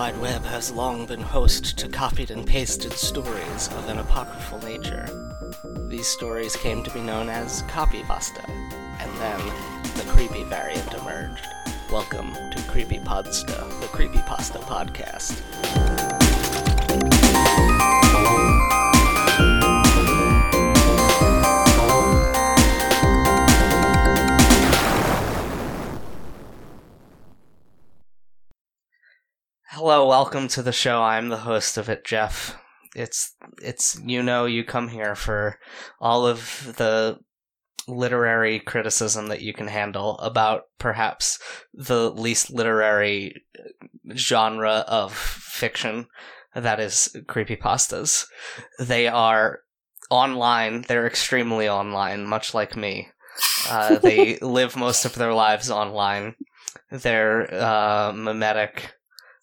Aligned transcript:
The 0.00 0.06
wide 0.06 0.20
Web 0.22 0.44
has 0.46 0.72
long 0.72 1.04
been 1.04 1.20
host 1.20 1.76
to 1.76 1.86
copied 1.86 2.30
and 2.30 2.46
pasted 2.46 2.94
stories 2.94 3.68
of 3.68 3.86
an 3.90 3.98
apocryphal 3.98 4.58
nature. 4.62 5.06
These 5.90 6.06
stories 6.06 6.56
came 6.56 6.82
to 6.84 6.90
be 6.92 7.02
known 7.02 7.28
as 7.28 7.64
copypasta, 7.64 8.48
and 8.48 9.10
then 9.20 9.38
the 9.96 10.10
creepy 10.10 10.44
variant 10.44 10.90
emerged. 10.94 11.46
Welcome 11.92 12.32
to 12.32 12.62
Creepy 12.66 12.98
Creepypodsta, 12.98 13.80
the 13.80 13.88
Creepypasta 13.88 14.62
podcast. 14.62 15.36
Hello, 29.82 30.06
welcome 30.06 30.46
to 30.48 30.62
the 30.62 30.72
show. 30.72 31.02
I'm 31.02 31.30
the 31.30 31.38
host 31.38 31.78
of 31.78 31.88
it, 31.88 32.04
Jeff. 32.04 32.54
It's 32.94 33.34
it's 33.62 33.98
you 34.04 34.22
know 34.22 34.44
you 34.44 34.62
come 34.62 34.88
here 34.88 35.14
for 35.14 35.58
all 35.98 36.26
of 36.26 36.74
the 36.76 37.18
literary 37.88 38.60
criticism 38.60 39.28
that 39.28 39.40
you 39.40 39.54
can 39.54 39.68
handle 39.68 40.18
about 40.18 40.64
perhaps 40.78 41.38
the 41.72 42.10
least 42.10 42.50
literary 42.50 43.42
genre 44.14 44.84
of 44.86 45.14
fiction 45.14 46.08
that 46.54 46.78
is 46.78 47.16
creepy 47.26 47.56
pastas. 47.56 48.26
They 48.78 49.08
are 49.08 49.60
online, 50.10 50.84
they're 50.88 51.06
extremely 51.06 51.70
online, 51.70 52.26
much 52.26 52.52
like 52.52 52.76
me. 52.76 53.08
Uh, 53.66 53.96
they 53.96 54.36
live 54.42 54.76
most 54.76 55.06
of 55.06 55.14
their 55.14 55.32
lives 55.32 55.70
online. 55.70 56.34
They're 56.90 57.50
uh, 57.54 58.12
mimetic. 58.12 58.92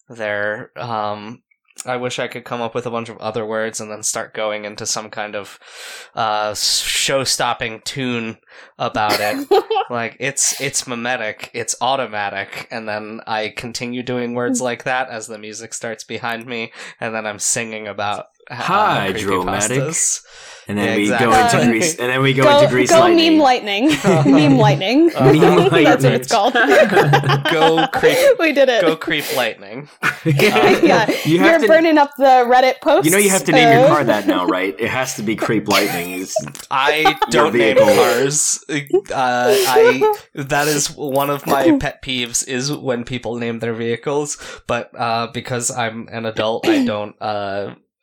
They're 0.08 0.70
um, 0.76 1.42
I 1.86 1.96
wish 1.96 2.18
I 2.18 2.28
could 2.28 2.44
come 2.44 2.60
up 2.60 2.74
with 2.74 2.86
a 2.86 2.90
bunch 2.90 3.08
of 3.08 3.18
other 3.18 3.44
words 3.46 3.80
and 3.80 3.90
then 3.90 4.02
start 4.02 4.34
going 4.34 4.64
into 4.64 4.86
some 4.86 5.10
kind 5.10 5.36
of 5.36 5.58
uh, 6.14 6.54
show-stopping 6.54 7.82
tune 7.84 8.38
about 8.78 9.18
it. 9.20 9.48
like 9.90 10.16
it's 10.18 10.60
it's 10.60 10.86
mimetic, 10.86 11.50
it's 11.54 11.76
automatic, 11.80 12.68
and 12.70 12.88
then 12.88 13.20
I 13.26 13.52
continue 13.56 14.02
doing 14.02 14.34
words 14.34 14.60
like 14.60 14.84
that 14.84 15.08
as 15.08 15.26
the 15.26 15.38
music 15.38 15.72
starts 15.74 16.04
behind 16.04 16.46
me, 16.46 16.72
and 17.00 17.14
then 17.14 17.26
I'm 17.26 17.38
singing 17.38 17.86
about 17.86 18.26
Hydromatic. 18.50 19.94
And 20.70 20.76
then 20.76 20.84
Yeah, 20.86 20.96
we 20.96 21.02
exactly. 21.04 21.26
go 21.28 21.40
into 21.40 21.66
Grease, 21.70 21.96
and 21.98 22.10
then 22.12 22.20
we 22.20 22.34
go, 22.34 22.42
go, 22.42 22.58
into 22.58 22.68
Grease 22.70 22.90
go 22.90 23.00
lightning. 23.00 23.32
meme 23.38 23.42
lightning. 23.42 23.86
meme 24.30 24.58
lightning. 24.58 25.10
Uh, 25.16 25.32
Meme 25.32 25.84
That's 25.84 26.04
what 26.04 26.12
it's 26.12 26.28
called. 26.30 26.52
Go 27.50 27.86
creep, 27.94 28.38
we 28.38 28.52
did 28.52 28.68
it. 28.68 28.82
go 28.82 28.94
creep 28.94 29.24
lightning. 29.34 29.88
yeah, 30.26 31.08
You 31.24 31.32
you 31.36 31.38
have 31.38 31.54
are 31.56 31.58
to- 31.60 31.66
burning 31.68 31.96
up 31.96 32.10
the 32.18 32.44
Reddit 32.46 32.82
post. 32.82 33.06
You 33.06 33.12
know 33.12 33.16
you 33.16 33.30
have 33.30 33.44
to 33.44 33.52
name 33.52 33.72
your 33.78 33.86
uh, 33.86 33.88
car 33.88 34.04
that 34.04 34.26
now, 34.26 34.44
right? 34.44 34.74
It 34.78 34.90
has 34.90 35.14
to 35.16 35.22
be 35.22 35.36
Creep 35.36 35.68
Lightning. 35.68 36.20
It's- 36.20 36.34
I 36.70 37.16
don't 37.30 37.54
name 37.54 37.78
cars. 37.78 38.62
Uh, 38.68 38.84
I 39.14 40.14
that 40.34 40.68
is 40.68 40.90
one 40.94 41.30
of 41.30 41.46
my 41.46 41.78
pet 41.78 42.02
peeves 42.02 42.46
is 42.46 42.70
when 42.70 43.04
people 43.04 43.36
name 43.36 43.60
their 43.60 43.72
vehicles, 43.72 44.36
but 44.66 44.90
uh, 44.94 45.28
because 45.32 45.70
I'm 45.70 46.08
an 46.12 46.26
adult, 46.26 46.68
I 46.68 46.84
don't. 46.92 47.16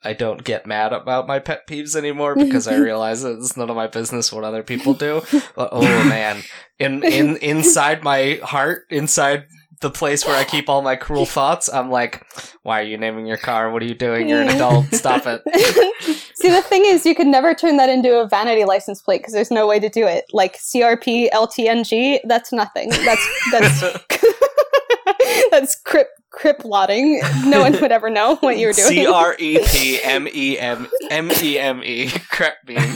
I 0.06 0.12
don't 0.12 0.44
get 0.44 0.66
mad 0.66 0.92
about 0.92 1.26
my 1.26 1.40
pet 1.40 1.66
peeves 1.66 1.96
anymore 1.96 2.36
because 2.36 2.68
I 2.68 2.76
realize 2.78 3.22
that 3.22 3.38
it's 3.38 3.56
none 3.56 3.68
of 3.68 3.76
my 3.76 3.88
business 3.88 4.32
what 4.32 4.44
other 4.44 4.62
people 4.62 4.94
do. 4.94 5.22
But, 5.56 5.70
oh 5.72 6.04
man, 6.08 6.42
in 6.78 7.02
in 7.02 7.36
inside 7.38 8.04
my 8.04 8.40
heart, 8.42 8.84
inside 8.88 9.46
the 9.80 9.90
place 9.90 10.24
where 10.24 10.36
I 10.36 10.44
keep 10.44 10.68
all 10.68 10.80
my 10.80 10.96
cruel 10.96 11.26
thoughts, 11.26 11.68
I'm 11.68 11.90
like, 11.90 12.24
why 12.62 12.80
are 12.80 12.84
you 12.84 12.96
naming 12.96 13.26
your 13.26 13.36
car? 13.36 13.70
What 13.70 13.82
are 13.82 13.86
you 13.86 13.94
doing? 13.94 14.28
You're 14.28 14.42
an 14.42 14.48
adult. 14.48 14.86
Stop 14.94 15.24
it. 15.26 15.42
See, 16.36 16.50
the 16.50 16.62
thing 16.62 16.84
is, 16.86 17.04
you 17.04 17.14
could 17.14 17.26
never 17.26 17.52
turn 17.54 17.76
that 17.78 17.88
into 17.88 18.18
a 18.18 18.28
vanity 18.28 18.64
license 18.64 19.02
plate 19.02 19.18
because 19.18 19.34
there's 19.34 19.50
no 19.50 19.66
way 19.66 19.80
to 19.80 19.88
do 19.88 20.06
it. 20.06 20.24
Like 20.32 20.56
CRP 20.56 21.30
LTNG, 21.30 22.20
that's 22.24 22.52
nothing. 22.52 22.90
That's 22.90 23.50
that's 23.50 23.80
that's 25.50 25.74
crip 25.74 26.08
crip 26.36 26.64
lotting. 26.64 27.20
No 27.44 27.60
one 27.60 27.72
would 27.80 27.90
ever 27.92 28.10
know 28.10 28.36
what 28.36 28.58
you 28.58 28.68
were 28.68 28.72
doing. 28.72 28.88
C 28.88 29.06
R 29.06 29.34
E 29.38 29.58
P 29.66 30.00
M 30.02 30.28
E 30.32 30.58
M 30.58 30.86
M 31.10 31.30
E 31.42 31.58
M 31.58 31.82
E. 31.82 32.10
Crap 32.30 32.54
beam. 32.64 32.78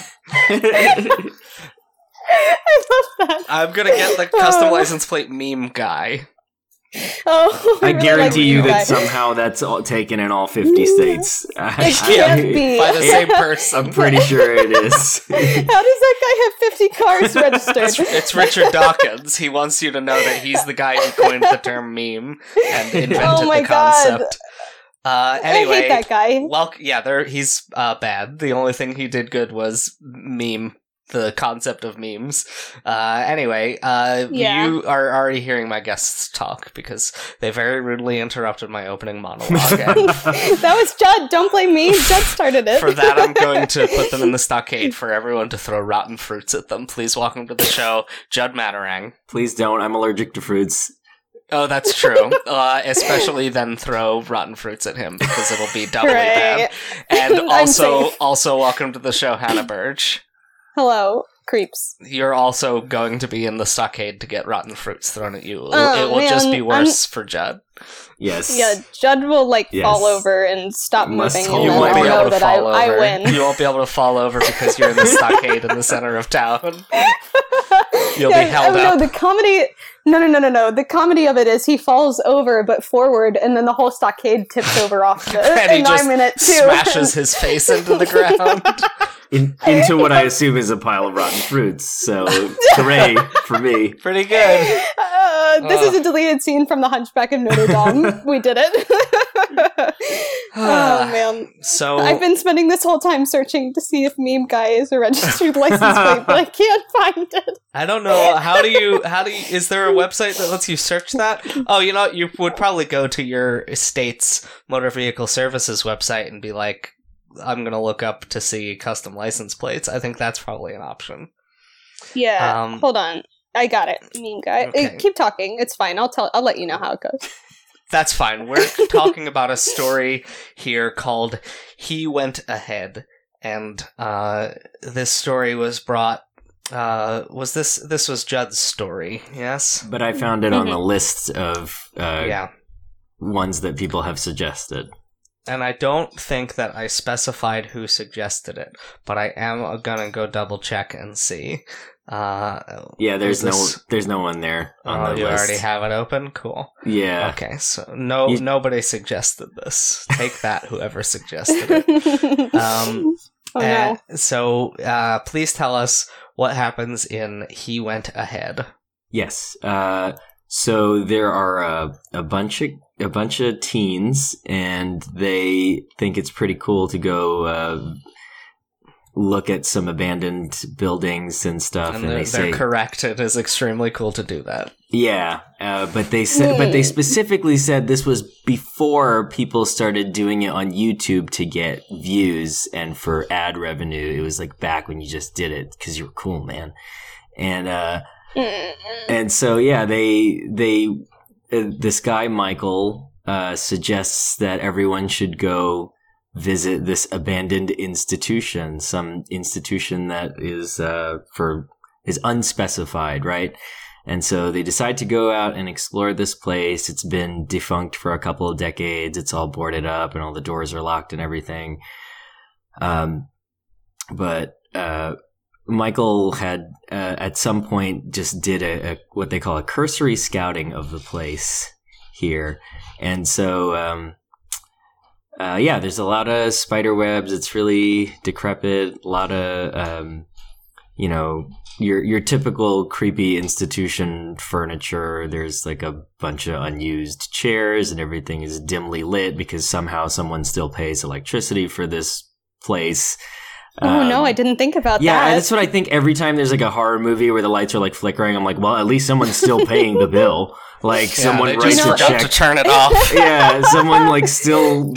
I 2.33 2.83
love 2.91 3.29
that. 3.29 3.45
I'm 3.49 3.73
gonna 3.73 3.91
get 3.91 4.17
the 4.17 4.27
custom 4.27 4.69
Oh. 4.69 4.73
license 4.73 5.05
plate 5.07 5.31
meme 5.31 5.69
guy. 5.69 6.29
Oh, 7.27 7.79
I 7.83 7.93
guarantee 7.93 8.41
like 8.41 8.47
you 8.49 8.63
that 8.63 8.69
guy. 8.69 8.83
somehow 8.85 9.35
that's 9.35 9.63
all 9.63 9.83
taken 9.83 10.19
in 10.19 10.33
all 10.33 10.47
50 10.49 10.87
states. 10.87 11.47
It 11.51 11.57
can't 11.97 12.43
be. 12.43 12.79
By 12.79 12.93
the 12.93 13.03
same 13.03 13.29
person. 13.37 13.87
I'm 13.87 13.93
pretty 13.93 14.19
sure 14.21 14.53
it 14.55 14.71
is. 14.73 15.25
How 15.29 15.37
does 15.37 15.65
that 15.67 16.15
guy 16.21 16.43
have 16.45 16.73
50 16.73 16.89
cars 16.89 17.35
registered? 17.37 18.07
it's 18.09 18.35
Richard 18.35 18.73
Dawkins. 18.73 19.37
He 19.37 19.49
wants 19.49 19.81
you 19.83 19.93
to 19.93 20.01
know 20.01 20.21
that 20.21 20.43
he's 20.43 20.65
the 20.65 20.73
guy 20.75 20.97
who 20.97 21.23
coined 21.23 21.45
the 21.45 21.61
term 21.63 21.95
meme 21.95 22.39
and 22.73 22.89
invented 22.95 23.19
Oh 23.23 23.47
my 23.47 23.61
the 23.63 23.69
God. 23.69 23.93
concept. 24.09 24.39
Uh, 25.05 25.39
I 25.43 25.65
hate 25.65 25.89
that 25.89 26.09
guy. 26.09 26.41
well, 26.43 26.75
yeah, 26.79 27.01
there 27.01 27.25
he's 27.25 27.63
uh, 27.75 27.95
bad. 27.95 28.39
The 28.39 28.53
only 28.53 28.73
thing 28.73 28.97
he 28.97 29.07
did 29.09 29.31
good 29.31 29.51
was 29.53 29.97
meme 30.01 30.77
the 31.11 31.33
concept 31.37 31.85
of 31.85 31.99
memes. 31.99 32.47
Uh, 32.85 33.23
anyway, 33.27 33.79
uh, 33.83 34.29
Yeah. 34.31 34.67
you 34.67 34.83
are 34.85 35.15
already 35.15 35.41
hearing 35.41 35.69
my 35.69 35.81
guests 35.81 36.29
talk 36.29 36.73
because 36.75 37.13
they 37.41 37.51
very 37.51 37.81
rudely 37.81 38.21
interrupted 38.21 38.71
my 38.71 38.87
opening 38.87 39.21
monologue. 39.21 39.49
that 39.79 40.77
was 40.81 40.95
Judd. 40.95 41.31
Don't 41.31 41.51
blame 41.53 41.75
me. 41.75 41.93
Judd 41.93 42.23
started 42.25 42.67
it. 42.69 42.81
for 42.81 42.93
that, 42.93 43.19
I'm 43.19 43.33
going 43.33 43.67
to 43.69 43.87
put 43.89 44.11
them 44.11 44.23
in 44.23 44.33
the 44.33 44.39
stockade 44.51 44.95
for 44.95 45.13
everyone 45.13 45.49
to 45.51 45.59
throw 45.59 45.81
rotten 45.81 46.17
fruits 46.17 46.55
at 46.55 46.69
them. 46.69 46.87
Please 46.87 47.17
welcome 47.17 47.47
to 47.49 47.55
the 47.55 47.65
show, 47.65 48.05
Judd 48.31 48.55
Matterang. 48.55 49.13
Please 49.29 49.55
don't. 49.55 49.81
I'm 49.81 49.95
allergic 49.95 50.33
to 50.35 50.41
fruits. 50.41 50.93
Oh, 51.53 51.67
that's 51.67 51.99
true. 51.99 52.31
Uh, 52.47 52.81
especially 52.85 53.49
then 53.49 53.77
throw 53.77 54.23
rotten 54.23 54.55
fruits 54.55 54.87
at 54.87 54.97
him 54.97 55.19
because 55.19 55.51
it'll 55.51 55.67
be 55.75 55.87
doubly 55.87 56.11
Hooray. 56.13 56.69
bad. 56.69 56.71
And 57.11 57.41
also, 57.51 58.11
also 58.21 58.57
welcome 58.59 58.93
to 58.93 59.01
the 59.01 59.13
show, 59.13 59.35
Hannah 59.35 59.65
Burge. 59.65 60.21
Hello, 60.77 61.25
creeps. 61.47 61.97
You're 62.01 62.35
also 62.35 62.81
going 62.81 63.19
to 63.19 63.29
be 63.29 63.45
in 63.45 63.57
the 63.57 63.67
stockade 63.67 64.21
to 64.21 64.27
get 64.27 64.47
rotten 64.47 64.75
fruits 64.75 65.13
thrown 65.13 65.35
at 65.35 65.45
you. 65.45 65.61
Oh, 65.61 66.03
it 66.03 66.11
will 66.11 66.25
oh, 66.25 66.29
just 66.29 66.51
be 66.51 66.63
worse 66.63 67.05
for 67.05 67.25
Judd. 67.25 67.61
Yes. 68.19 68.57
Yeah, 68.57 68.75
Judd 68.93 69.25
will 69.25 69.47
like 69.49 69.69
Yes. 69.73 69.85
fall 69.85 70.05
over 70.05 70.45
and 70.45 70.75
stop 70.75 71.09
Must 71.09 71.35
moving, 71.35 71.51
hold 71.51 71.61
and 71.61 71.65
You 71.65 71.71
then 71.71 71.81
won't 71.81 71.93
I'll 71.97 72.03
be 72.03 72.09
know 72.09 72.21
able 72.21 72.25
to 72.25 72.31
that 72.31 72.43
I, 72.43 72.57
fall 72.57 72.67
I 72.69 72.89
win. 72.99 73.35
You 73.35 73.41
won't 73.41 73.59
be 73.59 73.65
able 73.65 73.79
to 73.81 73.87
fall 73.87 74.19
over 74.19 74.41
because 74.41 74.79
you're 74.79 74.91
in 74.91 74.97
the 74.97 75.07
stockade 75.07 75.65
in 75.65 75.77
the 75.77 75.83
center 75.83 76.17
of 76.17 76.29
town. 76.29 76.85
You'll 78.19 78.31
be 78.31 78.37
held 78.37 78.77
oh, 78.77 78.81
up. 78.81 78.99
No, 78.99 79.07
the 79.07 79.13
comedy. 79.13 79.67
No, 80.07 80.19
no, 80.19 80.27
no, 80.27 80.39
no, 80.39 80.49
no. 80.49 80.71
The 80.71 80.85
comedy 80.85 81.27
of 81.27 81.37
it 81.37 81.47
is 81.47 81.65
he 81.65 81.77
falls 81.77 82.21
over 82.25 82.63
but 82.63 82.85
forward, 82.85 83.37
and 83.37 83.57
then 83.57 83.65
the 83.65 83.73
whole 83.73 83.91
stockade 83.91 84.51
tips 84.51 84.79
over 84.79 85.05
off 85.05 85.25
the. 85.33 85.41
And 85.41 85.71
he 85.71 85.79
and 85.79 85.87
just 85.87 86.05
I'm 86.05 86.11
in 86.11 86.21
it 86.21 86.35
too. 86.39 86.53
smashes 86.53 87.15
his 87.15 87.35
face 87.35 87.69
into 87.71 87.97
the 87.97 88.07
ground. 88.07 88.63
In, 89.31 89.57
into 89.65 89.97
what 89.97 90.11
I 90.11 90.23
assume 90.23 90.57
is 90.57 90.71
a 90.71 90.77
pile 90.77 91.07
of 91.07 91.15
rotten 91.15 91.39
fruits. 91.39 91.85
So, 91.85 92.27
hooray 92.73 93.15
for 93.45 93.61
me. 93.61 93.95
Pretty 93.95 94.25
good. 94.25 94.83
Uh, 94.99 95.69
this 95.69 95.83
is 95.83 95.95
a 95.95 96.03
deleted 96.03 96.43
scene 96.43 96.67
from 96.67 96.81
The 96.81 96.89
Hunchback 96.89 97.31
of 97.31 97.41
Notre 97.41 97.69
We 98.25 98.39
did 98.41 98.57
it. 98.59 98.87
oh 100.57 101.09
man. 101.13 101.49
So 101.63 101.99
I've 101.99 102.21
been 102.21 102.37
spending 102.37 102.69
this 102.69 102.83
whole 102.83 102.99
time 102.99 103.27
searching 103.27 103.73
to 103.75 103.81
see 103.81 104.05
if 104.05 104.15
meme 104.19 104.47
guy 104.47 104.69
is 104.69 104.93
a 104.93 104.99
registered 104.99 105.57
license 105.57 105.81
plate, 105.81 106.25
but 106.27 106.37
I 106.37 106.45
can't 106.53 106.85
find 106.93 107.27
it. 107.33 107.59
I 107.75 107.87
don't 107.87 108.03
know 108.05 108.37
how 108.37 108.63
do 108.63 108.69
you 108.71 109.03
how 109.05 109.23
do 109.23 109.31
you 109.31 109.45
is 109.51 109.69
there 109.69 109.89
a 109.89 109.93
website 109.93 110.39
that 110.39 110.51
lets 110.51 110.69
you 110.69 110.77
search 110.77 111.13
that? 111.13 111.45
Oh, 111.67 111.81
you 111.81 111.93
know 111.93 112.01
what? 112.01 112.15
you 112.15 112.31
would 112.39 112.57
probably 112.57 112.85
go 112.85 113.07
to 113.09 113.23
your 113.23 113.65
state's 113.75 114.47
motor 114.69 114.91
vehicle 114.91 115.27
services 115.27 115.83
website 115.83 116.29
and 116.29 116.43
be 116.43 116.53
like, 116.53 116.93
I'm 117.43 117.65
gonna 117.65 117.83
look 117.83 118.03
up 118.03 118.25
to 118.27 118.41
see 118.41 118.77
custom 118.77 119.15
license 119.15 119.55
plates. 119.55 119.89
I 119.89 119.99
think 119.99 120.19
that's 120.19 120.39
probably 120.43 120.75
an 120.75 120.83
option. 120.83 121.31
Yeah. 122.15 122.63
Um, 122.65 122.81
hold 122.81 122.97
on. 122.97 123.23
I 123.55 123.67
got 123.67 123.89
it. 123.89 123.99
Meme 124.17 124.41
guy. 124.43 124.65
Uh, 124.65 124.69
Okay. 124.69 124.97
keep 124.99 125.17
talking. 125.17 125.59
It's 125.59 125.75
fine. 125.75 125.99
I'll 125.99 126.09
tell. 126.09 126.31
I'll 126.35 126.43
let 126.43 126.59
you 126.59 126.67
know 126.67 126.79
how 126.79 126.93
it 126.93 127.01
goes. 127.01 127.31
That's 127.91 128.13
fine. 128.13 128.47
We're 128.47 128.67
talking 128.89 129.27
about 129.27 129.51
a 129.51 129.57
story 129.57 130.25
here 130.55 130.91
called 130.91 131.41
He 131.77 132.07
Went 132.07 132.41
Ahead. 132.49 133.07
And 133.43 133.83
uh, 133.99 134.51
this 134.83 135.11
story 135.11 135.55
was 135.55 135.81
brought 135.81 136.23
uh, 136.73 137.25
was 137.31 137.53
this 137.55 137.77
this 137.77 138.09
was 138.09 138.25
Judd's 138.25 138.59
story, 138.59 139.23
yes? 139.35 139.83
But 139.83 140.03
I 140.03 140.13
found 140.13 140.45
it 140.45 140.53
on 140.53 140.67
the 140.67 140.79
list 140.79 141.31
of 141.31 141.91
uh, 141.97 142.25
yeah. 142.27 142.49
ones 143.19 143.61
that 143.63 143.77
people 143.77 144.03
have 144.03 144.19
suggested. 144.19 144.91
And 145.47 145.65
I 145.65 145.73
don't 145.73 146.13
think 146.13 146.55
that 146.55 146.77
I 146.77 146.87
specified 146.87 147.67
who 147.67 147.87
suggested 147.87 148.59
it, 148.59 148.77
but 149.05 149.19
I 149.19 149.33
am 149.37 149.81
gonna 149.81 150.11
go 150.11 150.27
double 150.27 150.59
check 150.59 150.95
and 150.95 151.19
see. 151.19 151.65
Uh, 152.11 152.85
Yeah, 152.99 153.19
there's 153.19 153.45
is 153.45 153.77
no 153.79 153.83
there's 153.89 154.07
no 154.09 154.19
one 154.19 154.41
there 154.41 154.75
on 154.85 155.01
Oh, 155.01 155.15
the 155.15 155.21
you 155.21 155.27
list. 155.27 155.39
already 155.39 155.59
have 155.59 155.83
it 155.85 155.93
open. 155.95 156.33
Cool. 156.33 156.67
yeah. 156.85 157.31
Okay, 157.31 157.57
so 157.59 157.93
no, 157.97 158.29
You- 158.29 158.41
nobody 158.41 158.83
suggested 158.83 159.49
this. 159.63 160.07
Take 160.13 160.41
that, 160.41 160.65
whoever 160.67 161.03
suggested 161.03 161.71
it. 161.71 162.55
Um, 162.55 163.15
oh 163.55 163.61
no. 163.61 163.97
so, 164.17 164.71
uh, 164.85 165.21
please 165.21 165.53
tell 165.53 165.75
us 165.75 166.11
what 166.35 166.55
happens 166.57 167.07
in 167.07 167.47
He 167.51 167.79
Went 167.81 168.09
Ahead. 168.15 168.67
Yes. 169.11 169.57
Uh, 169.63 170.13
so 170.49 171.05
there 171.05 171.31
are 171.33 171.63
a, 171.63 171.99
a 172.13 172.23
bunch 172.25 172.61
of 172.61 172.71
a 172.99 173.09
bunch 173.09 173.41
of 173.41 173.61
teens, 173.61 174.35
and 174.47 175.03
they 175.15 175.85
think 175.99 176.19
it's 176.19 176.31
pretty 176.31 176.55
cool 176.57 176.87
to 176.89 176.99
go 176.99 177.45
uh, 177.47 177.95
look 179.15 179.51
at 179.51 179.67
some 179.67 179.89
abandoned 179.89 180.65
buildings 180.77 181.45
and 181.45 181.63
stuff. 181.63 181.95
And 181.95 182.05
And, 182.05 182.13
they're, 182.13 182.19
they 182.21 182.25
say, 182.25 182.43
they're 182.43 182.53
correct. 182.59 183.05
It 183.05 183.19
is 183.21 183.37
extremely 183.37 183.91
cool 183.91 184.13
to 184.13 184.23
do 184.23 184.43
that. 184.45 184.73
"Yeah," 184.89 185.41
uh, 185.61 185.87
but 185.93 186.11
they 186.11 186.25
said, 186.25 186.59
but 186.59 186.73
they 186.73 186.83
specifically 186.83 187.57
said 187.57 187.87
this 187.87 188.07
was 188.07 188.23
before 188.47 189.29
people 189.29 189.65
started 189.65 190.13
doing 190.13 190.43
it 190.43 190.51
on 190.51 190.73
YouTube 190.73 191.31
to 191.31 191.45
get 191.45 191.85
views 191.91 192.69
and 192.73 192.97
for 192.97 193.27
ad 193.31 193.57
revenue. 193.59 194.19
It 194.19 194.21
was 194.21 194.39
like 194.39 194.59
back 194.61 194.89
when 194.89 195.01
you 195.01 195.09
just 195.09 195.35
did 195.35 195.53
it 195.53 195.75
because 195.79 195.99
you 195.99 196.07
were 196.07 196.13
cool, 196.13 196.45
man. 196.45 196.73
And 197.37 197.69
uh, 197.69 198.03
and 199.09 199.33
so 199.33 199.57
yeah 199.57 199.85
they 199.85 200.43
they 200.49 200.87
uh, 201.53 201.71
this 201.79 202.01
guy 202.01 202.29
michael 202.29 203.13
uh, 203.27 203.57
suggests 203.57 204.37
that 204.37 204.61
everyone 204.61 205.09
should 205.09 205.37
go 205.39 205.93
visit 206.35 206.87
this 206.87 207.09
abandoned 207.11 207.71
institution 207.73 208.79
some 208.79 209.25
institution 209.31 210.09
that 210.09 210.33
is 210.39 210.79
uh, 210.79 211.19
for 211.35 211.69
is 212.05 212.21
unspecified 212.25 213.25
right? 213.25 213.57
And 214.07 214.25
so 214.25 214.51
they 214.51 214.63
decide 214.63 214.97
to 214.99 215.05
go 215.05 215.31
out 215.31 215.57
and 215.57 215.69
explore 215.69 216.15
this 216.15 216.35
place. 216.35 216.89
It's 216.89 217.05
been 217.05 217.45
defunct 217.45 217.95
for 217.95 218.15
a 218.15 218.19
couple 218.19 218.49
of 218.49 218.57
decades. 218.57 219.19
It's 219.19 219.35
all 219.35 219.47
boarded 219.49 219.85
up 219.85 220.15
and 220.15 220.25
all 220.25 220.33
the 220.33 220.41
doors 220.41 220.73
are 220.73 220.81
locked 220.81 221.13
and 221.13 221.21
everything. 221.21 221.81
Um 222.81 223.29
but 224.11 224.55
uh 224.75 225.17
Michael 225.71 226.33
had 226.33 226.73
uh, 226.91 227.15
at 227.19 227.37
some 227.37 227.63
point 227.63 228.13
just 228.13 228.41
did 228.41 228.63
a, 228.63 228.93
a 228.93 228.99
what 229.13 229.31
they 229.31 229.41
call 229.41 229.57
a 229.57 229.63
cursory 229.63 230.17
scouting 230.17 230.73
of 230.73 230.91
the 230.91 230.99
place 230.99 231.73
here, 232.13 232.61
and 232.99 233.27
so 233.27 233.75
um, 233.77 234.17
uh, 235.41 235.57
yeah, 235.57 235.79
there's 235.79 235.99
a 235.99 236.05
lot 236.05 236.29
of 236.29 236.53
spider 236.53 236.95
webs. 236.95 237.33
It's 237.33 237.55
really 237.55 238.15
decrepit. 238.25 238.99
A 239.03 239.09
lot 239.09 239.33
of 239.33 239.75
um, 239.75 240.27
you 240.97 241.09
know 241.09 241.49
your 241.79 242.05
your 242.05 242.21
typical 242.21 242.85
creepy 242.85 243.39
institution 243.39 244.37
furniture. 244.37 245.27
There's 245.29 245.65
like 245.65 245.83
a 245.83 246.03
bunch 246.19 246.47
of 246.47 246.63
unused 246.63 247.33
chairs, 247.33 247.91
and 247.91 247.99
everything 247.99 248.43
is 248.43 248.61
dimly 248.61 249.03
lit 249.03 249.35
because 249.35 249.67
somehow 249.67 250.09
someone 250.09 250.45
still 250.45 250.69
pays 250.69 251.03
electricity 251.03 251.69
for 251.69 251.87
this 251.87 252.23
place. 252.63 253.17
Oh 253.83 254.09
no, 254.09 254.19
Um, 254.21 254.25
I 254.25 254.33
didn't 254.33 254.57
think 254.57 254.77
about 254.77 255.03
yeah, 255.03 255.13
that. 255.19 255.29
Yeah, 255.29 255.35
that's 255.35 255.51
what 255.51 255.61
I 255.61 255.67
think 255.67 255.89
every 255.89 256.15
time 256.15 256.37
there's 256.37 256.51
like 256.51 256.61
a 256.61 256.71
horror 256.71 256.99
movie 256.99 257.31
where 257.31 257.43
the 257.43 257.49
lights 257.49 257.75
are 257.75 257.79
like 257.79 257.95
flickering. 257.95 258.37
I'm 258.37 258.45
like, 258.45 258.59
well, 258.59 258.77
at 258.77 258.87
least 258.87 259.07
someone's 259.07 259.37
still 259.37 259.65
paying 259.75 259.99
the 259.99 260.07
bill. 260.09 260.57
Like 260.83 261.09
someone 261.09 261.49
they 261.49 261.57
writes 261.57 261.77
just 261.77 261.87
a 261.87 261.93
forgot 261.93 262.09
to 262.21 262.29
check. 262.29 262.31
turn 262.31 262.59
it 262.59 262.67
off. 262.69 263.13
yeah, 263.15 263.61
someone 263.63 264.07
like 264.09 264.27
still 264.43 264.95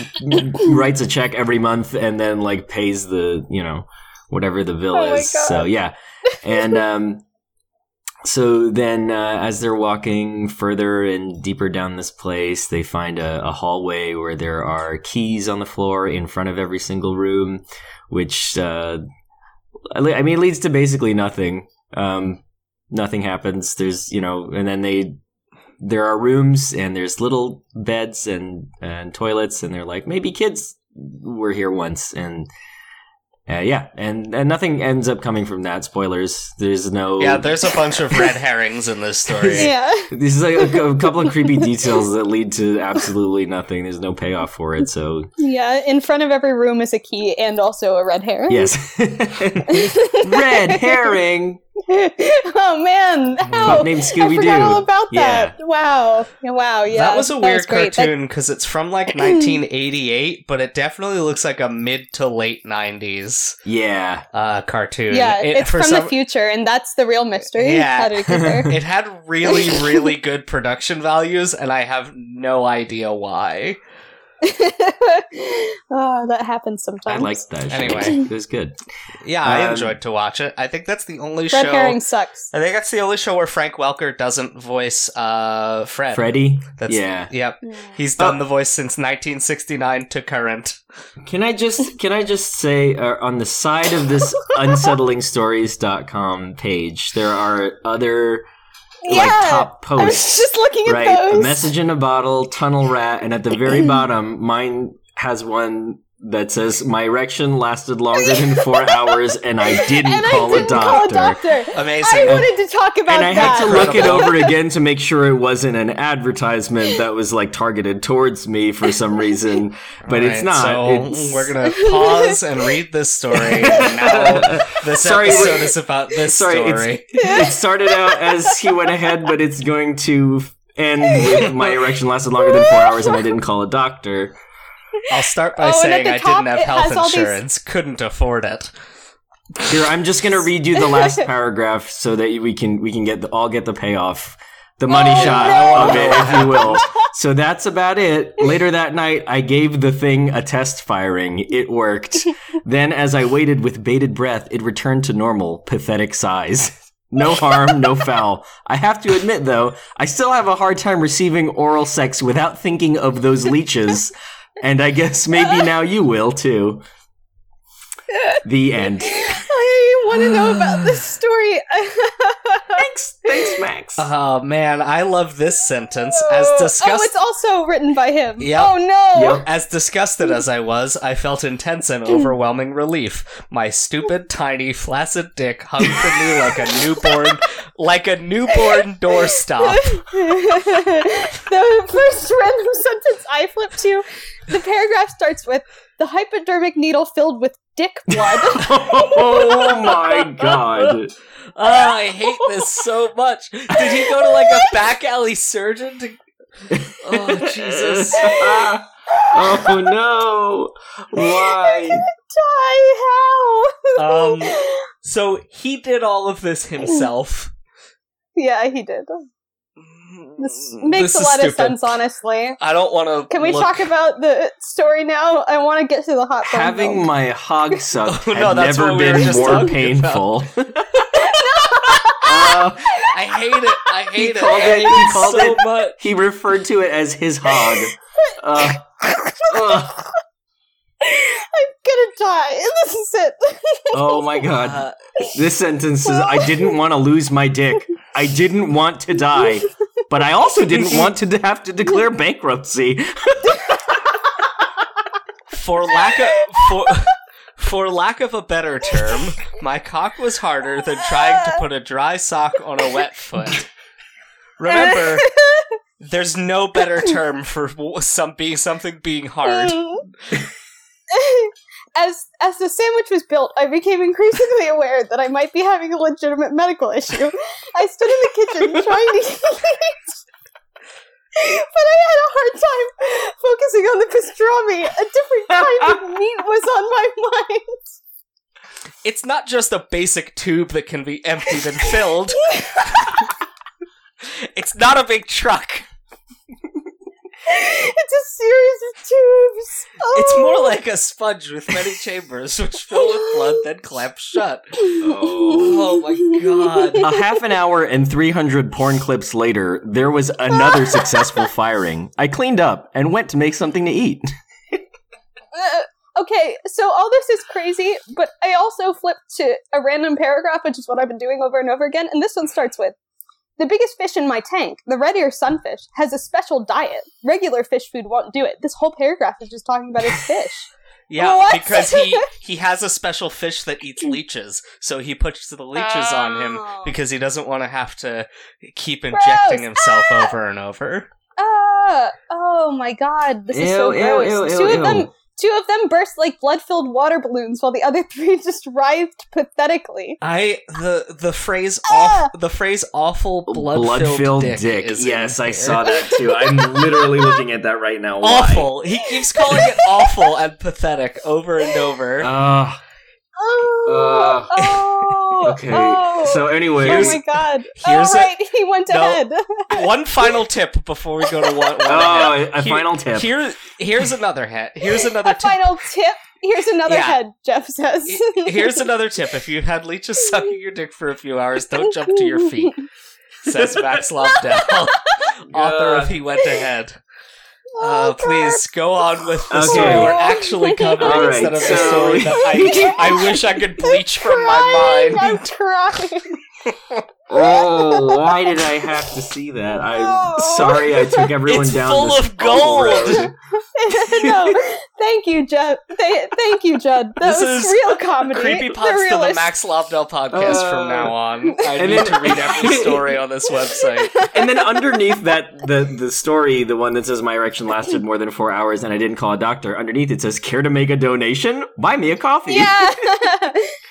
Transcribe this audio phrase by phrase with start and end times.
[0.70, 3.86] writes a check every month and then like pays the you know
[4.30, 5.30] whatever the bill Oh is.
[5.30, 5.96] So yeah,
[6.44, 7.26] and um,
[8.26, 13.44] so then uh, as they're walking further and deeper down this place, they find a,
[13.46, 17.66] a hallway where there are keys on the floor in front of every single room,
[18.14, 19.00] which uh,
[19.96, 21.68] I mean, it leads to basically nothing.
[21.96, 22.44] Um,
[22.90, 23.76] nothing happens.
[23.76, 25.16] There's, you know, and then they,
[25.80, 30.78] there are rooms and there's little beds and, and toilets, and they're like, maybe kids
[30.96, 32.14] were here once.
[32.14, 32.48] And,
[33.50, 35.84] uh, yeah, and, and nothing ends up coming from that.
[35.84, 36.54] Spoilers.
[36.60, 37.22] There's no.
[37.22, 39.56] Yeah, there's a bunch of red herrings in this story.
[39.66, 39.92] yeah.
[40.12, 43.84] This is like a, a couple of creepy details that lead to absolutely nothing.
[43.84, 44.88] There's no payoff for it.
[44.88, 45.82] So, Yeah.
[45.86, 48.52] In front of every room is a key and also a red herring.
[48.52, 48.98] yes.
[50.26, 51.60] Red herring.
[52.56, 53.38] oh man.
[53.54, 53.82] Ow.
[53.84, 54.84] Named I Scooby forgot all Doo.
[54.84, 55.56] about that.
[55.60, 56.26] Wow.
[56.42, 56.84] Yeah, Wow.
[56.84, 56.98] Yeah.
[57.10, 57.94] that was a weird great.
[57.94, 62.28] That- cartoon because it's from like 1988, but it definitely looks like a mid to
[62.28, 64.24] late 90s Yeah.
[64.34, 65.16] uh, cartoon.
[65.16, 67.74] yeah, It- it's from some- the future, and that's the real mystery.
[67.74, 68.02] Yeah.
[68.02, 68.68] How did it get there?
[68.74, 73.78] It had really, really good production values, and I have no idea why.
[75.92, 77.24] oh, that happens sometimes.
[77.24, 77.50] I sometimes.
[77.50, 77.72] liked that.
[77.72, 77.78] show.
[77.78, 78.26] Anyway.
[78.26, 78.76] it was good.
[79.26, 80.54] Yeah, I Um, enjoyed to watch it.
[80.58, 81.72] I think that's the only Red show.
[81.72, 82.50] herring sucks.
[82.54, 86.16] I think that's the only show where Frank Welker doesn't voice uh, Fred.
[86.16, 86.60] Freddy.
[86.78, 87.28] That's, yeah.
[87.32, 87.62] Yep.
[87.98, 88.40] He's done Oh.
[88.40, 90.80] the voice since 1969 to current.
[91.26, 97.12] Can I just can I just say uh, on the side of this unsettlingstories.com page
[97.14, 98.44] there are other
[99.10, 101.06] like Yeah, top I was just looking at right?
[101.32, 101.40] those.
[101.40, 106.00] A message in a bottle, tunnel rat, and at the very bottom, mine has one
[106.26, 110.58] that says, "My erection lasted longer than four hours, and I didn't, and call, I
[110.60, 111.50] didn't a call a doctor.
[111.50, 111.72] doctor.
[111.76, 112.20] Amazing.
[112.20, 113.16] I wanted to talk about that.
[113.18, 113.60] And I that.
[113.60, 117.34] had to look it over again to make sure it wasn't an advertisement that was
[117.34, 119.76] like targeted towards me for some reason,
[120.08, 120.64] but it's not.
[120.64, 123.62] So It's- we're gonna pause and read this story.
[123.62, 127.06] Now this Sorry, episode we're- is about this Sorry, story.
[127.12, 130.42] it started out as he went ahead, but it's going to
[130.76, 134.36] end with my erection lasted longer than four hours and I didn't call a doctor.
[135.12, 138.46] I'll start by Oh, saying I top, didn't have health all these- insurance, couldn't afford
[138.46, 138.72] it.
[139.70, 143.04] Here, I'm just gonna read you the last paragraph so that we can we can
[143.04, 144.38] get the, all get the payoff,
[144.80, 145.90] the money Oh, shot no.
[145.90, 146.78] of it, if you will.
[147.16, 148.34] So that's about it.
[148.42, 151.40] Later that night, I gave the thing a test firing.
[151.40, 152.26] It worked.
[152.66, 156.80] then, as I waited with bated breath, it returned to normal, pathetic size.
[157.12, 158.44] No harm, no foul.
[158.66, 162.58] I have to admit, though, I still have a hard time receiving oral sex without
[162.60, 164.12] thinking of those leeches.
[164.64, 166.82] And I guess maybe now you will, too.
[168.46, 169.02] The end.
[169.06, 171.62] I want to know about this story.
[172.68, 173.96] Thanks, thanks, Max.
[173.98, 176.16] Oh man, I love this sentence.
[176.32, 178.42] As oh, oh, it's also written by him.
[178.42, 178.62] Yep.
[178.62, 179.36] Oh no.
[179.36, 179.44] Yep.
[179.48, 183.46] as disgusted as I was, I felt intense and overwhelming relief.
[183.50, 187.38] My stupid, tiny, flaccid dick hung for me like a newborn,
[187.78, 189.76] like a newborn doorstop.
[190.12, 194.04] the first random sentence I flipped to,
[194.48, 195.64] the paragraph starts with
[196.00, 198.40] the hypodermic needle filled with dick blood.
[198.70, 201.08] oh my god.
[201.56, 203.52] Oh, I hate this so much.
[203.52, 206.18] Did he go to like a back alley surgeon to?
[207.06, 208.14] Oh Jesus!
[209.36, 210.74] oh no.
[211.12, 211.90] Why?
[212.36, 212.94] Die
[214.00, 214.34] how?
[214.34, 214.44] Um,
[215.02, 217.53] so he did all of this himself.
[218.36, 219.06] Yeah, he did.
[220.40, 222.56] This makes This a is lot of sense, honestly.
[222.62, 223.28] I don't want to.
[223.28, 225.44] Can we talk about the story now?
[225.48, 227.08] I want to get to the hot bone Having milk.
[227.08, 230.44] my hog sucked Oh, no, had never what we been more painful.
[232.26, 232.70] Uh,
[233.16, 233.76] I hate it.
[233.88, 234.40] I He hate it.
[234.40, 235.90] called it- he it called so it- much.
[236.00, 237.78] he referred to it as his hog.
[238.44, 238.74] Uh,
[239.56, 239.90] uh,
[241.02, 242.62] I'm gonna die.
[242.86, 243.34] This is it.
[243.96, 244.70] oh my god.
[244.70, 244.92] Uh,
[245.38, 247.88] This sentence is I didn't want to lose my dick.
[248.16, 249.62] I didn't want to die.
[250.10, 253.00] But I also didn't want to have to declare bankruptcy.
[255.48, 256.28] for lack of
[256.70, 256.86] for,
[257.56, 259.30] for lack of a better term,
[259.64, 263.68] my cock was harder than trying to put a dry sock on a wet foot.
[264.60, 265.18] Remember,
[266.00, 267.70] there's no better term for
[268.02, 269.72] some being something being hard.
[271.96, 275.94] as as the sandwich was built, I became increasingly aware that I might be having
[275.94, 277.32] a legitimate medical issue.
[277.76, 279.40] I stood in the kitchen trying to eat,
[281.36, 282.88] but I had a hard time
[283.42, 284.82] focusing on the pastrami.
[284.86, 287.84] A different kind of meat was on my mind.
[289.04, 292.32] It's not just a basic tube that can be emptied and filled.
[294.56, 295.84] it's not a big truck.
[297.56, 299.86] It's a series of tubes.
[300.02, 300.16] Oh.
[300.18, 304.64] It's more like a sponge with many chambers, which fill with blood, then clamp shut.
[304.74, 306.96] Oh my god.
[306.98, 312.12] A half an hour and 300 porn clips later, there was another successful firing.
[312.18, 314.22] I cleaned up and went to make something to eat.
[315.56, 320.62] Uh, okay, so all this is crazy, but I also flipped to a random paragraph,
[320.64, 322.94] which is what I've been doing over and over again, and this one starts with
[323.60, 327.02] The biggest fish in my tank, the red ear sunfish, has a special diet.
[327.24, 328.56] Regular fish food won't do it.
[328.62, 330.68] This whole paragraph is just talking about his fish.
[331.10, 331.52] Yeah, What?
[331.54, 336.12] because he he has a special fish that eats leeches, so he puts the leeches
[336.12, 336.82] on him Oh.
[336.86, 338.26] because he doesn't want to have to
[338.76, 339.62] keep injecting Gross.
[339.62, 340.28] himself Ah!
[340.28, 341.10] over and over.
[341.38, 344.52] Ah, oh my god, this is so Ew, ew, gross.
[344.52, 345.14] ew, two ew, of them, ew.
[345.40, 350.18] Two of them burst like blood-filled water balloons, while the other three just writhed pathetically.
[350.22, 352.26] I the the phrase Ah!
[352.34, 354.60] off the phrase awful blood filled Blood-filled dick.
[354.60, 354.86] dick.
[354.86, 356.34] is Yes, I saw that too.
[356.34, 358.20] I'm literally looking at that right now.
[358.20, 358.40] Why?
[358.42, 358.82] Awful.
[358.82, 362.24] He keeps calling it awful and pathetic over and over.
[362.24, 362.74] Uh,
[363.40, 365.70] Oh, Uh, oh, okay.
[365.74, 366.26] oh.
[366.34, 367.64] So, anyways, oh my god!
[367.86, 369.02] here's oh a- he went No.
[369.02, 369.32] ahead.
[369.86, 371.72] one final tip before we go to one.
[371.74, 372.50] one oh, ahead.
[372.54, 373.22] a Here- final tip.
[373.22, 374.72] Here, here's another head.
[374.76, 375.42] Here's another A tip.
[375.42, 376.16] final tip.
[376.42, 377.02] Here's another Yeah.
[377.02, 377.34] head.
[377.46, 378.06] Jeff says.
[378.36, 379.34] Here's another tip.
[379.34, 382.50] If you've had leeches sucking your dick for a few hours, don't jump to your
[382.50, 382.74] feet.
[383.44, 384.88] Says Max Lobdell,
[385.54, 387.02] author of He Went Ahead.
[387.82, 389.68] Uh, please go on with the Okay.
[389.68, 393.44] story we're actually covering All right, instead of the so- story that I, I wish
[393.44, 395.20] I could bleach from my mind.
[395.20, 395.50] I'm mind.
[395.52, 396.38] crying.
[397.34, 399.82] oh, why did I have to see that?
[399.82, 400.56] I'm Oh.
[400.58, 402.88] sorry I took everyone It's down full this of gold.
[404.24, 404.54] no,
[405.00, 405.78] thank you, Judd.
[405.98, 407.14] Th- thank you, Judd.
[407.20, 408.40] That This was is real comedy.
[408.40, 411.56] Creepy The Pots to the Max Lobdell podcast Uh, from now on.
[411.68, 414.10] I and need then- to read every story on this website.
[414.36, 418.18] and then underneath that, the the story, the one that says my erection lasted more
[418.18, 419.78] than four hours and I didn't call a doctor.
[419.78, 421.64] Underneath it says, "Care to make a donation?
[421.78, 422.90] Buy me a coffee." Yeah.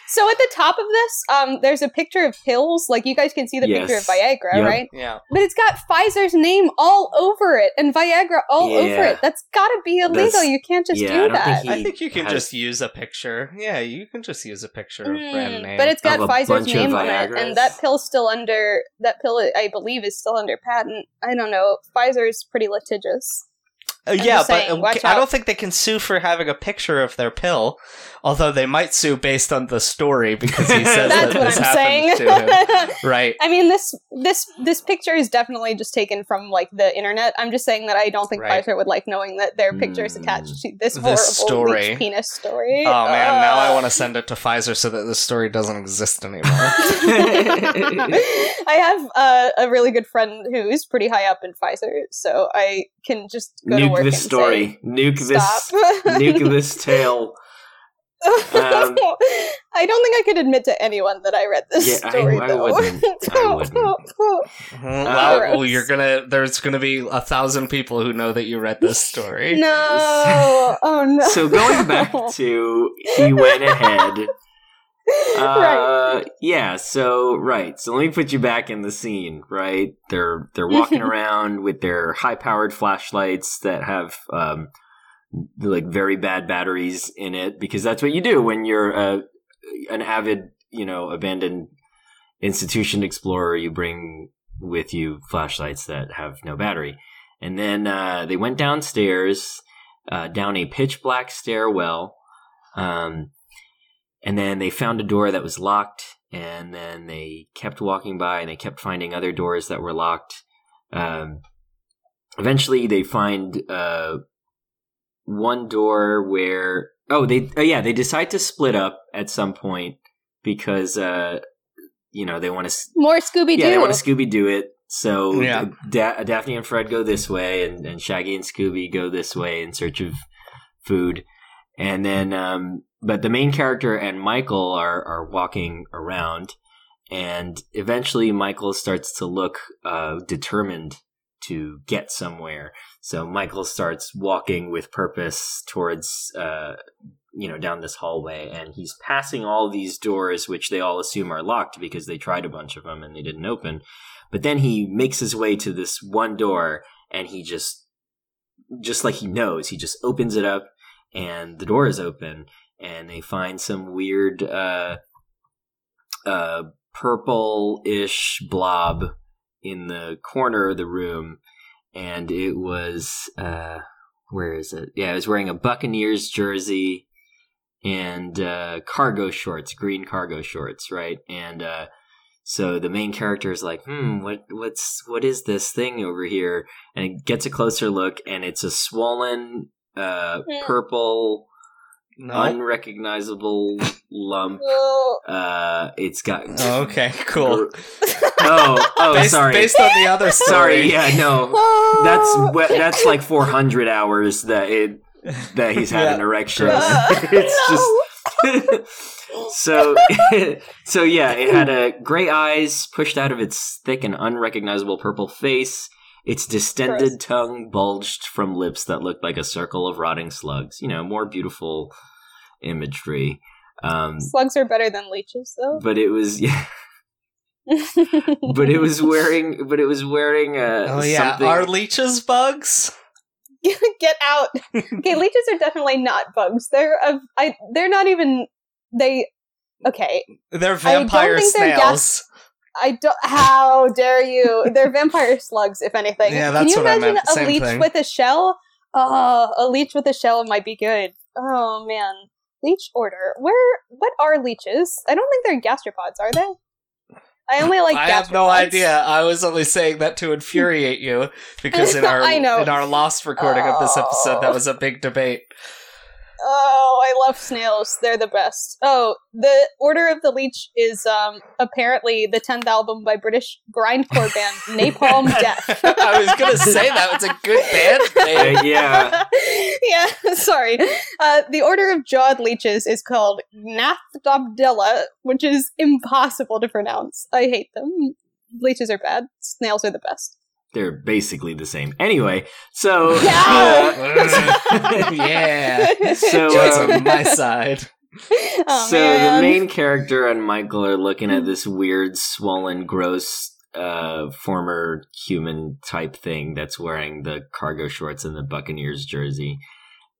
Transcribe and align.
so 0.08 0.30
at 0.30 0.38
the 0.38 0.48
top 0.54 0.76
of 0.78 0.84
this, 0.92 1.22
um, 1.32 1.58
there's 1.62 1.82
a 1.82 1.88
picture 1.88 2.24
of 2.24 2.36
pills. 2.44 2.86
Like 2.88 3.06
you 3.06 3.14
guys 3.14 3.31
can 3.32 3.48
see 3.48 3.60
the 3.60 3.68
Yes. 3.68 3.80
picture 3.80 3.96
of 3.98 4.04
Viagra, 4.04 4.54
Yep. 4.56 4.64
right? 4.66 4.88
Yeah. 4.92 5.18
But 5.30 5.40
it's 5.40 5.54
got 5.54 5.76
Pfizer's 5.88 6.34
name 6.34 6.70
all 6.78 7.10
over 7.18 7.56
it 7.58 7.72
and 7.76 7.94
Viagra 7.94 8.40
all 8.50 8.72
over 8.72 9.02
it. 9.04 9.18
That's 9.22 9.44
gotta 9.52 9.80
be 9.84 9.98
illegal. 9.98 10.24
That's- 10.24 10.46
you 10.46 10.58
can't 10.66 10.86
just 10.86 11.00
yeah, 11.00 11.08
do 11.08 11.14
don't 11.22 11.32
that. 11.32 11.62
think 11.62 11.72
I 11.72 11.82
think 11.82 12.00
you 12.00 12.10
can 12.10 12.24
has- 12.24 12.32
just 12.34 12.52
use 12.52 12.80
a 12.82 12.88
picture. 12.88 13.52
Yeah, 13.56 13.78
you 13.80 14.06
can 14.06 14.22
just 14.22 14.44
use 14.44 14.62
a 14.64 14.68
picture 14.68 15.02
of 15.04 15.08
brand 15.10 15.54
Mm, 15.54 15.62
name. 15.62 15.76
but 15.78 15.88
it's 15.88 16.02
got 16.02 16.18
Pfizer's 16.20 16.66
name 16.66 16.94
on 16.94 17.06
it, 17.08 17.30
and 17.36 17.56
that 17.56 17.78
pill's 17.80 18.04
still 18.04 18.28
under 18.28 18.82
that 19.00 19.20
pill. 19.22 19.38
I 19.56 19.68
believe 19.68 20.04
is 20.04 20.18
still 20.18 20.36
under 20.36 20.56
patent. 20.56 21.06
I 21.22 21.34
don't 21.34 21.50
know. 21.50 21.78
Pfizer 21.96 22.28
is 22.28 22.44
pretty 22.50 22.68
litigious. 22.68 23.46
Uh, 24.06 24.12
yeah, 24.12 24.38
but 24.38 24.46
saying, 24.46 24.70
uh, 24.72 24.76
watch 24.76 25.04
I 25.04 25.12
out. 25.12 25.16
don't 25.16 25.28
think 25.30 25.46
they 25.46 25.54
can 25.54 25.70
sue 25.70 25.98
for 26.00 26.18
having 26.18 26.48
a 26.48 26.54
picture 26.54 27.00
of 27.02 27.14
their 27.16 27.30
pill. 27.30 27.78
Although 28.24 28.52
they 28.52 28.66
might 28.66 28.94
sue 28.94 29.16
based 29.16 29.52
on 29.52 29.66
the 29.66 29.80
story 29.80 30.34
because 30.36 30.68
he 30.70 30.84
says 30.84 31.10
That's 31.10 31.34
that 31.34 31.38
what 31.40 31.44
this 31.44 31.56
I'm 31.58 31.62
happened 31.64 31.76
saying. 31.76 32.16
to 32.18 32.86
him. 32.86 32.90
Right. 33.08 33.34
I 33.40 33.48
mean 33.48 33.68
this 33.68 33.94
this 34.22 34.46
this 34.64 34.80
picture 34.80 35.14
is 35.14 35.28
definitely 35.28 35.74
just 35.74 35.92
taken 35.92 36.22
from 36.24 36.48
like 36.48 36.68
the 36.72 36.96
internet. 36.96 37.34
I'm 37.36 37.50
just 37.50 37.64
saying 37.64 37.86
that 37.88 37.96
I 37.96 38.10
don't 38.10 38.28
think 38.28 38.42
Right. 38.42 38.64
Pfizer 38.64 38.76
would 38.76 38.86
like 38.86 39.06
knowing 39.08 39.38
that 39.38 39.56
their 39.56 39.72
picture 39.72 40.04
is 40.04 40.16
Mm. 40.16 40.22
attached 40.22 40.60
to 40.62 40.72
this, 40.80 40.94
This 40.94 41.02
horrible 41.02 41.16
story. 41.74 41.96
penis 41.96 42.30
story. 42.30 42.84
Oh 42.86 43.06
man, 43.06 43.40
now 43.40 43.54
I 43.56 43.68
Uh. 43.70 43.74
want 43.74 43.86
to 43.86 43.90
send 43.90 44.16
it 44.16 44.26
to 44.28 44.34
Pfizer 44.34 44.76
so 44.76 44.88
that 44.90 45.02
this 45.04 45.18
story 45.18 45.48
doesn't 45.48 45.76
exist 45.76 46.24
anymore. 46.24 46.42
I 47.44 48.74
have 48.80 49.10
uh, 49.14 49.50
a 49.66 49.70
really 49.70 49.90
good 49.90 50.06
friend 50.06 50.46
who's 50.52 50.84
pretty 50.86 51.08
high 51.08 51.26
up 51.26 51.40
in 51.44 51.52
Pfizer, 51.54 52.02
so 52.10 52.48
I 52.54 52.84
can 53.06 53.26
just 53.30 53.62
go 53.68 53.78
to 53.78 53.84
Nuke 53.84 53.90
work 53.90 54.02
this 54.04 54.14
and 54.16 54.24
story. 54.24 54.78
Nuke 54.84 55.18
say, 55.18 55.34
this. 55.34 55.70
Nuke 56.06 56.50
this 56.50 56.82
tale. 56.82 57.34
Um, 58.24 58.32
I 58.54 59.84
don't 59.84 60.02
think 60.04 60.16
I 60.16 60.22
could 60.24 60.38
admit 60.38 60.62
to 60.66 60.80
anyone 60.80 61.22
that 61.24 61.34
I 61.34 61.46
read 61.48 61.64
this 61.72 61.88
Yeah, 61.88 62.06
I- 62.06 62.10
story. 62.10 62.38
I 62.38 62.46
though. 62.46 62.72
wouldn't. 62.72 63.04
I 63.32 63.54
wouldn't. 63.54 63.74
Mhm. 63.74 65.04
well, 65.04 65.40
well, 65.56 65.64
you're 65.66 65.86
gonna. 65.86 66.24
There's 66.28 66.60
gonna 66.60 66.78
be 66.78 66.98
a 67.10 67.20
thousand 67.20 67.66
people 67.68 68.00
who 68.00 68.12
know 68.12 68.32
that 68.32 68.44
you 68.44 68.60
read 68.60 68.80
this 68.80 69.00
story. 69.00 69.56
no, 69.56 70.76
oh 70.82 71.04
no. 71.04 71.26
So 71.28 71.48
going 71.48 71.88
back 71.88 72.12
to 72.34 72.94
he 73.16 73.32
went 73.32 73.64
ahead. 73.64 74.28
right. 75.36 76.20
Uh, 76.20 76.24
yeah. 76.40 76.76
So 76.76 77.36
right. 77.36 77.78
So 77.78 77.94
let 77.94 78.06
me 78.06 78.12
put 78.12 78.32
you 78.32 78.38
back 78.38 78.70
in 78.70 78.82
the 78.82 78.92
scene. 78.92 79.42
Right. 79.50 79.94
They're 80.08 80.50
they're 80.54 80.68
walking 80.68 81.02
around 81.02 81.62
with 81.62 81.80
their 81.80 82.12
high 82.12 82.36
powered 82.36 82.72
flashlights 82.72 83.58
that 83.60 83.84
have 83.84 84.16
um 84.32 84.68
like 85.58 85.86
very 85.86 86.16
bad 86.16 86.46
batteries 86.46 87.10
in 87.16 87.34
it 87.34 87.58
because 87.58 87.82
that's 87.82 88.02
what 88.02 88.12
you 88.12 88.20
do 88.20 88.42
when 88.42 88.64
you're 88.64 88.96
uh, 88.96 89.20
an 89.90 90.02
avid 90.02 90.50
you 90.70 90.84
know 90.84 91.10
abandoned 91.10 91.68
institution 92.40 93.02
explorer. 93.02 93.56
You 93.56 93.70
bring 93.70 94.28
with 94.60 94.94
you 94.94 95.20
flashlights 95.28 95.86
that 95.86 96.12
have 96.12 96.38
no 96.44 96.56
battery. 96.56 96.96
And 97.40 97.58
then 97.58 97.86
uh, 97.86 98.24
they 98.26 98.36
went 98.36 98.56
downstairs, 98.56 99.60
uh, 100.10 100.28
down 100.28 100.56
a 100.56 100.66
pitch 100.66 101.02
black 101.02 101.30
stairwell. 101.30 102.16
Um, 102.76 103.30
and 104.24 104.36
then 104.38 104.58
they 104.58 104.70
found 104.70 105.00
a 105.00 105.04
door 105.04 105.30
that 105.30 105.42
was 105.42 105.58
locked. 105.58 106.04
And 106.34 106.72
then 106.72 107.06
they 107.08 107.48
kept 107.54 107.82
walking 107.82 108.16
by 108.16 108.40
and 108.40 108.48
they 108.48 108.56
kept 108.56 108.80
finding 108.80 109.12
other 109.12 109.32
doors 109.32 109.68
that 109.68 109.82
were 109.82 109.92
locked. 109.92 110.42
Um, 110.90 111.40
eventually, 112.38 112.86
they 112.86 113.02
find 113.02 113.62
uh, 113.68 114.16
one 115.24 115.68
door 115.68 116.26
where. 116.28 116.90
Oh, 117.10 117.26
they. 117.26 117.50
Oh, 117.56 117.60
yeah. 117.60 117.80
They 117.82 117.92
decide 117.92 118.30
to 118.30 118.38
split 118.38 118.74
up 118.74 119.00
at 119.12 119.28
some 119.28 119.52
point 119.52 119.96
because, 120.42 120.96
uh, 120.96 121.40
you 122.12 122.24
know, 122.24 122.40
they 122.40 122.48
want 122.50 122.68
to 122.68 122.76
More 122.96 123.18
Scooby 123.18 123.56
Doo. 123.56 123.62
yeah, 123.64 123.70
they 123.70 123.78
want 123.78 123.92
to 123.92 124.02
Scooby 124.04 124.28
Doo 124.30 124.46
it. 124.48 124.70
So 124.88 125.40
Yeah. 125.40 125.66
da- 125.88 126.22
Daphne 126.22 126.56
and 126.56 126.66
Fred 126.66 126.90
go 126.90 127.02
this 127.02 127.28
way, 127.28 127.66
and, 127.68 127.84
and 127.86 128.00
Shaggy 128.00 128.34
and 128.34 128.44
Scooby 128.44 128.92
go 128.92 129.08
this 129.10 129.34
way 129.36 129.62
in 129.62 129.72
search 129.72 130.00
of 130.00 130.14
food. 130.84 131.24
And 131.78 132.04
then, 132.04 132.32
um, 132.34 132.82
but 133.02 133.22
the 133.22 133.28
main 133.30 133.52
character 133.52 133.96
and 133.96 134.20
Michael 134.20 134.72
are 134.72 135.04
are 135.04 135.24
walking 135.24 135.84
around, 135.92 136.54
and 137.10 137.62
eventually 137.72 138.32
Michael 138.32 138.72
starts 138.72 139.16
to 139.18 139.26
look 139.26 139.58
uh, 139.84 140.20
determined 140.26 140.96
to 141.42 141.80
get 141.86 142.10
somewhere. 142.10 142.72
So 143.00 143.26
Michael 143.26 143.64
starts 143.64 144.14
walking 144.14 144.70
with 144.70 144.92
purpose 144.92 145.62
towards, 145.66 146.30
uh, 146.38 146.74
you 147.34 147.48
know, 147.48 147.58
down 147.58 147.80
this 147.80 147.96
hallway, 147.96 148.48
and 148.48 148.74
he's 148.74 148.96
passing 149.04 149.44
all 149.44 149.68
these 149.68 149.98
doors, 149.98 150.48
which 150.48 150.70
they 150.70 150.80
all 150.80 151.00
assume 151.00 151.32
are 151.32 151.42
locked 151.42 151.80
because 151.80 152.06
they 152.06 152.18
tried 152.18 152.44
a 152.44 152.50
bunch 152.50 152.76
of 152.76 152.84
them 152.84 153.02
and 153.02 153.16
they 153.16 153.22
didn't 153.22 153.46
open. 153.46 153.80
But 154.30 154.42
then 154.42 154.58
he 154.58 154.86
makes 154.86 155.18
his 155.18 155.34
way 155.36 155.56
to 155.56 155.72
this 155.72 156.00
one 156.02 156.36
door, 156.36 156.84
and 157.10 157.26
he 157.26 157.42
just, 157.42 157.86
just 158.80 159.04
like 159.04 159.16
he 159.16 159.26
knows, 159.26 159.68
he 159.68 159.76
just 159.76 159.98
opens 160.02 160.36
it 160.36 160.44
up, 160.44 160.68
and 161.12 161.58
the 161.58 161.66
door 161.66 161.86
is 161.86 162.00
open, 162.00 162.46
and 162.82 163.08
they 163.08 163.20
find 163.20 163.60
some 163.60 163.94
weird, 163.94 164.42
uh, 164.42 164.96
uh, 166.26 166.62
purple-ish 166.92 168.42
blob 168.50 169.04
in 169.62 169.86
the 169.86 170.18
corner 170.22 170.68
of 170.68 170.76
the 170.76 170.86
room, 170.86 171.38
and 171.94 172.30
it 172.30 172.54
was, 172.54 173.30
uh, 173.38 173.78
where 174.30 174.54
is 174.54 174.72
it? 174.72 174.90
Yeah, 174.96 175.12
it 175.12 175.14
was 175.14 175.28
wearing 175.28 175.48
a 175.48 175.54
Buccaneers 175.54 176.28
jersey 176.28 177.06
and 177.84 178.38
uh, 178.40 178.80
cargo 178.86 179.30
shorts, 179.30 179.74
green 179.74 180.04
cargo 180.04 180.42
shorts, 180.42 180.90
right? 180.90 181.18
And 181.28 181.62
uh, 181.62 181.86
so 182.44 182.78
the 182.78 182.88
main 182.88 183.12
character 183.12 183.50
is 183.52 183.62
like, 183.62 183.84
"Hmm, 183.84 184.22
what, 184.22 184.44
what's, 184.50 185.02
what 185.06 185.24
is 185.24 185.42
this 185.44 185.72
thing 185.72 186.04
over 186.04 186.24
here?" 186.24 186.66
And 186.94 187.04
it 187.04 187.24
gets 187.24 187.46
a 187.46 187.50
closer 187.50 187.90
look, 187.90 188.20
and 188.26 188.44
it's 188.44 188.64
a 188.64 188.70
swollen, 188.70 189.70
uh, 189.96 190.42
Hmm. 190.48 190.66
purple, 190.66 191.46
No. 192.18 192.42
unrecognizable 192.42 193.78
lump. 194.10 194.60
Oh. 194.70 195.20
Uh, 195.26 195.90
it's 195.96 196.22
got. 196.22 196.44
Oh, 196.60 196.82
okay. 196.82 197.12
Cool. 197.26 197.68
Oh, 198.40 198.92
oh, 198.98 199.14
based, 199.14 199.30
sorry. 199.30 199.52
Based 199.52 199.78
on 199.78 199.90
the 200.02 200.08
other 200.10 200.30
story. 200.32 200.50
Sorry, 200.50 200.90
yeah, 200.92 201.16
no. 201.16 201.50
Oh. 201.52 202.00
That's 202.04 202.54
we- 202.72 202.76
that's 202.78 203.04
like 203.04 203.22
400 203.22 203.86
hours 203.88 204.42
that 204.42 204.68
it 204.70 205.00
that 205.54 205.76
he's 205.76 205.90
had 205.90 206.04
Yeah. 206.04 206.14
an 206.14 206.20
erection. 206.20 206.66
It's 206.72 207.68
just 207.68 207.84
so 209.50 209.94
so 210.84 211.02
yeah. 211.02 211.32
It 211.32 211.52
had 211.52 211.68
a 211.68 211.92
gray 212.02 212.28
eyes 212.28 212.86
pushed 212.88 213.16
out 213.18 213.32
of 213.32 213.38
its 213.40 213.80
thick 213.84 214.04
and 214.04 214.16
unrecognizable 214.18 214.98
purple 214.98 215.28
face. 215.28 215.88
Its 216.24 216.46
distended 216.46 216.98
Gross. 216.98 217.16
tongue 217.18 217.70
bulged 217.70 218.26
from 218.26 218.54
lips 218.54 218.84
that 218.84 219.02
looked 219.02 219.24
like 219.24 219.36
a 219.36 219.44
circle 219.44 219.88
of 219.88 219.98
rotting 219.98 220.30
slugs. 220.30 220.80
You 220.80 220.88
know, 220.88 221.02
more 221.02 221.26
beautiful 221.26 221.92
imagery. 222.62 223.40
Um, 223.82 224.20
Slugs 224.20 224.56
are 224.56 224.64
better 224.64 224.88
than 224.88 225.10
leeches, 225.10 225.54
though. 225.60 225.80
but 225.82 225.98
it 225.98 226.10
was 226.10 226.40
yeah. 226.40 226.66
But 227.66 228.70
it 228.70 228.80
was 228.80 229.02
wearing. 229.02 229.66
But 229.66 229.80
it 229.80 229.86
was 229.86 230.04
wearing. 230.04 230.56
Uh, 230.56 230.86
Oh 230.90 231.02
yeah. 231.02 231.30
something- 231.30 231.46
Are 231.46 231.64
leeches 231.66 232.20
bugs? 232.20 232.92
Get 234.00 234.16
out. 234.22 234.48
Okay, 234.74 235.14
leeches 235.14 235.42
are 235.52 235.58
definitely 235.58 235.96
not 235.98 236.34
bugs. 236.34 236.68
They're 236.70 236.98
of 237.04 237.20
I. 237.38 237.54
They're 237.72 237.88
not 237.88 238.06
even. 238.08 238.46
They. 238.96 239.26
Okay, 239.86 240.24
They're 240.52 240.74
I 240.74 240.92
don't 240.92 241.08
vampire 241.10 241.38
think 241.40 241.56
they're 241.56 241.76
snails. 241.76 242.24
I 242.80 242.92
don't. 243.00 243.14
How 243.22 243.88
dare 243.88 244.22
you? 244.22 244.64
They're 244.72 244.90
vampire 244.90 245.38
slugs, 245.38 245.82
if 245.82 245.94
anything. 245.94 246.32
Yeah, 246.32 246.52
Can 246.52 246.54
that's 246.54 246.74
you 246.76 246.82
what 246.82 246.86
I 246.90 246.94
imagine 246.96 247.14
meant. 247.14 247.26
a 247.28 247.32
Same 247.32 247.46
leech 247.48 247.62
thing. 247.62 247.78
with 247.80 247.94
a 247.94 248.04
shell? 248.04 248.58
Oh, 248.94 249.52
a 249.56 249.68
leech 249.68 249.94
with 249.94 250.06
a 250.06 250.12
shell 250.12 250.44
might 250.44 250.64
be 250.64 250.76
good. 250.76 251.12
Oh 251.36 251.84
man, 251.86 252.14
leech 252.62 252.90
order. 252.94 253.34
Where? 253.38 253.78
What 253.88 254.12
are 254.20 254.42
leeches? 254.42 255.02
I 255.08 255.14
don't 255.14 255.28
think 255.30 255.62
they're 255.64 255.72
gastropods, 255.72 256.20
are 256.20 256.32
they? 256.32 257.16
I 257.50 257.60
only 257.62 257.80
like. 257.80 257.96
I 257.96 258.08
have 258.10 258.30
no 258.30 258.48
idea. 258.48 259.00
I 259.00 259.22
was 259.22 259.44
only 259.44 259.64
saying 259.64 259.98
that 259.98 260.16
to 260.18 260.32
infuriate 260.32 261.00
you 261.00 261.28
because 261.62 261.94
in 261.96 262.04
our 262.04 262.22
I 262.22 262.38
know. 262.38 262.62
in 262.62 262.68
our 262.68 262.86
lost 262.86 263.26
recording 263.26 263.64
of 263.64 263.80
this 263.80 263.96
episode, 263.96 264.40
that 264.42 264.50
Oh. 264.50 264.54
was 264.54 264.66
a 264.66 264.74
big 264.74 265.00
debate. 265.00 265.42
Oh, 266.44 267.02
I 267.04 267.26
love 267.26 267.36
snails. 267.38 267.98
They're 268.02 268.16
the 268.18 268.26
best. 268.26 268.78
Oh, 268.82 269.14
the 269.32 269.68
Order 269.80 270.08
of 270.08 270.22
the 270.22 270.30
Leech 270.30 270.70
is 270.76 271.06
um 271.06 271.40
apparently 271.58 272.26
the 272.26 272.40
tenth 272.40 272.66
album 272.66 273.04
by 273.04 273.16
British 273.16 273.60
grindcore 273.76 274.32
band 274.34 274.56
Napalm 274.66 275.26
Death. 275.40 275.84
I 275.84 276.18
was 276.20 276.34
gonna 276.38 276.56
say 276.56 276.88
that 276.88 277.12
was 277.12 277.22
a 277.22 277.38
good 277.44 277.64
band 277.72 278.02
name. 278.26 278.56
Uh, 278.56 278.62
yeah. 278.62 279.24
yeah, 279.82 280.34
sorry. 280.34 280.78
Uh, 281.20 281.42
the 281.50 281.62
Order 281.62 281.90
of 281.90 282.04
Jawed 282.04 282.40
Leeches 282.40 282.86
is 282.86 283.02
called 283.02 283.40
Gnathobdella, 283.54 285.04
which 285.22 285.44
is 285.44 285.70
impossible 285.78 286.60
to 286.60 286.68
pronounce. 286.68 287.26
I 287.32 287.42
hate 287.44 287.70
them. 287.74 288.14
Leeches 288.60 288.90
are 288.90 288.98
bad. 288.98 289.26
Snails 289.40 289.84
are 289.84 289.90
the 289.90 289.98
best. 289.98 290.36
They're 290.74 290.92
basically 290.92 291.54
the 291.54 291.66
same. 291.66 291.94
Anyway, 292.00 292.46
so 292.72 293.14
Yeah. 293.22 295.10
yeah. 295.12 296.14
So, 296.14 296.50
Joe's 296.50 296.78
on 296.78 297.04
my 297.04 297.22
side. 297.22 297.88
oh, 298.66 298.86
so 298.90 298.96
man. 298.98 299.42
the 299.42 299.48
main 299.48 299.68
character 299.68 300.26
and 300.26 300.42
Michael 300.42 300.84
are 300.84 300.96
looking 300.96 301.30
at 301.30 301.44
this 301.44 301.66
weird, 301.66 302.16
swollen, 302.16 302.84
gross, 302.84 303.56
uh, 303.74 304.30
former 304.30 305.04
human 305.26 305.78
type 305.84 306.14
thing 306.16 306.54
that's 306.54 306.78
wearing 306.78 307.22
the 307.22 307.40
cargo 307.52 307.88
shorts 307.88 308.24
and 308.24 308.36
the 308.36 308.42
Buccaneers 308.42 309.06
jersey, 309.06 309.58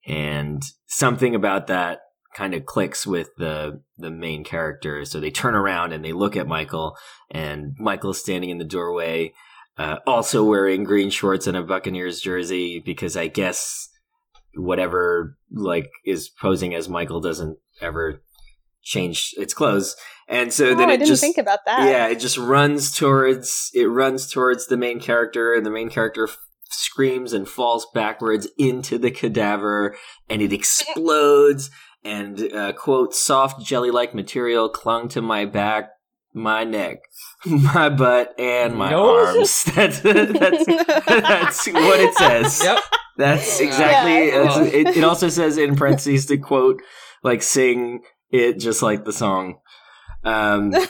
and 0.06 0.62
something 0.86 1.34
about 1.34 1.66
that 1.66 2.00
kind 2.34 2.54
of 2.54 2.64
clicks 2.64 3.06
with 3.06 3.28
the 3.36 3.82
the 3.98 4.10
main 4.10 4.42
character. 4.42 5.04
So 5.04 5.20
they 5.20 5.30
turn 5.30 5.54
around 5.54 5.92
and 5.92 6.02
they 6.02 6.12
look 6.12 6.34
at 6.34 6.46
Michael, 6.46 6.96
and 7.30 7.74
Michael's 7.78 8.20
standing 8.20 8.48
in 8.48 8.58
the 8.58 8.64
doorway. 8.64 9.34
Uh, 9.78 9.96
also 10.06 10.44
wearing 10.44 10.84
green 10.84 11.10
shorts 11.10 11.46
and 11.46 11.56
a 11.56 11.62
Buccaneers 11.62 12.20
jersey 12.20 12.80
because 12.84 13.16
I 13.16 13.28
guess 13.28 13.88
whatever 14.54 15.36
like 15.50 15.90
is 16.04 16.28
posing 16.28 16.74
as 16.74 16.88
Michael 16.88 17.20
doesn't 17.20 17.58
ever 17.80 18.22
change 18.82 19.34
its 19.36 19.54
clothes, 19.54 19.96
and 20.28 20.52
so 20.52 20.70
oh, 20.70 20.74
then 20.74 20.90
I 20.90 20.94
it 20.94 20.96
didn't 20.98 21.08
just 21.08 21.22
think 21.22 21.38
about 21.38 21.64
that. 21.66 21.88
yeah, 21.88 22.08
it 22.08 22.18
just 22.18 22.36
runs 22.36 22.94
towards 22.96 23.70
it 23.74 23.86
runs 23.86 24.30
towards 24.30 24.66
the 24.66 24.76
main 24.76 25.00
character, 25.00 25.54
and 25.54 25.64
the 25.64 25.70
main 25.70 25.88
character 25.88 26.28
f- 26.28 26.38
screams 26.68 27.32
and 27.32 27.48
falls 27.48 27.86
backwards 27.94 28.48
into 28.58 28.98
the 28.98 29.10
cadaver, 29.10 29.96
and 30.28 30.42
it 30.42 30.52
explodes. 30.52 31.70
And 32.04 32.52
uh, 32.52 32.72
quote, 32.72 33.14
soft 33.14 33.64
jelly-like 33.64 34.12
material 34.12 34.68
clung 34.68 35.08
to 35.10 35.22
my 35.22 35.44
back, 35.44 35.90
my 36.34 36.64
neck, 36.64 36.98
my 37.46 37.88
butt, 37.88 38.34
and 38.38 38.74
my 38.76 38.90
Nope. 38.90 39.26
arms. 39.36 39.64
That's 39.74 40.00
that's 40.00 40.64
that's 41.06 41.66
what 41.68 42.00
it 42.00 42.14
says. 42.14 42.62
Yep. 42.64 42.78
That's 43.18 43.60
exactly. 43.60 44.28
Yeah. 44.28 44.42
that's- 44.44 44.72
it, 44.72 44.96
it 44.96 45.04
also 45.04 45.28
says 45.28 45.58
in 45.58 45.76
parentheses 45.76 46.26
to 46.26 46.38
quote, 46.38 46.80
like 47.22 47.42
sing 47.42 48.00
it 48.30 48.58
just 48.58 48.82
like 48.82 49.04
the 49.04 49.12
song. 49.12 49.58
Um. 50.24 50.72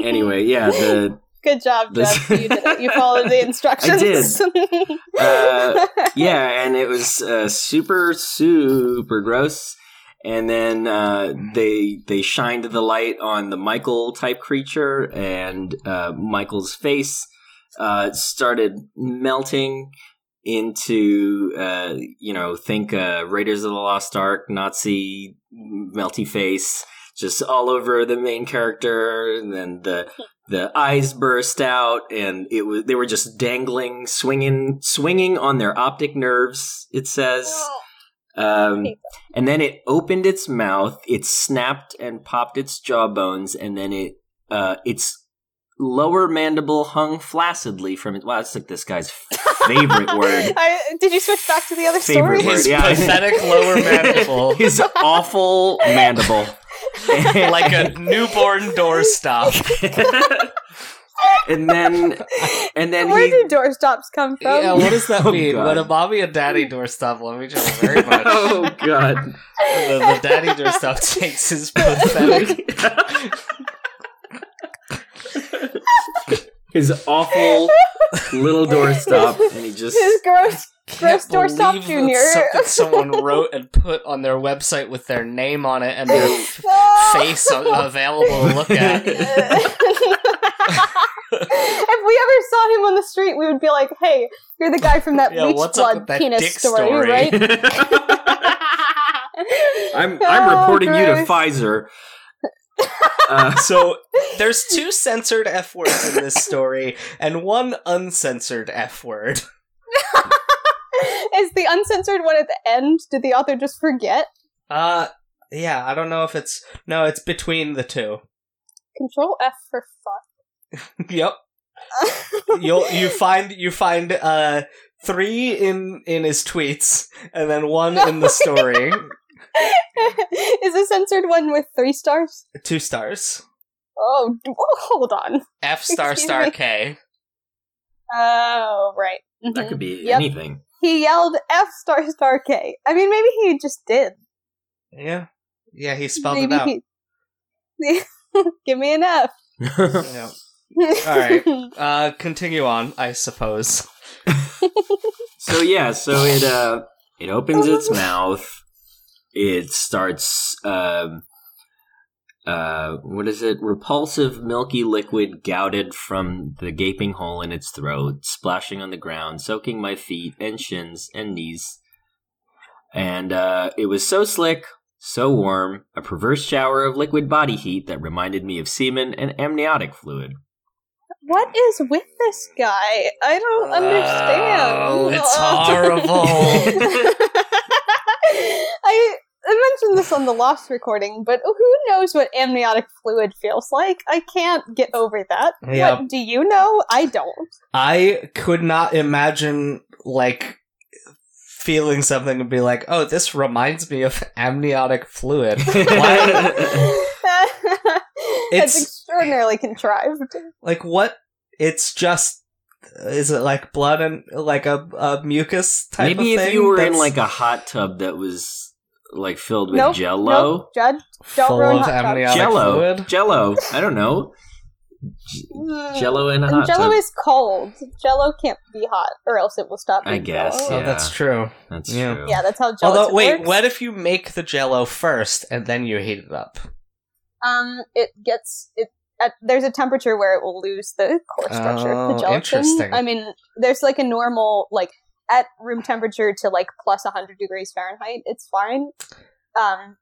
Anyway, 0.00 0.44
yeah. 0.44 0.70
The 0.70 1.18
Good 1.44 1.62
job, 1.62 1.94
This- 1.94 2.12
Jeff. 2.28 2.30
You 2.30 2.48
did. 2.48 2.80
You 2.80 2.90
followed 2.90 3.30
the 3.30 3.40
instructions. 3.44 4.02
I 4.02 4.48
did. 4.48 4.98
Uh, 5.18 5.86
yeah, 6.16 6.64
and 6.64 6.76
it 6.76 6.88
was 6.88 7.22
uh, 7.22 7.48
super 7.48 8.12
super 8.14 9.20
gross. 9.22 9.76
And 10.24 10.50
then 10.50 10.86
uh, 10.86 11.32
they 11.54 12.00
they 12.06 12.20
shined 12.20 12.64
the 12.64 12.82
light 12.82 13.16
on 13.20 13.48
the 13.48 13.56
Michael 13.56 14.12
type 14.12 14.38
creature, 14.38 15.10
and 15.14 15.74
uh, 15.86 16.12
Michael's 16.14 16.74
face 16.74 17.26
uh, 17.78 18.12
started 18.12 18.76
melting 18.94 19.90
into 20.44 21.52
uh, 21.56 21.94
you 22.18 22.34
know 22.34 22.54
think 22.54 22.92
uh, 22.92 23.24
Raiders 23.28 23.64
of 23.64 23.70
the 23.70 23.76
Lost 23.76 24.14
Ark 24.14 24.50
Nazi 24.50 25.38
melty 25.94 26.28
face 26.28 26.84
just 27.16 27.42
all 27.42 27.70
over 27.70 28.04
the 28.04 28.16
main 28.16 28.44
character, 28.44 29.32
and 29.34 29.52
then 29.52 29.82
the 29.82 30.10
the 30.48 30.70
eyes 30.74 31.14
burst 31.14 31.60
out, 31.60 32.02
and 32.10 32.46
it 32.50 32.62
was 32.62 32.84
they 32.84 32.94
were 32.94 33.06
just 33.06 33.38
dangling, 33.38 34.06
swinging, 34.06 34.80
swinging 34.82 35.38
on 35.38 35.58
their 35.58 35.78
optic 35.78 36.14
nerves. 36.14 36.88
It 36.92 37.06
says. 37.06 37.50
Um, 38.36 38.86
and 39.34 39.46
then 39.48 39.60
it 39.60 39.82
opened 39.86 40.24
its 40.24 40.48
mouth, 40.48 41.00
it 41.06 41.24
snapped 41.24 41.96
and 41.98 42.24
popped 42.24 42.56
its 42.56 42.78
jawbones, 42.80 43.54
and 43.54 43.76
then 43.76 43.92
it 43.92 44.14
uh, 44.50 44.76
its 44.84 45.26
lower 45.78 46.28
mandible 46.28 46.84
hung 46.84 47.18
flaccidly 47.18 47.96
from 47.96 48.14
it. 48.14 48.24
Wow, 48.24 48.36
that's 48.36 48.54
like 48.54 48.68
this 48.68 48.84
guy's 48.84 49.10
favorite 49.66 50.14
word. 50.16 50.52
I, 50.56 50.78
did 51.00 51.12
you 51.12 51.20
switch 51.20 51.46
back 51.48 51.66
to 51.68 51.74
the 51.76 51.86
other 51.86 52.00
Favorite 52.00 52.40
story? 52.40 52.46
word. 52.46 52.56
His 52.58 52.66
yeah. 52.68 52.82
pathetic 52.82 53.42
lower 53.42 53.76
mandible, 53.76 54.54
His 54.54 54.82
awful 54.96 55.78
mandible. 55.84 56.46
like 57.08 57.72
a 57.72 57.90
newborn 57.98 58.62
doorstop. 58.70 59.52
And 61.48 61.68
then 61.68 62.16
and 62.76 62.92
then 62.92 63.08
Where 63.08 63.24
he 63.24 63.30
do 63.30 63.56
doorstops 63.56 64.04
come 64.14 64.36
from? 64.36 64.62
Yeah, 64.62 64.72
what 64.74 64.90
does 64.90 65.06
that 65.08 65.24
Oh, 65.26 65.32
mean? 65.32 65.54
God. 65.54 65.66
When 65.66 65.78
a 65.78 65.84
mommy 65.84 66.20
and 66.20 66.32
daddy 66.32 66.68
doorstop 66.68 67.20
love 67.20 67.42
each 67.42 67.54
other 67.54 67.70
very 67.86 68.02
much, 68.06 68.22
oh 68.26 68.70
god 68.84 69.16
the, 69.26 69.98
the 69.98 70.18
daddy 70.22 70.48
doorstop 70.48 71.00
takes 71.18 71.50
his 71.50 71.70
pathetic. 71.70 72.70
his 76.72 76.90
awful 77.06 77.68
little 78.32 78.66
doorstop 78.66 79.38
and 79.54 79.64
he 79.64 79.72
just 79.72 79.96
His 79.98 80.20
gross. 80.22 80.66
Can't 80.90 81.00
Gross 81.00 81.26
doorstop 81.26 81.72
believe 81.72 81.84
junior. 81.84 82.18
that's 82.52 82.72
Something 82.72 82.92
someone 83.10 83.22
wrote 83.24 83.50
and 83.52 83.70
put 83.72 84.04
on 84.04 84.22
their 84.22 84.36
website 84.36 84.88
with 84.88 85.06
their 85.06 85.24
name 85.24 85.64
on 85.66 85.82
it 85.82 85.96
and 85.96 86.08
their 86.10 86.24
f- 86.30 86.64
face 87.12 87.48
available 87.50 88.48
to 88.48 88.54
look 88.54 88.70
at. 88.70 89.06
if 89.06 89.16
we 92.06 92.20
ever 92.22 92.36
saw 92.50 92.74
him 92.74 92.84
on 92.86 92.94
the 92.96 93.02
street, 93.02 93.36
we 93.36 93.46
would 93.46 93.60
be 93.60 93.70
like, 93.70 93.90
"Hey, 94.00 94.28
you're 94.58 94.70
the 94.70 94.78
guy 94.78 95.00
from 95.00 95.16
that 95.18 95.32
Yeah, 95.32 95.44
bleach 95.44 95.72
blood 95.74 96.06
that 96.06 96.18
penis 96.20 96.54
story, 96.56 96.86
story?" 96.88 97.10
right?" 97.10 97.32
I'm 99.94 100.20
I'm 100.22 100.48
Oh, 100.48 100.60
reporting 100.60 100.94
you 100.94 101.06
to 101.06 101.14
gross. 101.14 101.28
Pfizer. 101.28 101.86
Uh, 103.28 103.54
So 103.56 103.96
there's 104.38 104.64
two 104.64 104.90
censored 104.92 105.46
F 105.46 105.74
words 105.74 106.08
in 106.08 106.22
this 106.22 106.34
story 106.34 106.96
and 107.18 107.42
one 107.42 107.76
uncensored 107.86 108.70
F 108.72 109.04
word. 109.04 109.42
Is 111.36 111.50
the 111.52 111.66
uncensored 111.68 112.22
one 112.24 112.36
at 112.36 112.46
the 112.48 112.58
end? 112.70 113.00
Did 113.10 113.22
the 113.22 113.34
author 113.34 113.56
just 113.56 113.78
forget? 113.80 114.26
Uh 114.68 115.08
yeah, 115.52 115.84
I 115.84 115.94
don't 115.94 116.08
know 116.10 116.24
if 116.24 116.34
it's 116.36 116.64
no, 116.86 117.04
it's 117.04 117.20
between 117.20 117.72
the 117.74 117.82
two. 117.84 118.18
Control 118.96 119.36
F 119.42 119.54
for 119.70 119.84
fuck. 120.04 121.10
yep. 121.10 121.34
You'll 122.60 122.88
you 122.90 123.08
find 123.08 123.50
you 123.52 123.70
find 123.70 124.12
uh 124.12 124.62
three 125.04 125.52
in 125.52 126.02
in 126.06 126.24
his 126.24 126.44
tweets 126.44 127.06
and 127.32 127.48
then 127.50 127.66
one 127.68 127.96
in 128.08 128.20
the 128.20 128.28
story. 128.28 128.92
Is 130.62 130.74
the 130.74 130.86
censored 130.88 131.24
one 131.26 131.50
with 131.50 131.66
three 131.76 131.92
stars? 131.92 132.46
Two 132.62 132.78
stars. 132.78 133.42
Oh, 133.98 134.36
hold 134.46 135.12
on. 135.12 135.42
F 135.62 135.82
star 135.82 136.12
Excuse 136.12 136.28
star 136.28 136.44
me. 136.44 136.50
K. 136.52 136.98
Oh, 138.12 138.94
right. 138.96 139.20
that 139.42 139.54
Mhm. 139.66 139.68
could 139.68 139.78
be 139.78 140.02
Yep. 140.04 140.16
anything. 140.16 140.62
He 140.80 141.02
yelled 141.02 141.36
F 141.50 141.68
star 141.80 142.08
star 142.10 142.40
K. 142.40 142.76
I 142.86 142.94
mean, 142.94 143.10
maybe 143.10 143.28
he 143.42 143.58
just 143.58 143.82
did. 143.86 144.14
Yeah. 144.92 145.26
Yeah, 145.72 145.94
he 145.94 146.08
spelled 146.08 146.36
maybe 146.36 146.54
it 146.54 146.60
out. 146.60 146.68
he. 147.78 148.00
Give 148.66 148.78
me 148.78 148.94
an 148.94 149.02
F. 149.02 149.30
Yeah. 149.78 150.30
Alright. 151.04 151.44
Uh 151.76 152.12
continue 152.18 152.64
on, 152.64 152.92
I 152.96 153.10
suppose. 153.12 153.88
so 155.38 155.60
yeah, 155.62 155.90
so 155.90 156.24
it 156.24 156.44
uh 156.44 156.82
it 157.18 157.28
opens 157.28 157.66
its 157.66 157.90
mouth. 157.90 158.48
It 159.32 159.70
starts 159.70 160.56
um 160.64 161.22
uh 162.46 162.96
what 163.02 163.28
is 163.28 163.42
it? 163.42 163.58
Repulsive 163.60 164.42
milky 164.42 164.82
liquid 164.84 165.42
gouted 165.44 165.94
from 165.94 166.54
the 166.58 166.72
gaping 166.72 167.12
hole 167.12 167.42
in 167.42 167.52
its 167.52 167.70
throat, 167.70 168.24
splashing 168.24 168.80
on 168.80 168.90
the 168.90 168.96
ground, 168.96 169.40
soaking 169.40 169.80
my 169.80 169.94
feet 169.94 170.34
and 170.40 170.60
shins 170.60 171.08
and 171.14 171.34
knees. 171.34 171.78
And 172.94 173.32
uh 173.32 173.70
it 173.76 173.86
was 173.86 174.06
so 174.06 174.24
slick, 174.24 174.66
so 174.98 175.30
warm, 175.32 175.84
a 175.94 176.02
perverse 176.02 176.44
shower 176.44 176.84
of 176.84 176.96
liquid 176.96 177.28
body 177.28 177.56
heat 177.56 177.86
that 177.86 178.00
reminded 178.00 178.44
me 178.44 178.58
of 178.58 178.68
semen 178.68 179.14
and 179.14 179.38
amniotic 179.38 179.94
fluid. 179.94 180.32
what 181.22 181.54
is 181.54 181.82
with 181.90 182.04
this 182.18 182.48
guy? 182.56 183.10
I 183.22 183.38
don't 183.38 183.70
understand. 183.70 184.76
Oh, 184.76 185.08
it's 185.08 185.36
horrible. 185.38 186.24
I 189.82 189.86
I 189.86 189.88
mentioned 189.88 189.98
this 189.98 190.12
on 190.12 190.26
the 190.26 190.32
Lost 190.32 190.70
recording, 190.70 191.24
but 191.24 191.40
who 191.44 191.54
knows 191.88 192.14
what 192.14 192.28
amniotic 192.36 192.86
fluid 193.02 193.32
feels 193.40 193.68
like? 193.72 194.02
I 194.08 194.20
can't 194.32 194.62
get 194.74 194.90
over 194.94 195.24
that. 195.28 195.54
Yeah. 195.66 196.00
What 196.00 196.08
do 196.08 196.16
you 196.16 196.44
know? 196.44 196.82
I 196.90 197.06
don't. 197.06 197.48
I 197.74 198.30
could 198.34 198.62
not 198.62 198.94
imagine 198.94 199.80
like 200.04 200.58
feeling 201.58 202.02
something 202.02 202.40
and 202.40 202.50
be 202.50 202.60
like, 202.60 202.84
"Oh, 202.88 203.04
this 203.04 203.34
reminds 203.34 203.90
me 203.90 204.02
of 204.02 204.22
amniotic 204.36 205.06
fluid." 205.06 205.60
It's 208.52 208.52
It's- 208.52 208.82
extraordinarily 208.82 209.56
contrived. 209.58 210.22
like 210.62 210.84
what? 210.84 211.16
It's 211.58 211.94
just 211.94 212.42
is 212.96 213.30
it 213.30 213.40
like 213.40 213.72
blood 213.72 214.00
and 214.00 214.24
like 214.32 214.66
a, 214.66 214.88
a 214.96 215.22
mucus 215.22 215.86
type 215.88 216.12
of 216.12 216.16
thing? 216.18 216.36
Maybe 216.36 216.42
if 216.42 216.52
you 216.54 216.64
were 216.64 216.80
in 216.80 216.94
like 216.94 217.18
a 217.18 217.26
hot 217.26 217.66
tub 217.66 217.98
that 218.00 218.16
was 218.16 218.69
like 219.12 219.38
filled 219.38 219.70
with 219.70 219.78
Nope, 219.78 219.94
jello. 219.96 220.30
Nope, 220.58 220.70
Judd. 220.74 220.96
don't 221.36 221.48
full 221.48 221.58
ruin 221.58 221.76
of 221.78 221.84
hot 221.86 222.02
tub. 222.02 222.34
Jello. 222.36 222.72
fluid. 222.74 223.08
Jello. 223.08 223.56
I 223.72 223.80
don't 223.80 223.94
know. 223.94 224.32
Mm. 225.54 225.98
Jello 225.98 226.28
in 226.28 226.42
a 226.42 226.46
And 226.46 226.56
hot 226.56 226.66
Jello 226.66 226.84
tub. 226.90 226.92
is 226.92 227.10
cold. 227.24 227.72
Jello 228.02 228.32
can't 228.42 228.58
be 228.72 228.86
hot, 228.90 229.10
or 229.26 229.38
else 229.38 229.56
it 229.58 229.68
will 229.70 229.78
stop. 229.78 230.02
I 230.06 230.18
guess, 230.18 230.68
Jell-O. 230.68 230.80
Oh, 230.80 230.84
that's 230.84 231.10
true. 231.10 231.50
That's 231.70 231.90
Yeah. 231.92 232.14
true. 232.14 232.26
Yeah, 232.28 232.42
that's 232.42 232.58
how 232.58 232.74
Jello. 232.76 232.96
Although, 232.98 233.14
wait, 233.14 233.38
works. 233.38 233.48
what 233.48 233.64
if 233.64 233.80
you 233.80 233.92
make 233.92 234.32
the 234.32 234.42
Jello 234.42 234.84
first 234.84 235.44
and 235.50 235.66
then 235.66 235.86
you 235.86 235.98
heat 235.98 236.18
it 236.18 236.32
up? 236.32 236.58
Um, 237.46 237.80
it 237.94 238.10
gets 238.24 238.70
it. 238.76 238.88
At, 239.22 239.32
there's 239.42 239.64
a 239.64 239.70
temperature 239.70 240.16
where 240.16 240.34
it 240.34 240.42
will 240.42 240.60
lose 240.62 240.94
the 240.96 241.20
core 241.28 241.48
structure 241.52 241.92
of 241.92 241.98
Oh, 241.98 242.08
the 242.14 242.18
gelatin. 242.20 242.34
interesting. 242.36 242.94
I 242.94 243.02
mean, 243.02 243.32
there's 243.56 243.82
like 243.82 243.98
a 243.98 244.04
normal 244.04 244.66
like 244.70 244.90
at 245.30 245.46
room 245.60 245.82
temperature 245.82 246.34
to 246.38 246.48
like 246.48 246.68
plus 246.82 247.04
100 247.04 247.38
degrees 247.38 247.72
Fahrenheit. 247.72 248.22
It's 248.24 248.48
fine. 248.48 248.90
Um, 249.60 249.96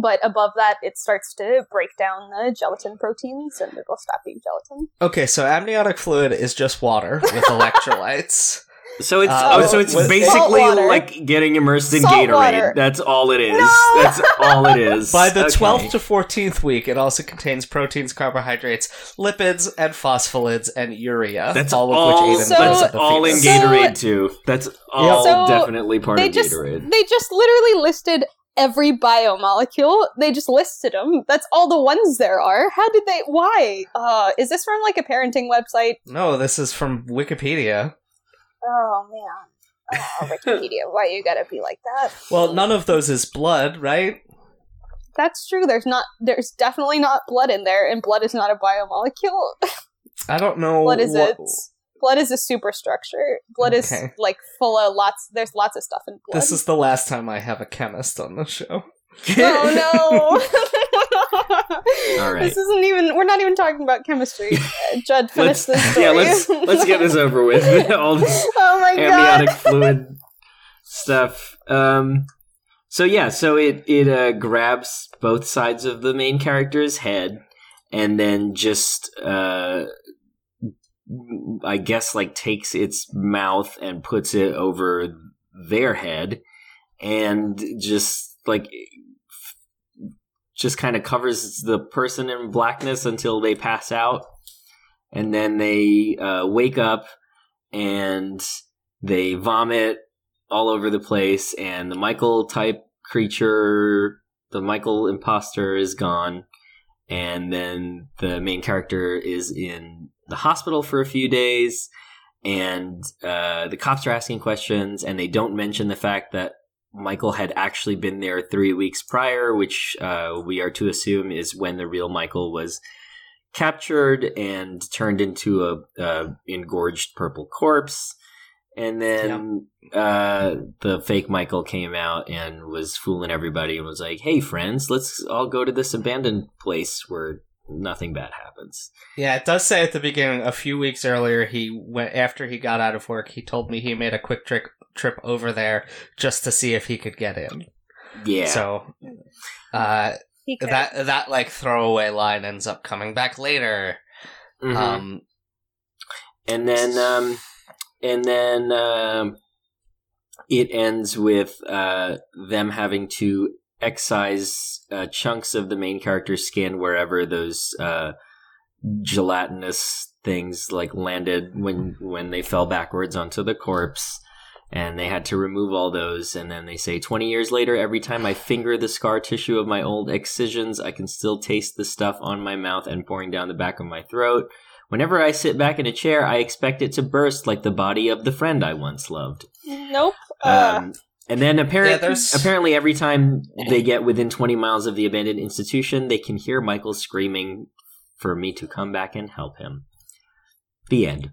But 0.00 0.20
above 0.22 0.52
that, 0.56 0.76
it 0.82 0.96
starts 0.96 1.34
to 1.34 1.64
break 1.70 1.90
down 1.98 2.30
the 2.30 2.54
gelatin 2.58 2.96
proteins, 2.96 3.60
and 3.60 3.72
it'll 3.72 3.96
stop 3.96 4.20
being 4.24 4.40
gelatin. 4.42 4.88
Okay, 5.02 5.26
so 5.26 5.44
amniotic 5.44 5.98
fluid 5.98 6.32
is 6.32 6.54
just 6.54 6.80
water 6.80 7.20
with 7.22 7.44
electrolytes. 7.44 8.62
So 9.00 9.20
it's 9.22 9.32
Uh, 9.32 9.50
oh, 9.54 9.66
so 9.66 9.78
it's 9.78 9.94
basically 9.94 10.60
like 10.60 11.24
getting 11.26 11.56
immersed 11.56 11.92
in 11.94 12.02
Salt 12.02 12.14
Gatorade. 12.14 12.32
water. 12.32 12.72
That's 12.76 13.00
all 13.00 13.30
it 13.30 13.40
is. 13.40 13.52
No! 13.58 13.68
That's 14.02 14.20
all 14.40 14.66
it 14.66 14.78
is. 14.80 15.12
By 15.12 15.30
the 15.30 15.46
Okay. 15.46 15.56
12th 15.56 15.90
to 15.92 15.98
14th 15.98 16.62
week, 16.62 16.88
it 16.88 16.96
also 16.98 17.22
contains 17.22 17.66
proteins, 17.66 18.12
carbohydrates, 18.12 19.14
lipids, 19.18 19.72
and 19.78 19.92
phospholipids, 19.92 20.68
and 20.76 20.94
urea. 20.94 21.52
That's 21.54 21.72
all 21.72 21.92
all. 21.92 22.10
of 22.10 22.14
which 22.28 22.34
aid 22.34 22.40
in 22.40 22.44
So- 22.46 22.54
the 22.54 22.60
growth 22.60 22.72
that's 22.80 22.82
of 22.86 22.92
the 22.92 22.98
all 22.98 23.24
in 23.24 23.36
fetus. 23.36 23.44
So- 23.44 23.50
Gatorade 23.68 23.98
too. 23.98 24.30
That's 24.46 24.68
all 24.92 25.24
So 25.24 25.46
definitely 25.46 25.98
part 26.00 26.18
they 26.18 26.28
of 26.28 26.32
just 26.34 26.52
Gatorade. 26.52 26.90
they 26.90 27.02
just 27.04 27.32
literally 27.32 27.74
listed 27.82 28.24
every 28.56 28.92
biomolecule. 28.92 30.06
They 30.18 30.32
just 30.32 30.48
listed 30.48 30.92
them. 30.92 31.22
That's 31.28 31.46
all 31.52 31.68
the 31.68 31.80
ones 31.80 32.18
there 32.18 32.40
are. 32.40 32.68
How 32.70 32.88
did 32.90 33.04
they? 33.06 33.22
Why? 33.26 33.84
Uh, 33.94 34.32
is 34.38 34.48
this 34.48 34.64
from 34.64 34.82
like 34.82 34.98
a 34.98 35.02
parenting 35.02 35.48
website? 35.48 35.94
No, 36.06 36.36
this 36.36 36.58
is 36.58 36.72
from 36.72 37.06
Wikipedia. 37.06 37.94
Oh 38.64 39.06
man. 39.10 40.00
Oh, 40.22 40.26
Wikipedia. 40.26 40.90
Why 40.90 41.06
you 41.06 41.22
gotta 41.24 41.44
be 41.50 41.60
like 41.60 41.80
that? 41.96 42.12
Well, 42.30 42.52
none 42.52 42.70
of 42.70 42.86
those 42.86 43.10
is 43.10 43.24
blood, 43.24 43.76
right? 43.78 44.20
That's 45.16 45.46
true. 45.48 45.66
There's 45.66 45.86
not. 45.86 46.04
There's 46.20 46.50
definitely 46.52 46.98
not 47.00 47.22
blood 47.26 47.50
in 47.50 47.64
there, 47.64 47.90
and 47.90 48.00
blood 48.00 48.22
is 48.22 48.32
not 48.34 48.50
a 48.50 48.54
biomolecule. 48.54 49.70
I 50.28 50.38
don't 50.38 50.58
know. 50.58 50.82
blood 50.84 51.00
is 51.00 51.12
what- 51.14 51.30
it. 51.30 51.36
Blood 52.00 52.16
is 52.16 52.30
a 52.30 52.38
superstructure. 52.38 53.40
Blood 53.54 53.74
is 53.74 53.92
like 54.16 54.38
full 54.58 54.78
of 54.78 54.94
lots. 54.94 55.28
There's 55.34 55.54
lots 55.54 55.76
of 55.76 55.82
stuff 55.82 56.02
in 56.08 56.18
blood. 56.26 56.40
This 56.40 56.50
is 56.50 56.64
the 56.64 56.74
last 56.76 57.08
time 57.08 57.28
I 57.28 57.40
have 57.40 57.60
a 57.60 57.66
chemist 57.66 58.18
on 58.18 58.36
the 58.36 58.46
show. 58.46 58.84
oh 59.36 59.70
no! 59.76 60.40
All 61.70 62.32
right. 62.32 62.42
This 62.42 62.56
isn't 62.56 62.84
even. 62.84 63.14
We're 63.14 63.24
not 63.24 63.40
even 63.40 63.54
talking 63.54 63.82
about 63.82 64.04
chemistry. 64.04 64.58
Judd, 65.06 65.30
finish 65.30 65.64
this 65.64 65.82
story. 65.92 66.06
yeah, 66.06 66.12
let's 66.12 66.48
let's 66.48 66.84
get 66.84 67.00
this 67.00 67.14
over 67.14 67.44
with. 67.44 67.64
all 67.90 68.16
this 68.16 68.46
oh 68.56 68.80
my 68.80 68.90
amniotic 68.92 69.48
god! 69.48 69.56
fluid 69.56 70.18
stuff. 70.82 71.56
Um, 71.68 72.26
so 72.88 73.04
yeah, 73.04 73.28
so 73.28 73.56
it 73.56 73.84
it 73.86 74.08
uh, 74.08 74.32
grabs 74.32 75.08
both 75.20 75.46
sides 75.46 75.84
of 75.84 76.02
the 76.02 76.14
main 76.14 76.38
character's 76.38 76.98
head, 76.98 77.44
and 77.92 78.18
then 78.18 78.54
just 78.54 79.10
uh, 79.22 79.84
I 81.64 81.76
guess 81.76 82.14
like 82.14 82.34
takes 82.34 82.74
its 82.74 83.12
mouth 83.14 83.78
and 83.80 84.02
puts 84.02 84.34
it 84.34 84.54
over 84.54 85.14
their 85.68 85.94
head, 85.94 86.40
and 87.00 87.62
just 87.78 88.36
like 88.46 88.68
just 90.60 90.76
kind 90.76 90.94
of 90.94 91.02
covers 91.02 91.62
the 91.62 91.78
person 91.78 92.28
in 92.28 92.50
blackness 92.50 93.06
until 93.06 93.40
they 93.40 93.54
pass 93.54 93.90
out, 93.90 94.26
and 95.10 95.32
then 95.32 95.56
they 95.56 96.16
uh, 96.16 96.46
wake 96.46 96.76
up 96.76 97.06
and 97.72 98.46
they 99.02 99.34
vomit 99.34 99.96
all 100.50 100.68
over 100.68 100.90
the 100.90 101.00
place, 101.00 101.54
and 101.54 101.90
the 101.90 101.96
Michael 101.96 102.46
type 102.46 102.84
creature, 103.04 104.20
the 104.50 104.60
Michael 104.60 105.06
imposter, 105.06 105.76
is 105.76 105.94
gone, 105.94 106.44
and 107.08 107.50
then 107.50 108.08
the 108.18 108.40
main 108.40 108.60
character 108.60 109.16
is 109.16 109.50
in 109.50 110.10
the 110.28 110.36
hospital 110.36 110.82
for 110.82 111.00
a 111.00 111.06
few 111.06 111.28
days, 111.28 111.88
and 112.44 113.02
uh, 113.22 113.66
the 113.68 113.78
cops 113.78 114.06
are 114.06 114.10
asking 114.10 114.40
questions, 114.40 115.04
and 115.04 115.18
they 115.18 115.28
don't 115.28 115.56
mention 115.56 115.88
the 115.88 115.96
fact 115.96 116.32
that 116.32 116.52
Michael 116.92 117.32
had 117.32 117.52
actually 117.56 117.96
been 117.96 118.20
there 118.20 118.42
three 118.42 118.72
weeks 118.72 119.02
prior, 119.02 119.54
which 119.54 119.96
uh, 120.00 120.40
we 120.44 120.60
are 120.60 120.70
to 120.70 120.88
assume 120.88 121.30
is 121.30 121.54
when 121.54 121.76
the 121.76 121.86
real 121.86 122.08
Michael 122.08 122.52
was 122.52 122.80
captured 123.52 124.24
and 124.36 124.82
turned 124.92 125.20
into 125.20 125.64
a, 125.64 126.02
a 126.02 126.36
engorged 126.46 127.14
purple 127.14 127.46
corpse. 127.46 128.14
And 128.76 129.02
then 129.02 129.66
uh, 129.92 130.56
the 130.80 131.00
fake 131.00 131.28
Michael 131.28 131.62
came 131.62 131.94
out 131.94 132.30
and 132.30 132.66
was 132.66 132.96
fooling 132.96 133.30
everybody 133.30 133.76
and 133.76 133.86
was 133.86 134.00
like, 134.00 134.20
"Hey, 134.20 134.40
friends, 134.40 134.88
let's 134.88 135.24
all 135.24 135.48
go 135.48 135.64
to 135.64 135.72
this 135.72 135.92
abandoned 135.92 136.48
place 136.60 137.04
where 137.08 137.42
nothing 137.70 138.12
bad 138.12 138.30
happens." 138.32 138.90
Yeah, 139.16 139.36
it 139.36 139.44
does 139.44 139.64
say 139.64 139.82
at 139.82 139.92
the 139.92 140.00
beginning. 140.00 140.42
A 140.42 140.52
few 140.52 140.78
weeks 140.78 141.04
earlier, 141.04 141.46
he 141.46 141.70
went 141.70 142.14
after 142.14 142.46
he 142.46 142.58
got 142.58 142.80
out 142.80 142.94
of 142.94 143.08
work. 143.08 143.28
He 143.30 143.42
told 143.42 143.70
me 143.70 143.80
he 143.80 143.94
made 143.94 144.14
a 144.14 144.18
quick 144.18 144.44
trick 144.44 144.64
trip 144.94 145.18
over 145.22 145.52
there 145.52 145.86
just 146.16 146.44
to 146.44 146.52
see 146.52 146.74
if 146.74 146.86
he 146.86 146.98
could 146.98 147.16
get 147.16 147.38
in. 147.38 147.66
Yeah. 148.24 148.46
So, 148.46 148.94
uh, 149.72 150.14
that 150.60 151.06
that 151.06 151.30
like 151.30 151.48
throwaway 151.48 152.10
line 152.10 152.44
ends 152.44 152.66
up 152.66 152.82
coming 152.82 153.14
back 153.14 153.38
later. 153.38 153.98
Mhm. 154.62 154.76
Um, 154.76 155.20
and 156.46 156.68
then 156.68 156.98
um 156.98 157.38
and 158.02 158.24
then 158.24 158.72
um 158.72 159.36
it 160.48 160.68
ends 160.72 161.16
with 161.16 161.56
uh 161.66 162.16
them 162.48 162.70
having 162.70 163.08
to 163.08 163.54
excise 163.80 164.80
uh, 164.90 165.06
chunks 165.06 165.54
of 165.54 165.68
the 165.68 165.76
main 165.76 166.00
character's 166.00 166.46
skin 166.46 166.78
wherever 166.78 167.24
those 167.24 167.74
uh 167.78 168.12
gelatinous 169.02 170.14
things 170.24 170.72
like 170.72 170.94
landed 170.94 171.58
when 171.58 171.96
when 172.00 172.30
they 172.30 172.42
fell 172.42 172.66
backwards 172.66 173.16
onto 173.16 173.42
the 173.42 173.54
corpse 173.54 174.20
and 174.72 174.98
they 174.98 175.08
had 175.08 175.24
to 175.24 175.36
remove 175.36 175.72
all 175.72 175.90
those 175.90 176.36
and 176.36 176.50
then 176.50 176.66
they 176.66 176.76
say 176.76 176.98
20 176.98 177.28
years 177.28 177.50
later 177.50 177.76
every 177.76 178.00
time 178.00 178.24
i 178.24 178.34
finger 178.34 178.76
the 178.76 178.88
scar 178.88 179.20
tissue 179.20 179.58
of 179.58 179.66
my 179.66 179.82
old 179.82 180.10
excisions 180.10 180.80
i 180.80 180.90
can 180.90 181.06
still 181.06 181.38
taste 181.38 181.76
the 181.76 181.84
stuff 181.84 182.16
on 182.20 182.40
my 182.40 182.56
mouth 182.56 182.86
and 182.86 183.06
pouring 183.06 183.30
down 183.30 183.48
the 183.48 183.54
back 183.54 183.80
of 183.80 183.86
my 183.86 184.02
throat 184.02 184.50
Whenever 184.90 185.22
I 185.22 185.30
sit 185.30 185.56
back 185.56 185.78
in 185.78 185.86
a 185.86 185.92
chair, 185.92 186.26
I 186.26 186.38
expect 186.38 186.82
it 186.82 186.92
to 186.94 187.02
burst 187.02 187.46
like 187.46 187.62
the 187.62 187.70
body 187.70 188.08
of 188.08 188.24
the 188.24 188.32
friend 188.32 188.64
I 188.64 188.74
once 188.74 189.08
loved. 189.08 189.46
nope. 189.64 190.14
Uh, 190.42 190.74
Um, 190.78 190.92
and 191.30 191.40
then 191.40 191.58
apparent, 191.58 192.02
Yeah, 192.02 192.14
apparently, 192.34 192.74
every 192.74 192.92
time 192.94 193.42
they 193.68 193.82
get 193.90 194.04
within 194.04 194.28
20 194.28 194.56
miles 194.56 194.86
of 194.86 194.96
the 194.96 195.06
abandoned 195.06 195.38
institution, 195.38 196.08
they 196.08 196.18
can 196.18 196.36
hear 196.36 196.60
Michael 196.60 196.92
screaming 196.92 197.66
for 198.18 198.36
me 198.36 198.52
to 198.52 198.66
come 198.66 198.92
back 198.92 199.16
and 199.16 199.30
help 199.30 199.58
him. 199.58 199.86
The 200.90 201.06
end. 201.06 201.30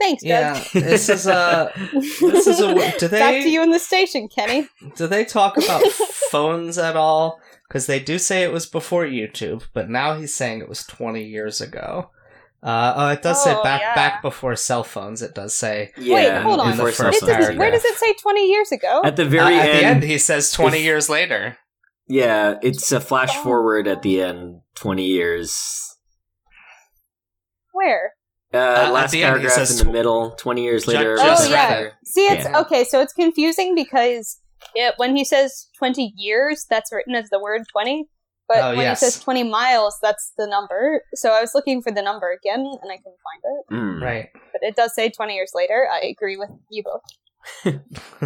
thanks, 0.00 0.22
Doug. 0.22 0.30
yeah, 0.30 0.64
this 0.72 1.08
is 1.08 1.26
a 1.26 1.72
this 2.20 2.46
is 2.46 2.60
a. 2.60 2.74
Do 2.98 3.08
they 3.08 3.18
Back 3.18 3.42
to 3.42 3.50
you 3.50 3.62
in 3.62 3.70
the 3.70 3.78
station, 3.78 4.28
Kenny. 4.28 4.68
do 4.96 5.06
they 5.06 5.24
talk 5.24 5.56
about 5.58 5.82
phones 6.30 6.78
at 6.78 6.96
all? 6.96 7.40
Because 7.68 7.86
they 7.86 7.98
do 7.98 8.16
say 8.18 8.44
it 8.44 8.52
was 8.52 8.64
before 8.66 9.04
YouTube, 9.04 9.64
but 9.74 9.90
now 9.90 10.16
he's 10.16 10.32
saying 10.32 10.60
it 10.60 10.68
was 10.68 10.84
twenty 10.84 11.24
years 11.24 11.60
ago. 11.60 12.10
Uh, 12.62 12.92
oh, 12.96 13.08
it 13.10 13.22
does 13.22 13.42
say 13.44 13.54
Oh, 13.54 13.62
back 13.62 13.80
yeah. 13.80 13.94
back 13.94 14.22
before 14.22 14.56
cell 14.56 14.82
phones. 14.82 15.22
It 15.22 15.34
does 15.34 15.54
say 15.54 15.92
Wait, 15.98 16.32
hold 16.42 16.58
on. 16.60 16.72
before 16.72 16.88
It 16.88 16.94
cell 16.94 17.10
doesn't- 17.12 17.28
phones. 17.28 17.58
where 17.58 17.70
does 17.70 17.84
it 17.84 17.94
say 17.96 18.12
20 18.14 18.50
years 18.50 18.72
ago? 18.72 19.02
At 19.04 19.16
the 19.16 19.24
uh, 19.26 19.28
very 19.28 19.54
at 19.58 19.68
end, 19.68 19.78
the 19.78 19.84
end. 19.84 20.02
He 20.04 20.18
says 20.18 20.50
twenty 20.52 20.78
if- 20.78 20.84
years 20.84 21.08
later. 21.08 21.58
yeah, 22.08 22.54
it's 22.62 22.90
a 22.92 23.00
flash 23.00 23.30
Oh. 23.36 23.42
forward 23.42 23.86
at 23.86 24.02
the 24.02 24.20
end, 24.22 24.60
20 24.74 25.04
years. 25.04 25.96
Where? 27.72 28.14
Uh, 28.54 28.56
at 28.86 28.92
last 28.92 29.10
the 29.10 29.22
end, 29.22 29.32
paragraph 29.34 29.52
says 29.52 29.80
in 29.80 29.86
the 29.86 29.92
middle, 29.92 30.30
20 30.36 30.62
years 30.62 30.86
later. 30.86 31.16
just 31.16 31.48
oh, 31.48 31.52
yeah. 31.52 31.62
right 31.62 31.68
there. 31.80 31.92
See, 32.04 32.26
it's 32.26 32.44
Yeah. 32.44 32.60
okay. 32.60 32.84
So 32.84 33.00
it's 33.00 33.12
confusing 33.12 33.74
because 33.74 34.40
it, 34.74 34.94
when 34.96 35.14
he 35.16 35.24
says 35.24 35.66
20 35.78 36.12
years, 36.16 36.64
that's 36.70 36.90
written 36.92 37.14
as 37.14 37.28
the 37.28 37.38
word 37.40 37.62
20. 37.70 38.08
But 38.48 38.58
Oh, 38.58 38.68
when 38.70 38.80
yes. 38.80 39.00
he 39.00 39.06
says 39.06 39.20
20 39.22 39.42
miles, 39.44 39.96
that's 40.02 40.32
the 40.38 40.46
number. 40.46 41.02
So 41.14 41.30
I 41.30 41.40
was 41.40 41.52
looking 41.54 41.82
for 41.82 41.90
the 41.90 42.02
number 42.02 42.30
again, 42.30 42.60
and 42.60 42.90
I 42.92 42.96
couldn't 42.96 43.18
find 43.26 43.42
it. 43.44 43.74
Mm. 43.74 44.02
Right. 44.04 44.28
But 44.52 44.62
it 44.62 44.76
does 44.76 44.94
say 44.94 45.08
20 45.10 45.34
years 45.34 45.50
later. 45.54 45.88
I 45.92 46.06
agree 46.06 46.36
with 46.36 46.50
you 46.70 46.82
both. 46.84 47.02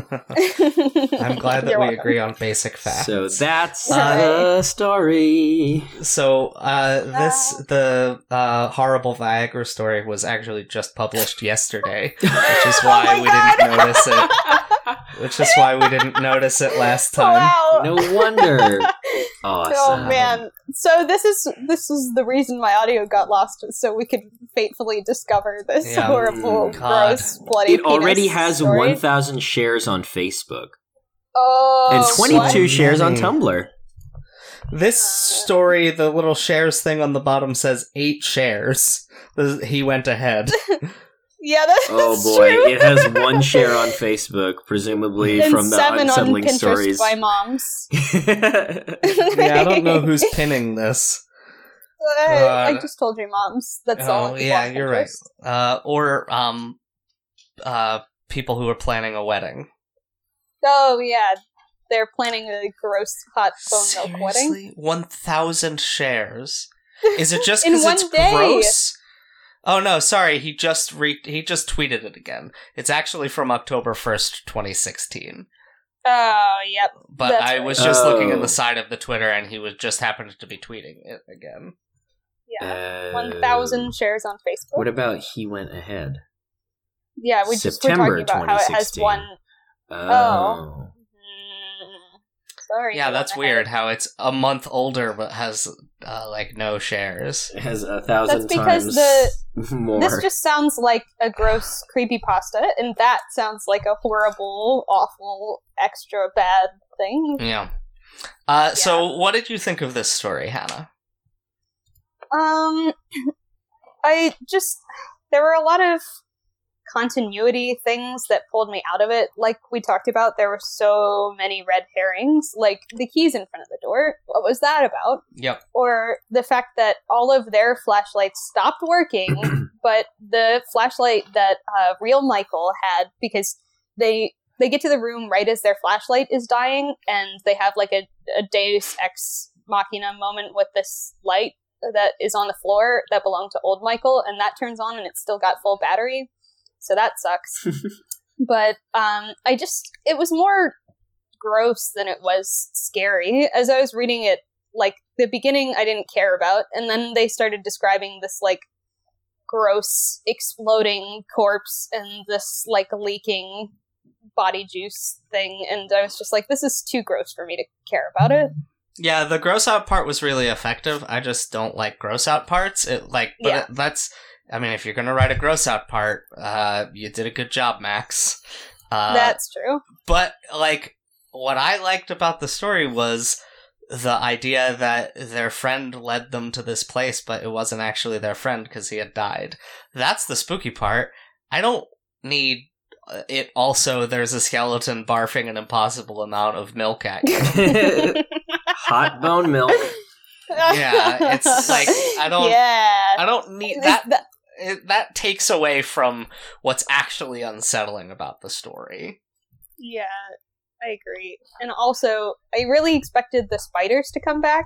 I'm 0.01 1.37
glad 1.37 1.65
that 1.65 1.71
You're 1.71 1.79
we 1.81 1.87
welcome. 1.87 1.99
agree 2.01 2.19
on 2.19 2.35
basic 2.39 2.77
facts. 2.77 3.07
So 3.07 3.29
that's 3.29 3.91
Uh, 3.91 4.17
the 4.57 4.63
story. 4.63 5.85
So 6.03 6.49
uh, 6.57 7.03
this 7.05 7.55
the 7.69 8.23
uh, 8.31 8.69
horrible 8.69 9.15
Viagra 9.15 9.67
story 9.67 10.05
was 10.07 10.25
actually 10.25 10.65
just 10.65 10.95
published 10.97 11.43
yesterday, 11.43 12.15
which 12.21 12.67
is 12.67 12.81
why 12.83 13.05
Oh 13.09 13.21
we 13.23 13.29
God. 13.29 13.57
didn't 13.59 13.77
notice 13.77 14.07
it. 14.07 14.31
Which 15.21 15.39
is 15.41 15.49
why 15.57 15.77
we 15.77 15.89
didn't 15.89 16.21
notice 16.23 16.61
it 16.61 16.77
last 16.79 17.13
time. 17.15 17.35
Wow. 17.35 17.81
No 17.85 17.95
wonder. 18.15 18.81
Awesome. 19.43 19.75
Oh 20.05 20.07
man! 20.07 20.51
So 20.75 21.07
this 21.07 21.25
is 21.25 21.49
this 21.67 21.89
is 21.89 22.13
the 22.15 22.27
reason 22.27 22.61
my 22.61 22.75
audio 22.75 23.07
got 23.07 23.31
lost, 23.31 23.65
so 23.71 23.95
we 23.95 24.05
could 24.05 24.21
fatefully 24.55 25.01
discover 25.01 25.65
this 25.67 25.87
Yeah. 25.91 26.03
horrible, 26.09 26.69
Mm, 26.69 26.79
God. 26.79 27.09
gross, 27.17 27.39
bloody. 27.47 27.73
It 27.73 27.81
already 27.87 28.27
has 28.27 28.59
story. 28.59 28.77
1,000 28.77 29.41
shares 29.43 29.89
on 29.89 30.03
Facebook 30.03 30.69
Oh, 31.35 31.89
and 31.93 32.03
what? 32.35 32.51
22 32.53 32.69
shares 32.69 33.01
on. 33.01 33.15
Tumblr. 33.17 33.69
This 34.73 35.01
story, 35.03 35.91
the 35.91 36.11
little 36.11 36.35
shares 36.35 36.83
thing 36.83 37.01
on 37.01 37.15
the 37.15 37.21
bottom 37.21 37.55
says 37.55 37.89
eight 37.97 38.23
shares. 38.23 39.07
He 39.65 39.83
went 39.83 40.07
ahead. 40.07 40.51
Yeah, 41.43 41.65
that's 41.67 41.87
Oh 41.89 42.23
boy, 42.23 42.53
true. 42.53 42.67
it 42.69 42.83
has 42.83 43.09
one 43.23 43.41
share 43.53 43.75
on 43.75 43.89
Facebook, 43.89 44.57
presumably 44.67 45.41
and 45.41 45.51
from 45.51 45.71
the 45.71 45.77
seven 45.77 46.01
unsettling 46.01 46.45
on 46.45 46.51
Pinterest 46.51 46.57
stories. 46.59 46.99
by 46.99 47.15
moms. 47.15 47.89
Yeah, 48.13 49.61
I 49.61 49.65
don't 49.65 49.85
know 49.85 50.01
who's 50.07 50.25
pinning 50.33 50.75
this. 50.75 51.25
I, 52.19 52.69
I 52.69 52.75
just 52.81 52.99
told 52.99 53.19
you, 53.19 53.29
moms. 53.29 53.81
That's 53.87 54.07
all. 54.07 54.33
Oh, 54.33 54.37
yeah, 54.37 54.67
you're 54.67 54.89
right. 54.89 55.09
Uh, 55.43 55.81
or 55.85 56.31
um, 56.33 56.79
uh, 57.65 58.01
people 58.29 58.59
who 58.59 58.69
are 58.69 58.75
planning 58.75 59.15
a 59.15 59.25
wedding. 59.25 59.69
Oh 60.65 60.99
yeah, 60.99 61.35
they're 61.91 62.09
planning 62.17 62.49
a 62.49 62.71
gross 62.83 63.15
hot 63.35 63.53
bone 63.71 64.13
milk 64.13 64.23
wedding. 64.35 64.73
One 64.77 65.05
thousand 65.05 65.81
shares. 65.81 66.69
Is 67.19 67.33
it 67.33 67.45
just 67.45 67.65
because 67.65 67.85
it's 67.85 68.09
day. 68.11 68.31
gross? 68.33 68.95
Oh 69.65 69.79
no, 69.81 69.99
sorry. 69.99 70.39
He 70.39 70.55
just 70.55 70.93
re- 70.93 71.21
he 71.25 71.43
just 71.43 71.69
tweeted 71.69 72.03
it 72.05 72.17
again. 72.17 72.51
It's 72.77 72.91
actually 72.91 73.29
from 73.29 73.51
October 73.51 73.93
first, 73.95 74.47
twenty 74.47 74.73
sixteen. 74.73 75.47
Oh 76.07 76.57
yep. 76.71 76.93
But 77.11 77.31
That's 77.33 77.51
I 77.51 77.59
right. 77.59 77.65
was 77.65 77.79
just 77.79 78.05
looking 78.05 78.31
in 78.31 78.39
Oh. 78.39 78.43
the 78.43 78.49
side 78.49 78.79
of 78.79 78.89
the 78.89 78.97
Twitter, 78.97 79.29
and 79.31 79.49
he 79.49 79.59
was 79.59 79.75
just 79.75 80.01
happened 80.01 80.35
to 80.39 80.47
be 80.47 80.57
tweeting 80.57 80.97
it 81.05 81.21
again. 81.31 81.75
Yeah. 82.61 83.11
Uh, 83.11 83.13
One 83.13 83.41
thousand 83.41 83.95
shares 83.95 84.25
on 84.25 84.37
Facebook. 84.37 84.79
What 84.79 84.89
about 84.89 85.23
he 85.35 85.47
went 85.47 85.73
ahead? 85.77 86.15
yeah, 87.23 87.43
we 87.47 87.57
just 87.57 87.67
were 87.67 87.71
September 87.91 88.25
talking 88.25 88.45
about 88.45 88.49
how 88.49 88.57
it 88.57 88.75
has 88.75 88.91
2016. 88.93 89.03
one. 89.03 89.27
Oh. 89.91 90.89
Mm, 90.97 91.97
sorry. 92.67 92.97
Yeah, 92.97 93.11
that's 93.11 93.37
went 93.37 93.45
ahead. 93.47 93.57
weird. 93.57 93.69
How 93.69 93.89
it's 93.89 94.15
a 94.19 94.33
month 94.33 94.67
older 94.71 95.13
but 95.13 95.33
has 95.33 95.69
uh, 96.07 96.29
like 96.31 96.57
no 96.57 96.79
shares. 96.79 97.51
It 97.55 97.61
has 97.61 97.83
a 97.83 98.01
thousand 98.03 98.41
That's 98.41 98.55
because 98.55 98.95
times 98.97 99.31
the- 99.69 99.77
more. 99.77 100.01
This 100.01 100.21
just 100.23 100.43
sounds 100.43 100.79
like 100.79 101.05
a 101.21 101.31
gross 101.31 101.83
creepy 101.91 102.19
pasta, 102.19 102.63
and 102.79 102.95
that 102.97 103.21
sounds 103.33 103.65
like 103.67 103.87
a 103.87 103.95
horrible, 104.03 104.85
awful, 104.89 105.63
extra 105.79 106.29
bad 106.35 106.69
thing. 106.99 107.37
Yeah. 107.41 107.69
Uh, 108.49 108.75
So, 108.75 109.17
what 109.17 109.33
did 109.33 109.49
you 109.51 109.59
think 109.59 109.81
of 109.81 109.95
this 109.95 110.11
story, 110.11 110.49
Hannah? 110.49 110.91
Um, 112.33 112.93
I 114.05 114.35
just 114.49 114.79
there 115.31 115.43
were 115.43 115.53
a 115.53 115.63
lot 115.63 115.81
of 115.81 116.01
continuity 116.93 117.79
things 117.85 118.27
that 118.29 118.43
pulled 118.51 118.71
me 118.71 118.83
out 118.93 119.03
of 119.03 119.11
it. 119.11 119.31
Like 119.37 119.59
we 119.71 119.81
talked 119.81 120.09
about, 120.09 120.37
there 120.37 120.49
were 120.49 120.61
so 120.61 121.35
many 121.37 121.65
red 121.67 121.87
herrings, 121.97 122.53
like 122.57 122.81
the 122.95 123.07
keys 123.07 123.35
in 123.35 123.47
front 123.47 123.63
of 123.63 123.69
the 123.69 123.79
door. 123.83 124.17
What 124.27 124.43
was 124.43 124.61
that 124.61 124.85
about? 124.85 125.23
Yep. 125.35 125.63
Or 125.75 126.19
the 126.31 126.43
fact 126.43 126.71
that 126.77 126.97
all 127.09 127.33
of 127.33 127.53
their 127.53 127.77
flashlights 127.77 128.41
stopped 128.41 128.83
working, 128.87 129.71
but 129.83 130.07
the 130.21 130.63
flashlight 130.73 131.25
that 131.35 131.59
uh, 131.79 131.95
real 132.01 132.23
Michael 132.23 132.73
had, 132.83 133.11
because 133.21 133.57
they 133.97 134.35
they 134.59 134.69
get 134.69 134.83
to 134.83 134.91
the 134.91 134.99
room 134.99 135.31
right 135.31 135.49
as 135.49 135.63
their 135.63 135.77
flashlight 135.81 136.29
is 136.31 136.47
dying, 136.47 136.95
and 137.09 137.41
they 137.45 137.55
have 137.55 137.73
like 137.77 137.93
a, 137.93 138.07
a 138.39 138.43
Deus 138.51 138.97
ex 139.03 139.51
machina 139.67 140.13
moment 140.19 140.55
with 140.55 140.67
this 140.75 141.15
light 141.25 141.53
that 141.95 142.13
is 142.21 142.35
on 142.35 142.47
the 142.47 142.55
floor 142.61 143.05
that 143.11 143.23
belonged 143.23 143.51
to 143.53 143.61
old 143.65 143.83
Michael, 143.83 144.23
and 144.27 144.39
that 144.39 144.55
turns 144.59 144.79
on 144.79 144.99
and 144.99 145.07
it's 145.07 145.21
still 145.21 145.39
got 145.39 145.63
full 145.63 145.79
battery. 145.81 146.31
So 146.81 146.95
that 146.95 147.13
sucks. 147.19 147.67
but 148.39 148.77
um, 148.95 149.35
I 149.47 149.57
just, 149.59 149.91
it 150.05 150.19
was 150.19 150.33
more 150.33 150.75
gross 151.39 151.93
than 151.95 152.09
it 152.09 152.19
was 152.23 152.71
scary. 152.73 153.49
As 153.55 153.71
I 153.71 153.81
was 153.81 153.95
reading 153.95 154.25
it, 154.25 154.41
like 154.75 154.97
the 155.19 155.27
beginning, 155.27 155.75
I 155.77 155.85
didn't 155.85 156.11
care 156.13 156.35
about, 156.35 156.65
and 156.75 156.89
then 156.89 157.15
they 157.15 157.29
started 157.29 157.63
describing 157.63 158.21
this 158.23 158.39
like 158.41 158.61
gross 159.47 160.21
exploding 160.27 161.23
corpse 161.35 161.89
and 161.93 162.25
this 162.29 162.65
like 162.69 162.89
leaking 162.93 163.71
body 164.37 164.65
juice 164.65 165.21
thing, 165.31 165.67
and 165.71 165.91
I 165.93 166.03
was 166.03 166.17
just 166.17 166.33
like, 166.33 166.47
this 166.49 166.63
is 166.63 166.83
too 166.83 167.03
gross 167.03 167.33
for 167.33 167.45
me 167.47 167.57
to 167.57 167.65
care 167.91 168.13
about 168.15 168.31
it. 168.31 168.51
Yeah, 168.97 169.25
the 169.25 169.39
gross 169.39 169.67
out 169.67 169.87
part 169.87 170.07
was 170.07 170.23
really 170.23 170.47
effective. 170.47 171.05
I 171.09 171.21
just 171.21 171.51
don't 171.51 171.77
like 171.77 171.99
gross 171.99 172.29
out 172.29 172.47
parts. 172.47 172.87
It 172.87 173.09
like, 173.09 173.33
but 173.41 173.49
Yeah. 173.49 173.59
it, 173.63 173.67
that's. 173.75 174.13
I 174.53 174.59
mean, 174.59 174.73
if 174.73 174.85
you're 174.85 174.95
gonna 174.95 175.15
write 175.15 175.31
a 175.31 175.37
gross 175.37 175.67
out 175.67 175.89
part, 175.89 176.25
uh, 176.37 176.87
you 176.93 177.11
did 177.11 177.27
a 177.27 177.31
good 177.31 177.51
job, 177.51 177.81
Max. 177.81 178.41
Uh, 178.91 179.15
That's 179.15 179.49
true. 179.53 179.81
but 180.07 180.35
like, 180.55 180.97
what 181.33 181.57
I 181.57 181.77
liked 181.81 182.11
about 182.11 182.41
the 182.41 182.49
story 182.49 182.87
was 182.89 183.41
the 183.89 184.11
idea 184.11 184.75
that 184.79 185.13
their 185.15 185.51
friend 185.51 185.95
led 185.95 186.33
them 186.33 186.51
to 186.53 186.63
this 186.63 186.83
place, 186.83 187.21
but 187.21 187.43
it 187.43 187.51
wasn't 187.51 187.81
actually 187.81 188.19
their 188.19 188.35
friend 188.35 188.65
because 188.65 188.89
he 188.89 188.97
had 188.97 189.15
died. 189.15 189.57
That's 189.95 190.27
the 190.27 190.37
spooky 190.37 190.71
part. 190.71 191.11
I 191.53 191.61
don't 191.61 191.85
need 192.23 192.69
uh, 193.09 193.23
it. 193.29 193.51
Also, 193.55 194.07
there's 194.07 194.33
a 194.33 194.41
skeleton 194.41 195.05
barfing 195.05 195.49
an 195.49 195.57
impossible 195.57 196.23
amount 196.23 196.57
of 196.57 196.75
milk 196.77 197.05
at 197.05 197.23
you. 197.29 197.37
Hot 198.69 199.21
bone 199.21 199.51
milk. 199.53 199.73
Yeah, 200.49 201.35
it's 201.35 201.69
like, 201.69 201.89
I 202.19 202.29
don't- 202.31 202.51
Yeah. 202.51 203.15
I 203.19 203.25
don't 203.25 203.53
need 203.59 203.77
Is 203.77 203.85
that. 203.85 204.27
That- 204.61 204.67
It, 204.67 204.87
that 204.89 205.15
takes 205.15 205.51
away 205.51 205.83
from 205.83 206.27
what's 206.63 206.85
actually 206.91 207.43
unsettling 207.43 208.11
about 208.11 208.41
the 208.41 208.51
story. 208.51 209.23
Yeah, 209.79 210.05
I 210.83 210.89
agree. 210.89 211.39
And 211.61 211.71
also, 211.71 212.35
I 212.55 212.63
really 212.63 212.97
expected 212.97 213.49
the 213.51 213.59
spiders 213.59 214.11
to 214.13 214.21
come 214.21 214.41
back. 214.41 214.65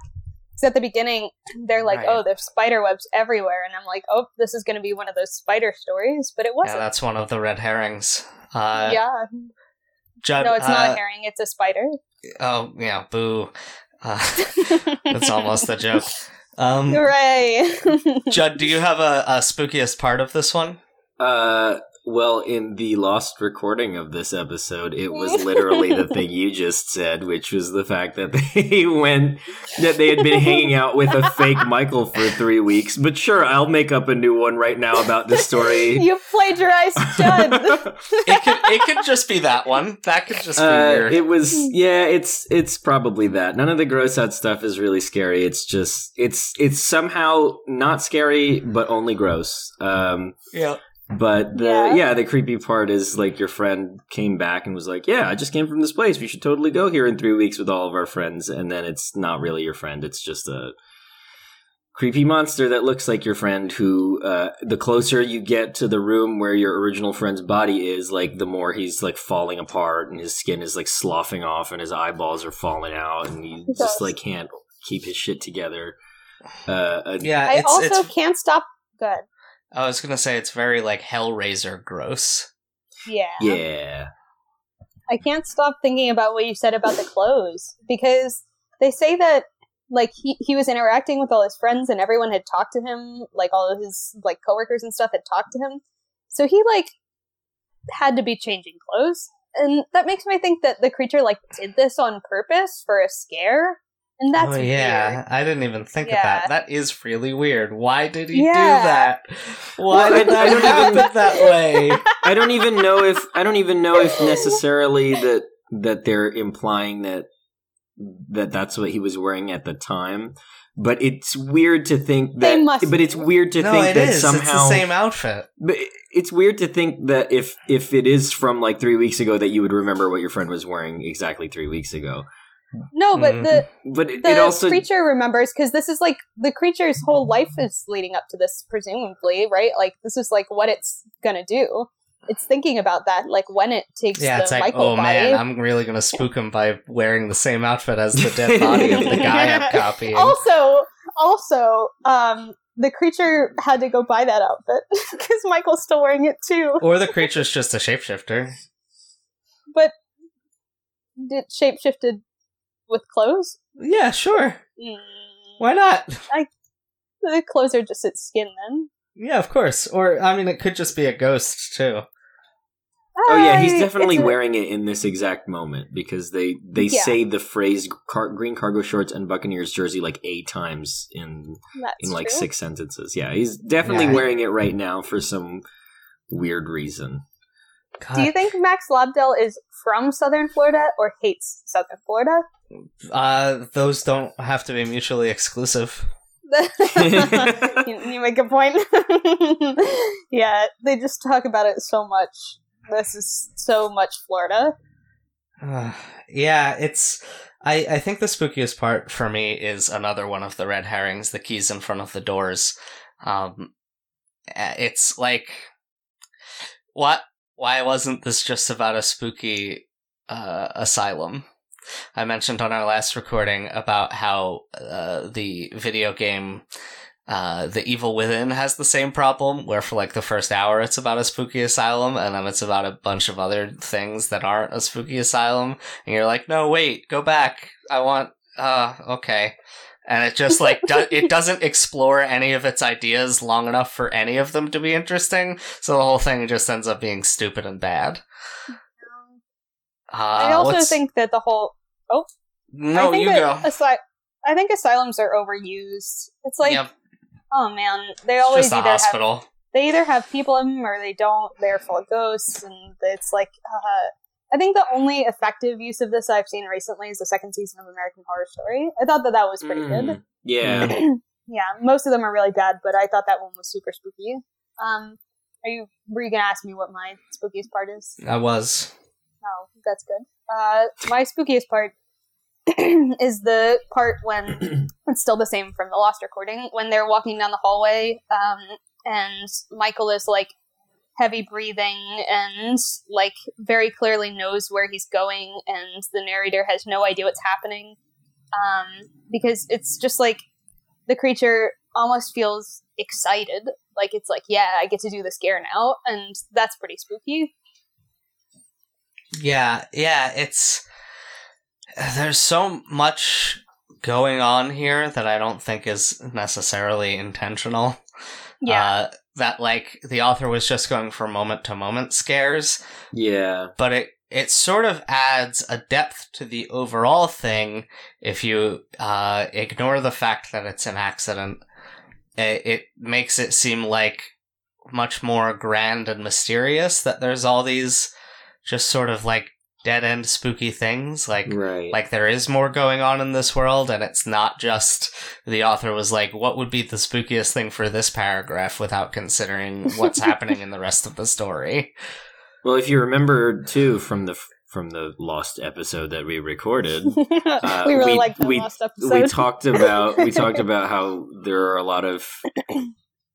Because 0.50 0.68
at 0.68 0.74
the 0.74 0.80
beginning, 0.80 1.30
they're 1.66 1.82
like, 1.84 1.98
Right. 1.98 2.08
oh, 2.08 2.22
there's 2.24 2.42
spider 2.44 2.80
webs 2.82 3.08
everywhere. 3.12 3.62
And 3.64 3.74
I'm 3.74 3.84
like, 3.86 4.04
oh, 4.08 4.26
this 4.38 4.54
is 4.54 4.62
going 4.62 4.76
to 4.76 4.80
be 4.82 4.92
one 4.92 5.08
of 5.08 5.16
those 5.16 5.32
spider 5.32 5.72
stories. 5.76 6.32
But 6.36 6.46
it 6.46 6.54
wasn't. 6.54 6.78
that's 6.78 7.02
one 7.02 7.16
of 7.16 7.28
the 7.28 7.40
red 7.40 7.58
herrings. 7.58 8.24
Uh, 8.52 8.90
Yeah. 8.92 9.10
Judd, 10.22 10.46
No, 10.46 10.54
it's 10.54 10.66
not 10.68 10.90
uh, 10.90 10.92
a 10.92 10.96
herring, 10.96 11.24
it's 11.24 11.40
a 11.40 11.44
spider. 11.46 11.84
Oh, 12.40 12.72
yeah, 12.78 13.04
boo. 13.10 13.50
Uh, 14.02 14.18
that's 15.04 15.28
almost 15.28 15.68
a 15.68 15.76
joke. 15.86 16.04
Um, 16.56 16.92
Hooray! 16.92 17.74
Judd, 18.30 18.58
do 18.58 18.66
you 18.66 18.80
have 18.80 19.00
a, 19.00 19.24
a 19.26 19.38
spookiest 19.38 19.98
part 19.98 20.20
of 20.20 20.32
this 20.32 20.54
one? 20.54 20.78
Uh, 21.18 21.78
well, 22.06 22.40
in 22.40 22.76
the 22.76 22.96
lost 22.96 23.40
recording 23.40 23.96
of 23.96 24.12
this 24.12 24.32
episode, 24.32 24.92
it 24.94 25.08
was 25.12 25.42
literally 25.44 25.94
the 25.94 26.06
thing 26.06 26.30
you 26.30 26.50
just 26.50 26.90
said, 26.90 27.24
which 27.24 27.52
was 27.52 27.72
the 27.72 27.84
fact 27.84 28.16
that 28.16 28.32
they 28.54 28.84
went 28.86 29.38
that 29.80 29.96
they 29.96 30.08
had 30.08 30.22
been 30.22 30.40
hanging 30.40 30.74
out 30.74 30.96
with 30.96 31.14
a 31.14 31.30
fake 31.30 31.66
Michael 31.66 32.06
for 32.06 32.28
three 32.30 32.60
weeks. 32.60 32.96
But 32.96 33.16
sure, 33.16 33.44
I'll 33.44 33.68
make 33.68 33.90
up 33.92 34.08
a 34.08 34.14
new 34.14 34.38
one 34.38 34.56
right 34.56 34.78
now 34.78 35.02
about 35.02 35.28
this 35.28 35.46
story. 35.46 35.98
you 35.98 36.18
plagiarized 36.30 36.98
Judd. 37.16 37.52
It 37.54 38.42
could 38.42 38.58
it 38.64 38.82
could 38.82 39.04
just 39.04 39.28
be 39.28 39.38
that 39.40 39.66
one. 39.66 39.98
That 40.04 40.26
could 40.26 40.42
just 40.42 40.58
be 40.58 40.64
Uh, 40.64 40.92
your. 40.92 41.08
it 41.08 41.26
was 41.26 41.54
yeah 41.72 42.04
it's 42.04 42.46
it's 42.50 42.76
probably 42.78 43.28
that 43.28 43.56
none 43.56 43.68
of 43.68 43.78
the 43.78 43.84
gross 43.84 44.18
out 44.18 44.34
stuff 44.34 44.62
is 44.62 44.78
really 44.78 45.00
scary 45.00 45.44
it's 45.44 45.64
just 45.64 46.12
it's 46.16 46.52
it's 46.58 46.80
somehow 46.80 47.56
not 47.66 48.02
scary 48.02 48.60
but 48.60 48.88
only 48.90 49.14
gross 49.14 49.72
um 49.80 50.34
yeah. 50.52 50.76
But 51.18 51.56
the 51.58 51.64
Yeah. 51.64 51.94
yeah. 51.94 52.14
the 52.14 52.24
creepy 52.24 52.56
part 52.58 52.90
is 52.90 53.18
like 53.18 53.38
your 53.38 53.48
friend 53.48 54.00
came 54.10 54.36
back 54.38 54.66
and 54.66 54.74
was 54.74 54.86
like 54.88 55.06
yeah 55.06 55.28
i 55.28 55.34
just 55.34 55.52
came 55.52 55.66
from 55.66 55.80
this 55.80 55.92
place 55.92 56.18
we 56.20 56.26
should 56.26 56.42
totally 56.42 56.70
go 56.70 56.90
here 56.90 57.06
in 57.06 57.16
three 57.18 57.32
weeks 57.32 57.58
with 57.58 57.68
all 57.68 57.86
of 57.88 57.94
our 57.94 58.06
friends 58.06 58.48
and 58.48 58.70
then 58.70 58.84
it's 58.84 59.14
not 59.16 59.40
really 59.40 59.62
your 59.62 59.74
friend 59.74 60.04
it's 60.04 60.22
just 60.22 60.48
a 60.48 60.72
creepy 61.94 62.24
monster 62.24 62.68
that 62.68 62.82
looks 62.82 63.06
like 63.06 63.24
your 63.24 63.36
friend 63.36 63.70
who 63.72 64.20
uh, 64.24 64.50
the 64.62 64.76
closer 64.76 65.20
you 65.20 65.40
get 65.40 65.76
to 65.76 65.86
the 65.86 66.00
room 66.00 66.40
where 66.40 66.54
your 66.54 66.80
original 66.80 67.12
friend's 67.12 67.40
body 67.42 67.86
is 67.88 68.10
like 68.10 68.38
the 68.38 68.46
more 68.46 68.72
he's 68.72 69.00
like 69.02 69.16
falling 69.16 69.60
apart 69.60 70.10
and 70.10 70.18
his 70.20 70.34
skin 70.36 70.60
is 70.60 70.74
like 70.74 70.88
sloughing 70.88 71.44
off 71.44 71.70
and 71.70 71.80
his 71.80 71.92
eyeballs 71.92 72.44
are 72.44 72.50
falling 72.50 72.92
out 72.94 73.28
and 73.28 73.44
he 73.44 73.64
It 73.68 73.78
just 73.78 74.00
like 74.00 74.16
can't 74.16 74.50
keep 74.84 75.04
his 75.04 75.16
shit 75.16 75.40
together 75.40 75.94
uh, 76.66 77.02
and- 77.06 77.22
Yeah, 77.22 77.46
I 77.48 77.54
it's, 77.58 77.70
also 77.70 78.00
it's. 78.00 78.14
can't 78.14 78.36
stop. 78.36 78.64
Good. 78.98 79.18
I 79.74 79.86
was 79.86 80.00
gonna 80.00 80.16
say 80.16 80.36
it's 80.36 80.52
very 80.52 80.80
like 80.80 81.02
Hellraiser 81.02 81.84
gross. 81.84 82.52
Yeah. 83.06 83.26
yeah 83.40 84.06
I 85.10 85.16
can't 85.16 85.46
stop 85.46 85.76
thinking 85.82 86.10
about 86.10 86.32
what 86.32 86.46
you 86.46 86.54
said 86.54 86.74
about 86.74 86.96
the 86.96 87.04
clothes 87.04 87.76
because 87.86 88.44
they 88.80 88.90
say 88.90 89.16
that 89.16 89.44
like 89.90 90.12
he, 90.14 90.36
he 90.40 90.56
was 90.56 90.68
interacting 90.68 91.20
with 91.20 91.30
all 91.30 91.42
his 91.42 91.56
friends 91.56 91.88
and 91.90 92.00
everyone 92.00 92.32
had 92.32 92.44
talked 92.50 92.72
to 92.72 92.80
him 92.80 93.24
like 93.34 93.50
all 93.52 93.70
of 93.70 93.78
his 93.78 94.16
like 94.24 94.38
coworkers 94.46 94.82
and 94.82 94.94
stuff 94.94 95.10
had 95.12 95.20
talked 95.28 95.52
to 95.52 95.58
him 95.58 95.80
so 96.28 96.46
he 96.46 96.62
like 96.66 96.86
had 97.92 98.16
to 98.16 98.22
be 98.22 98.36
changing 98.36 98.74
clothes 98.88 99.28
and 99.56 99.84
that 99.92 100.06
makes 100.06 100.24
me 100.26 100.38
think 100.38 100.62
that 100.62 100.80
the 100.80 100.90
creature 100.90 101.22
like 101.22 101.38
did 101.60 101.76
this 101.76 101.98
on 101.98 102.22
purpose 102.28 102.82
for 102.84 103.00
a 103.00 103.08
scare 103.08 103.80
and 104.20 104.34
that's 104.34 104.56
oh 104.56 104.60
yeah, 104.60 105.14
weird. 105.16 105.26
I 105.28 105.44
didn't 105.44 105.62
even 105.64 105.84
think 105.84 106.08
of 106.08 106.14
that. 106.14 106.48
That 106.48 106.70
is 106.70 107.04
really 107.04 107.34
weird. 107.34 107.72
Why 107.72 108.08
did 108.08 108.28
he 108.28 108.44
Yeah. 108.44 108.52
do 108.52 108.86
that? 108.88 109.20
Why 109.76 110.10
did 110.10 110.28
I- 110.28 110.42
I 110.42 110.44
that 110.44 110.50
don't 110.50 110.62
happen 110.62 110.98
even- 110.98 111.10
that 111.14 111.34
way? 111.50 111.90
I 112.24 112.34
don't 112.34 112.50
even 112.52 112.76
know 112.76 113.02
if 113.04 113.24
I 113.34 113.42
don't 113.42 113.56
even 113.56 113.82
know 113.82 114.00
if 114.00 114.20
necessarily 114.20 115.14
that 115.14 115.42
that 115.80 116.04
they're 116.04 116.30
implying 116.30 117.02
that 117.02 117.24
that 118.30 118.50
that's 118.52 118.76
what 118.78 118.90
he 118.90 119.00
was 119.00 119.16
wearing 119.18 119.50
at 119.50 119.64
the 119.64 119.74
time. 119.74 120.34
but 120.76 121.00
it's 121.00 121.36
weird 121.36 121.86
to 121.86 121.96
think 121.96 122.32
They 122.40 122.56
that. 122.56 122.62
must 122.64 122.90
but 122.90 123.00
it's 123.00 123.14
weird 123.14 123.52
to 123.52 123.62
no, 123.62 123.70
think 123.70 123.86
it 123.86 123.94
that 123.94 124.08
is. 124.08 124.20
somehow 124.20 124.40
It's 124.40 124.52
the 124.52 124.68
same 124.68 124.90
outfit. 124.90 125.46
But 125.58 125.76
it's 126.10 126.32
weird 126.32 126.58
to 126.58 126.66
think 126.66 127.06
that 127.06 127.30
if 127.32 127.54
if 127.68 127.94
it 127.94 128.06
is 128.08 128.32
from 128.32 128.60
like 128.60 128.80
three 128.80 128.96
weeks 128.96 129.20
ago, 129.20 129.38
that 129.38 129.48
you 129.48 129.62
would 129.62 129.72
remember 129.72 130.10
what 130.10 130.20
your 130.20 130.30
friend 130.30 130.50
was 130.50 130.66
wearing 130.66 131.02
exactly 131.02 131.46
three 131.48 131.68
weeks 131.68 131.94
ago. 131.94 132.24
No, 132.92 133.16
but 133.16 133.42
the 133.42 133.66
But 133.84 134.10
it, 134.10 134.22
the 134.22 134.30
it 134.30 134.38
also 134.38 134.68
creature 134.68 135.02
remembers 135.02 135.52
because 135.56 135.72
this 135.72 135.88
is 135.88 136.00
like 136.00 136.18
the 136.36 136.52
creature's 136.52 137.00
whole 137.04 137.26
life 137.26 137.50
is 137.58 137.84
leading 137.88 138.14
up 138.14 138.24
to 138.30 138.36
this, 138.36 138.64
presumably, 138.68 139.46
right? 139.50 139.72
Like 139.76 139.94
this 140.02 140.16
is 140.16 140.30
like 140.30 140.46
what 140.50 140.68
it's 140.68 141.02
gonna 141.22 141.44
do. 141.44 141.86
It's 142.28 142.46
thinking 142.46 142.78
about 142.78 143.04
that, 143.06 143.28
like 143.28 143.44
when 143.50 143.70
it 143.70 143.84
takes 144.00 144.20
Yeah, 144.20 144.38
the 144.38 144.42
it's 144.44 144.50
like, 144.52 144.60
Michael 144.60 144.82
oh 144.92 144.96
body. 144.96 145.02
man, 145.30 145.34
I'm 145.38 145.58
really 145.60 145.84
gonna 145.84 146.00
spook 146.02 146.34
him 146.34 146.50
by 146.50 146.80
wearing 146.88 147.28
the 147.28 147.34
same 147.34 147.64
outfit 147.64 147.98
as 147.98 148.14
the 148.14 148.30
dead 148.34 148.60
body 148.60 148.92
of 148.92 149.04
the 149.04 149.16
guy 149.16 149.54
I'm 149.54 149.70
copying. 149.72 150.14
also, 150.16 150.84
also, 151.18 151.88
um, 152.06 152.54
the 152.76 152.90
creature 152.90 153.54
had 153.60 153.80
to 153.80 153.88
go 153.90 154.02
buy 154.02 154.24
that 154.24 154.40
outfit 154.42 154.82
because 155.12 155.40
Michael's 155.44 155.82
still 155.82 156.00
wearing 156.02 156.24
it 156.24 156.36
too. 156.48 156.72
Or 156.82 156.98
the 156.98 157.06
creature's 157.06 157.50
just 157.50 157.74
a 157.74 157.76
shapeshifter. 157.76 158.50
But 159.74 159.92
it 161.30 161.52
shapeshifted 161.52 162.22
with 162.88 163.02
clothes. 163.12 163.58
Yeah, 163.74 164.10
sure. 164.10 164.56
Mm, 164.82 164.96
Why 165.58 165.72
not? 165.74 166.06
the 167.22 167.42
clothes 167.46 167.74
are 167.74 167.82
just 167.82 168.04
its 168.04 168.22
skin 168.22 168.48
then. 168.68 168.90
Yeah, 169.14 169.38
of 169.38 169.48
course. 169.48 169.86
Or 169.86 170.20
I 170.20 170.36
mean, 170.36 170.48
it 170.48 170.58
could 170.60 170.76
just 170.76 170.96
be 170.96 171.06
a 171.06 171.16
ghost 171.16 171.74
too. 171.74 172.02
Oh 173.16 173.36
yeah, 173.36 173.60
he's 173.60 173.78
definitely 173.80 174.16
a- 174.16 174.22
wearing 174.22 174.54
it 174.56 174.68
in 174.68 174.86
this 174.86 175.04
exact 175.04 175.48
moment 175.48 175.90
because 175.94 176.32
they 176.32 176.56
they 176.68 176.82
Yeah. 176.84 177.02
say 177.02 177.22
the 177.24 177.38
phrase 177.38 177.88
car- 178.08 178.32
green 178.32 178.56
cargo 178.56 178.82
shorts 178.82 179.12
and 179.12 179.28
Buccaneers 179.28 179.72
jersey 179.72 180.00
like 180.00 180.18
eight 180.24 180.48
times 180.48 181.06
in 181.12 181.54
That's 181.80 181.94
in 182.00 182.10
like 182.10 182.26
true. 182.28 182.38
six 182.38 182.56
sentences. 182.56 183.14
Yeah, 183.14 183.32
he's 183.32 183.56
definitely 183.56 184.06
Yeah. 184.06 184.14
wearing 184.14 184.40
it 184.40 184.46
right 184.48 184.74
now 184.74 185.00
for 185.00 185.20
some 185.20 185.62
weird 186.30 186.68
reason. 186.68 187.20
God. 188.00 188.16
Do 188.16 188.22
you 188.22 188.32
think 188.32 188.54
Max 188.56 188.86
Lobdell 188.90 189.34
is 189.40 189.60
from 189.82 190.12
Southern 190.12 190.48
Florida 190.48 190.88
or 190.98 191.12
hates 191.22 191.62
Southern 191.66 191.98
Florida? 192.04 192.40
Uh, 193.10 193.66
those 193.72 194.02
don't 194.02 194.38
have 194.40 194.64
to 194.64 194.72
be 194.72 194.84
mutually 194.84 195.30
exclusive. 195.30 196.04
you, 196.52 198.00
you 198.12 198.20
make 198.20 198.38
a 198.38 198.44
point. 198.44 198.76
yeah, 200.30 200.66
they 200.84 200.98
just 200.98 201.22
talk 201.22 201.44
about 201.44 201.66
it 201.66 201.80
so 201.80 202.06
much. 202.06 202.36
This 202.90 203.14
is 203.14 203.50
so 203.54 203.88
much 203.88 204.14
Florida. 204.26 204.74
Uh, 205.60 205.92
yeah, 206.28 206.76
it's. 206.78 207.24
I, 207.66 207.86
I 207.88 207.98
think 207.98 208.18
the 208.18 208.26
spookiest 208.26 208.76
part 208.76 209.10
for 209.10 209.30
me 209.30 209.54
is 209.54 209.88
another 209.88 210.26
one 210.26 210.42
of 210.42 210.58
the 210.58 210.66
red 210.66 210.84
herrings, 210.84 211.30
the 211.30 211.38
keys 211.38 211.70
in 211.70 211.80
front 211.80 212.02
of 212.02 212.12
the 212.12 212.20
doors. 212.20 212.78
Um, 213.24 213.72
it's 214.54 215.16
like, 215.16 215.48
what? 216.92 217.22
Why 217.64 217.80
wasn't 217.80 218.24
this 218.24 218.44
just 218.44 218.68
about 218.68 218.94
a 218.94 219.00
spooky 219.00 219.88
uh, 220.28 220.68
asylum? 220.74 221.44
I 222.14 222.26
mentioned 222.26 222.60
on 222.60 222.72
our 222.72 222.84
last 222.84 223.16
recording 223.16 223.70
about 223.72 224.12
how 224.12 224.64
uh, 224.78 225.28
the 225.28 225.72
video 225.74 226.12
game 226.12 226.60
uh, 227.26 227.68
The 227.68 227.82
Evil 227.88 228.14
Within 228.14 228.50
has 228.50 228.76
the 228.76 228.84
same 228.84 229.12
problem, 229.12 229.64
where 229.64 229.80
for 229.80 229.96
like 229.96 230.12
the 230.12 230.20
first 230.20 230.52
hour 230.52 230.82
it's 230.82 230.98
about 230.98 231.16
a 231.16 231.24
spooky 231.24 231.62
asylum, 231.62 232.18
and 232.18 232.34
then 232.34 232.46
it's 232.46 232.60
about 232.60 232.84
a 232.84 232.98
bunch 233.02 233.30
of 233.30 233.38
other 233.38 233.70
things 233.80 234.28
that 234.28 234.44
aren't 234.44 234.74
a 234.74 234.80
spooky 234.82 235.16
asylum, 235.16 235.76
and 236.04 236.14
you're 236.14 236.26
like, 236.26 236.50
no, 236.50 236.68
wait, 236.68 237.08
go 237.08 237.22
back. 237.22 237.70
I 237.90 238.00
want, 238.00 238.28
uh, 238.58 238.92
okay. 239.08 239.54
And 240.06 240.22
it 240.24 240.34
just 240.36 240.60
like 240.60 240.80
do- 240.86 241.06
it 241.10 241.30
doesn't 241.30 241.62
explore 241.62 242.20
any 242.20 242.52
of 242.52 242.64
its 242.66 242.82
ideas 242.82 243.40
long 243.42 243.68
enough 243.68 243.90
for 243.90 244.12
any 244.12 244.36
of 244.36 244.52
them 244.52 244.70
to 244.72 244.78
be 244.80 244.92
interesting, 244.92 245.58
so 245.80 245.96
the 245.96 246.02
whole 246.02 246.18
thing 246.18 246.46
just 246.46 246.68
ends 246.68 246.86
up 246.86 247.00
being 247.00 247.24
stupid 247.24 247.64
and 247.64 247.80
bad. 247.80 248.20
Uh, 250.12 250.16
I 250.16 250.52
also 250.52 250.72
what's- 250.74 250.88
think 250.88 251.14
that 251.14 251.30
the 251.30 251.40
whole 251.40 251.74
Oh 252.10 252.24
no, 252.72 253.08
I 253.08 253.10
think 253.10 253.24
you 253.24 253.34
go. 253.34 253.58
Asy- 253.64 253.98
I 254.46 254.54
think 254.54 254.70
asylums 254.70 255.18
are 255.18 255.32
overused. 255.34 256.30
It's 256.44 256.58
like, 256.58 256.72
yep, 256.72 256.90
oh 257.52 257.70
man, 257.74 258.08
they 258.26 258.36
it's 258.36 258.44
always 258.44 258.64
just 258.66 258.74
either 258.74 258.90
have 258.90 259.00
hospital. 259.00 259.44
they 259.72 259.88
either 259.88 260.04
have 260.04 260.30
people 260.30 260.58
in 260.58 260.74
them 260.76 260.84
or 260.84 260.98
they 261.00 261.14
don't. 261.14 261.50
They're 261.60 261.78
full 261.78 261.96
of 261.96 262.08
ghosts, 262.10 262.62
and 262.62 262.94
it's 263.00 263.32
like. 263.32 263.50
Uh, 263.74 264.08
I 264.54 264.56
think 264.56 264.76
the 264.76 264.86
only 264.94 265.22
effective 265.22 265.80
use 265.80 266.00
of 266.00 266.12
this 266.12 266.30
I've 266.30 266.46
seen 266.48 266.64
recently 266.66 267.08
is 267.08 267.18
the 267.18 267.26
second 267.26 267.54
season 267.54 267.80
of 267.80 267.86
American 267.88 268.22
Horror 268.26 268.46
Story. 268.48 268.88
I 269.02 269.04
thought 269.04 269.24
that 269.24 269.32
that 269.32 269.46
was 269.46 269.62
pretty 269.64 269.80
good. 269.82 270.04
Mm, 270.04 270.22
Yeah. 270.44 271.14
Yeah, 271.46 271.60
most 271.82 272.06
of 272.06 272.12
them 272.12 272.22
are 272.22 272.32
really 272.32 272.52
bad, 272.52 272.76
but 272.82 272.94
I 272.94 273.06
thought 273.06 273.24
that 273.26 273.42
one 273.42 273.52
was 273.54 273.70
super 273.70 273.90
spooky. 273.92 274.36
Um, 274.82 275.18
are 275.62 275.68
you 275.68 275.86
were 276.08 276.22
you 276.22 276.30
gonna 276.30 276.42
ask 276.42 276.64
me 276.64 276.72
what 276.72 276.90
my 276.90 277.16
spookiest 277.36 277.70
part 277.70 277.88
is? 277.94 278.16
I 278.26 278.38
was. 278.38 278.94
Oh, 279.44 279.66
that's 279.84 280.04
good. 280.04 280.24
Uh, 280.50 280.84
my 281.10 281.22
spookiest 281.24 281.68
part 281.68 281.92
is 283.20 283.42
the 283.42 283.78
part 283.92 284.16
when 284.24 284.88
it's 285.08 285.20
still 285.20 285.36
the 285.36 285.44
same 285.44 285.72
from 285.76 285.90
the 285.90 285.96
Lost 285.98 286.22
recording 286.22 286.70
when 286.72 286.88
they're 286.88 287.06
walking 287.06 287.38
down 287.38 287.50
the 287.50 287.58
hallway, 287.62 288.22
um, 288.30 288.58
and 289.04 289.46
Michael 289.70 290.08
is 290.08 290.26
like 290.26 290.48
heavy 291.16 291.46
breathing 291.48 292.24
and 292.28 292.78
like 293.08 293.34
very 293.58 293.90
clearly 293.90 294.30
knows 294.30 294.68
where 294.68 294.88
he's 294.90 295.06
going, 295.06 295.60
and 295.66 296.02
the 296.12 296.24
narrator 296.24 296.64
has 296.68 296.86
no 296.86 297.04
idea 297.04 297.24
what's 297.24 297.42
happening, 297.44 297.96
um, 298.52 299.08
because 299.30 299.66
it's 299.70 299.96
just 299.96 300.18
like 300.18 300.40
the 301.08 301.16
creature 301.16 301.72
almost 301.94 302.34
feels 302.34 302.82
excited, 302.98 303.62
like 303.96 304.14
it's 304.14 304.28
like, 304.28 304.42
yeah, 304.48 304.70
I 304.80 304.86
get 304.86 305.00
to 305.00 305.10
do 305.10 305.22
the 305.22 305.30
scare 305.30 305.62
now, 305.74 305.96
and 306.06 306.34
that's 306.52 306.76
pretty 306.76 306.96
spooky. 306.96 307.54
Yeah, 309.40 309.84
yeah, 309.92 310.32
it's 310.34 310.86
there's 312.16 312.38
so 312.38 312.82
much 312.90 313.60
going 314.02 314.40
on 314.40 314.70
here 314.70 315.08
that 315.10 315.26
I 315.26 315.38
don't 315.38 315.62
think 315.62 315.86
is 315.86 316.22
necessarily 316.32 317.16
intentional. 317.16 317.96
Yeah. 318.60 318.84
Uh, 318.84 319.10
that 319.36 319.60
like 319.60 320.00
the 320.08 320.22
author 320.22 320.48
was 320.48 320.66
just 320.68 320.88
going 320.88 321.10
for 321.10 321.26
moment 321.26 321.64
to 321.64 321.74
moment 321.74 322.12
scares, 322.12 322.82
Yeah. 323.12 323.68
but 323.76 323.92
it 323.92 324.10
it 324.30 324.50
sort 324.50 324.84
of 324.84 325.02
adds 325.06 325.64
a 325.68 325.78
depth 325.78 326.28
to 326.32 326.44
the 326.44 326.68
overall 326.70 327.26
thing 327.28 327.86
if 328.20 328.42
you 328.42 328.80
uh, 328.98 329.46
ignore 329.52 330.00
the 330.00 330.10
fact 330.10 330.50
that 330.50 330.66
it's 330.66 330.86
an 330.86 330.96
accident. 330.96 331.58
It, 332.36 332.66
it 332.66 332.84
makes 332.98 333.38
it 333.38 333.54
seem 333.54 333.84
like 333.84 334.22
much 334.92 335.22
more 335.22 335.54
grand 335.54 336.08
and 336.08 336.24
mysterious 336.24 337.00
that 337.02 337.20
there's 337.20 337.44
all 337.44 337.62
these 337.62 338.12
just 338.66 338.88
sort 338.90 339.08
of 339.08 339.24
like 339.24 339.50
dead 339.84 340.02
end 340.02 340.26
spooky 340.26 340.70
things 340.72 341.28
like 341.28 341.46
Right. 341.52 341.92
like 341.92 342.10
there 342.10 342.26
is 342.26 342.48
more 342.48 342.68
going 342.68 343.00
on 343.00 343.20
in 343.20 343.32
this 343.32 343.54
world 343.54 343.90
and 343.90 344.02
it's 344.02 344.26
not 344.26 344.58
just 344.58 345.14
the 345.46 345.62
author 345.62 345.92
was 345.92 346.10
like 346.10 346.34
what 346.34 346.56
would 346.56 346.70
be 346.70 346.82
the 346.82 346.96
spookiest 346.96 347.52
thing 347.52 347.70
for 347.70 347.88
this 347.88 348.10
paragraph 348.10 348.80
without 348.80 349.12
considering 349.12 349.90
what's 349.96 350.18
happening 350.30 350.60
in 350.60 350.70
the 350.70 350.80
rest 350.80 351.06
of 351.06 351.14
the 351.16 351.26
story 351.26 351.94
well, 352.64 352.76
if 352.76 352.88
you 352.88 352.98
remember 352.98 353.62
too 353.62 353.98
from 353.98 354.24
the 354.24 354.34
from 354.66 354.88
the 354.90 355.12
lost 355.20 355.60
episode 355.62 356.10
that 356.10 356.24
we 356.26 356.40
recorded, 356.40 357.04
Uh, 357.06 357.84
we 357.86 357.94
really 357.94 358.12
we- 358.14 358.18
liked 358.18 358.38
that 358.38 358.46
we- 358.48 358.58
last 358.58 358.80
episode. 358.82 359.22
we 359.22 359.28
talked 359.28 359.66
about 359.66 360.16
we 360.16 360.30
talked 360.42 360.58
about 360.58 360.88
how 360.88 361.26
there 361.44 361.60
are 361.66 361.76
a 361.76 361.82
lot 361.84 362.04
of 362.06 362.26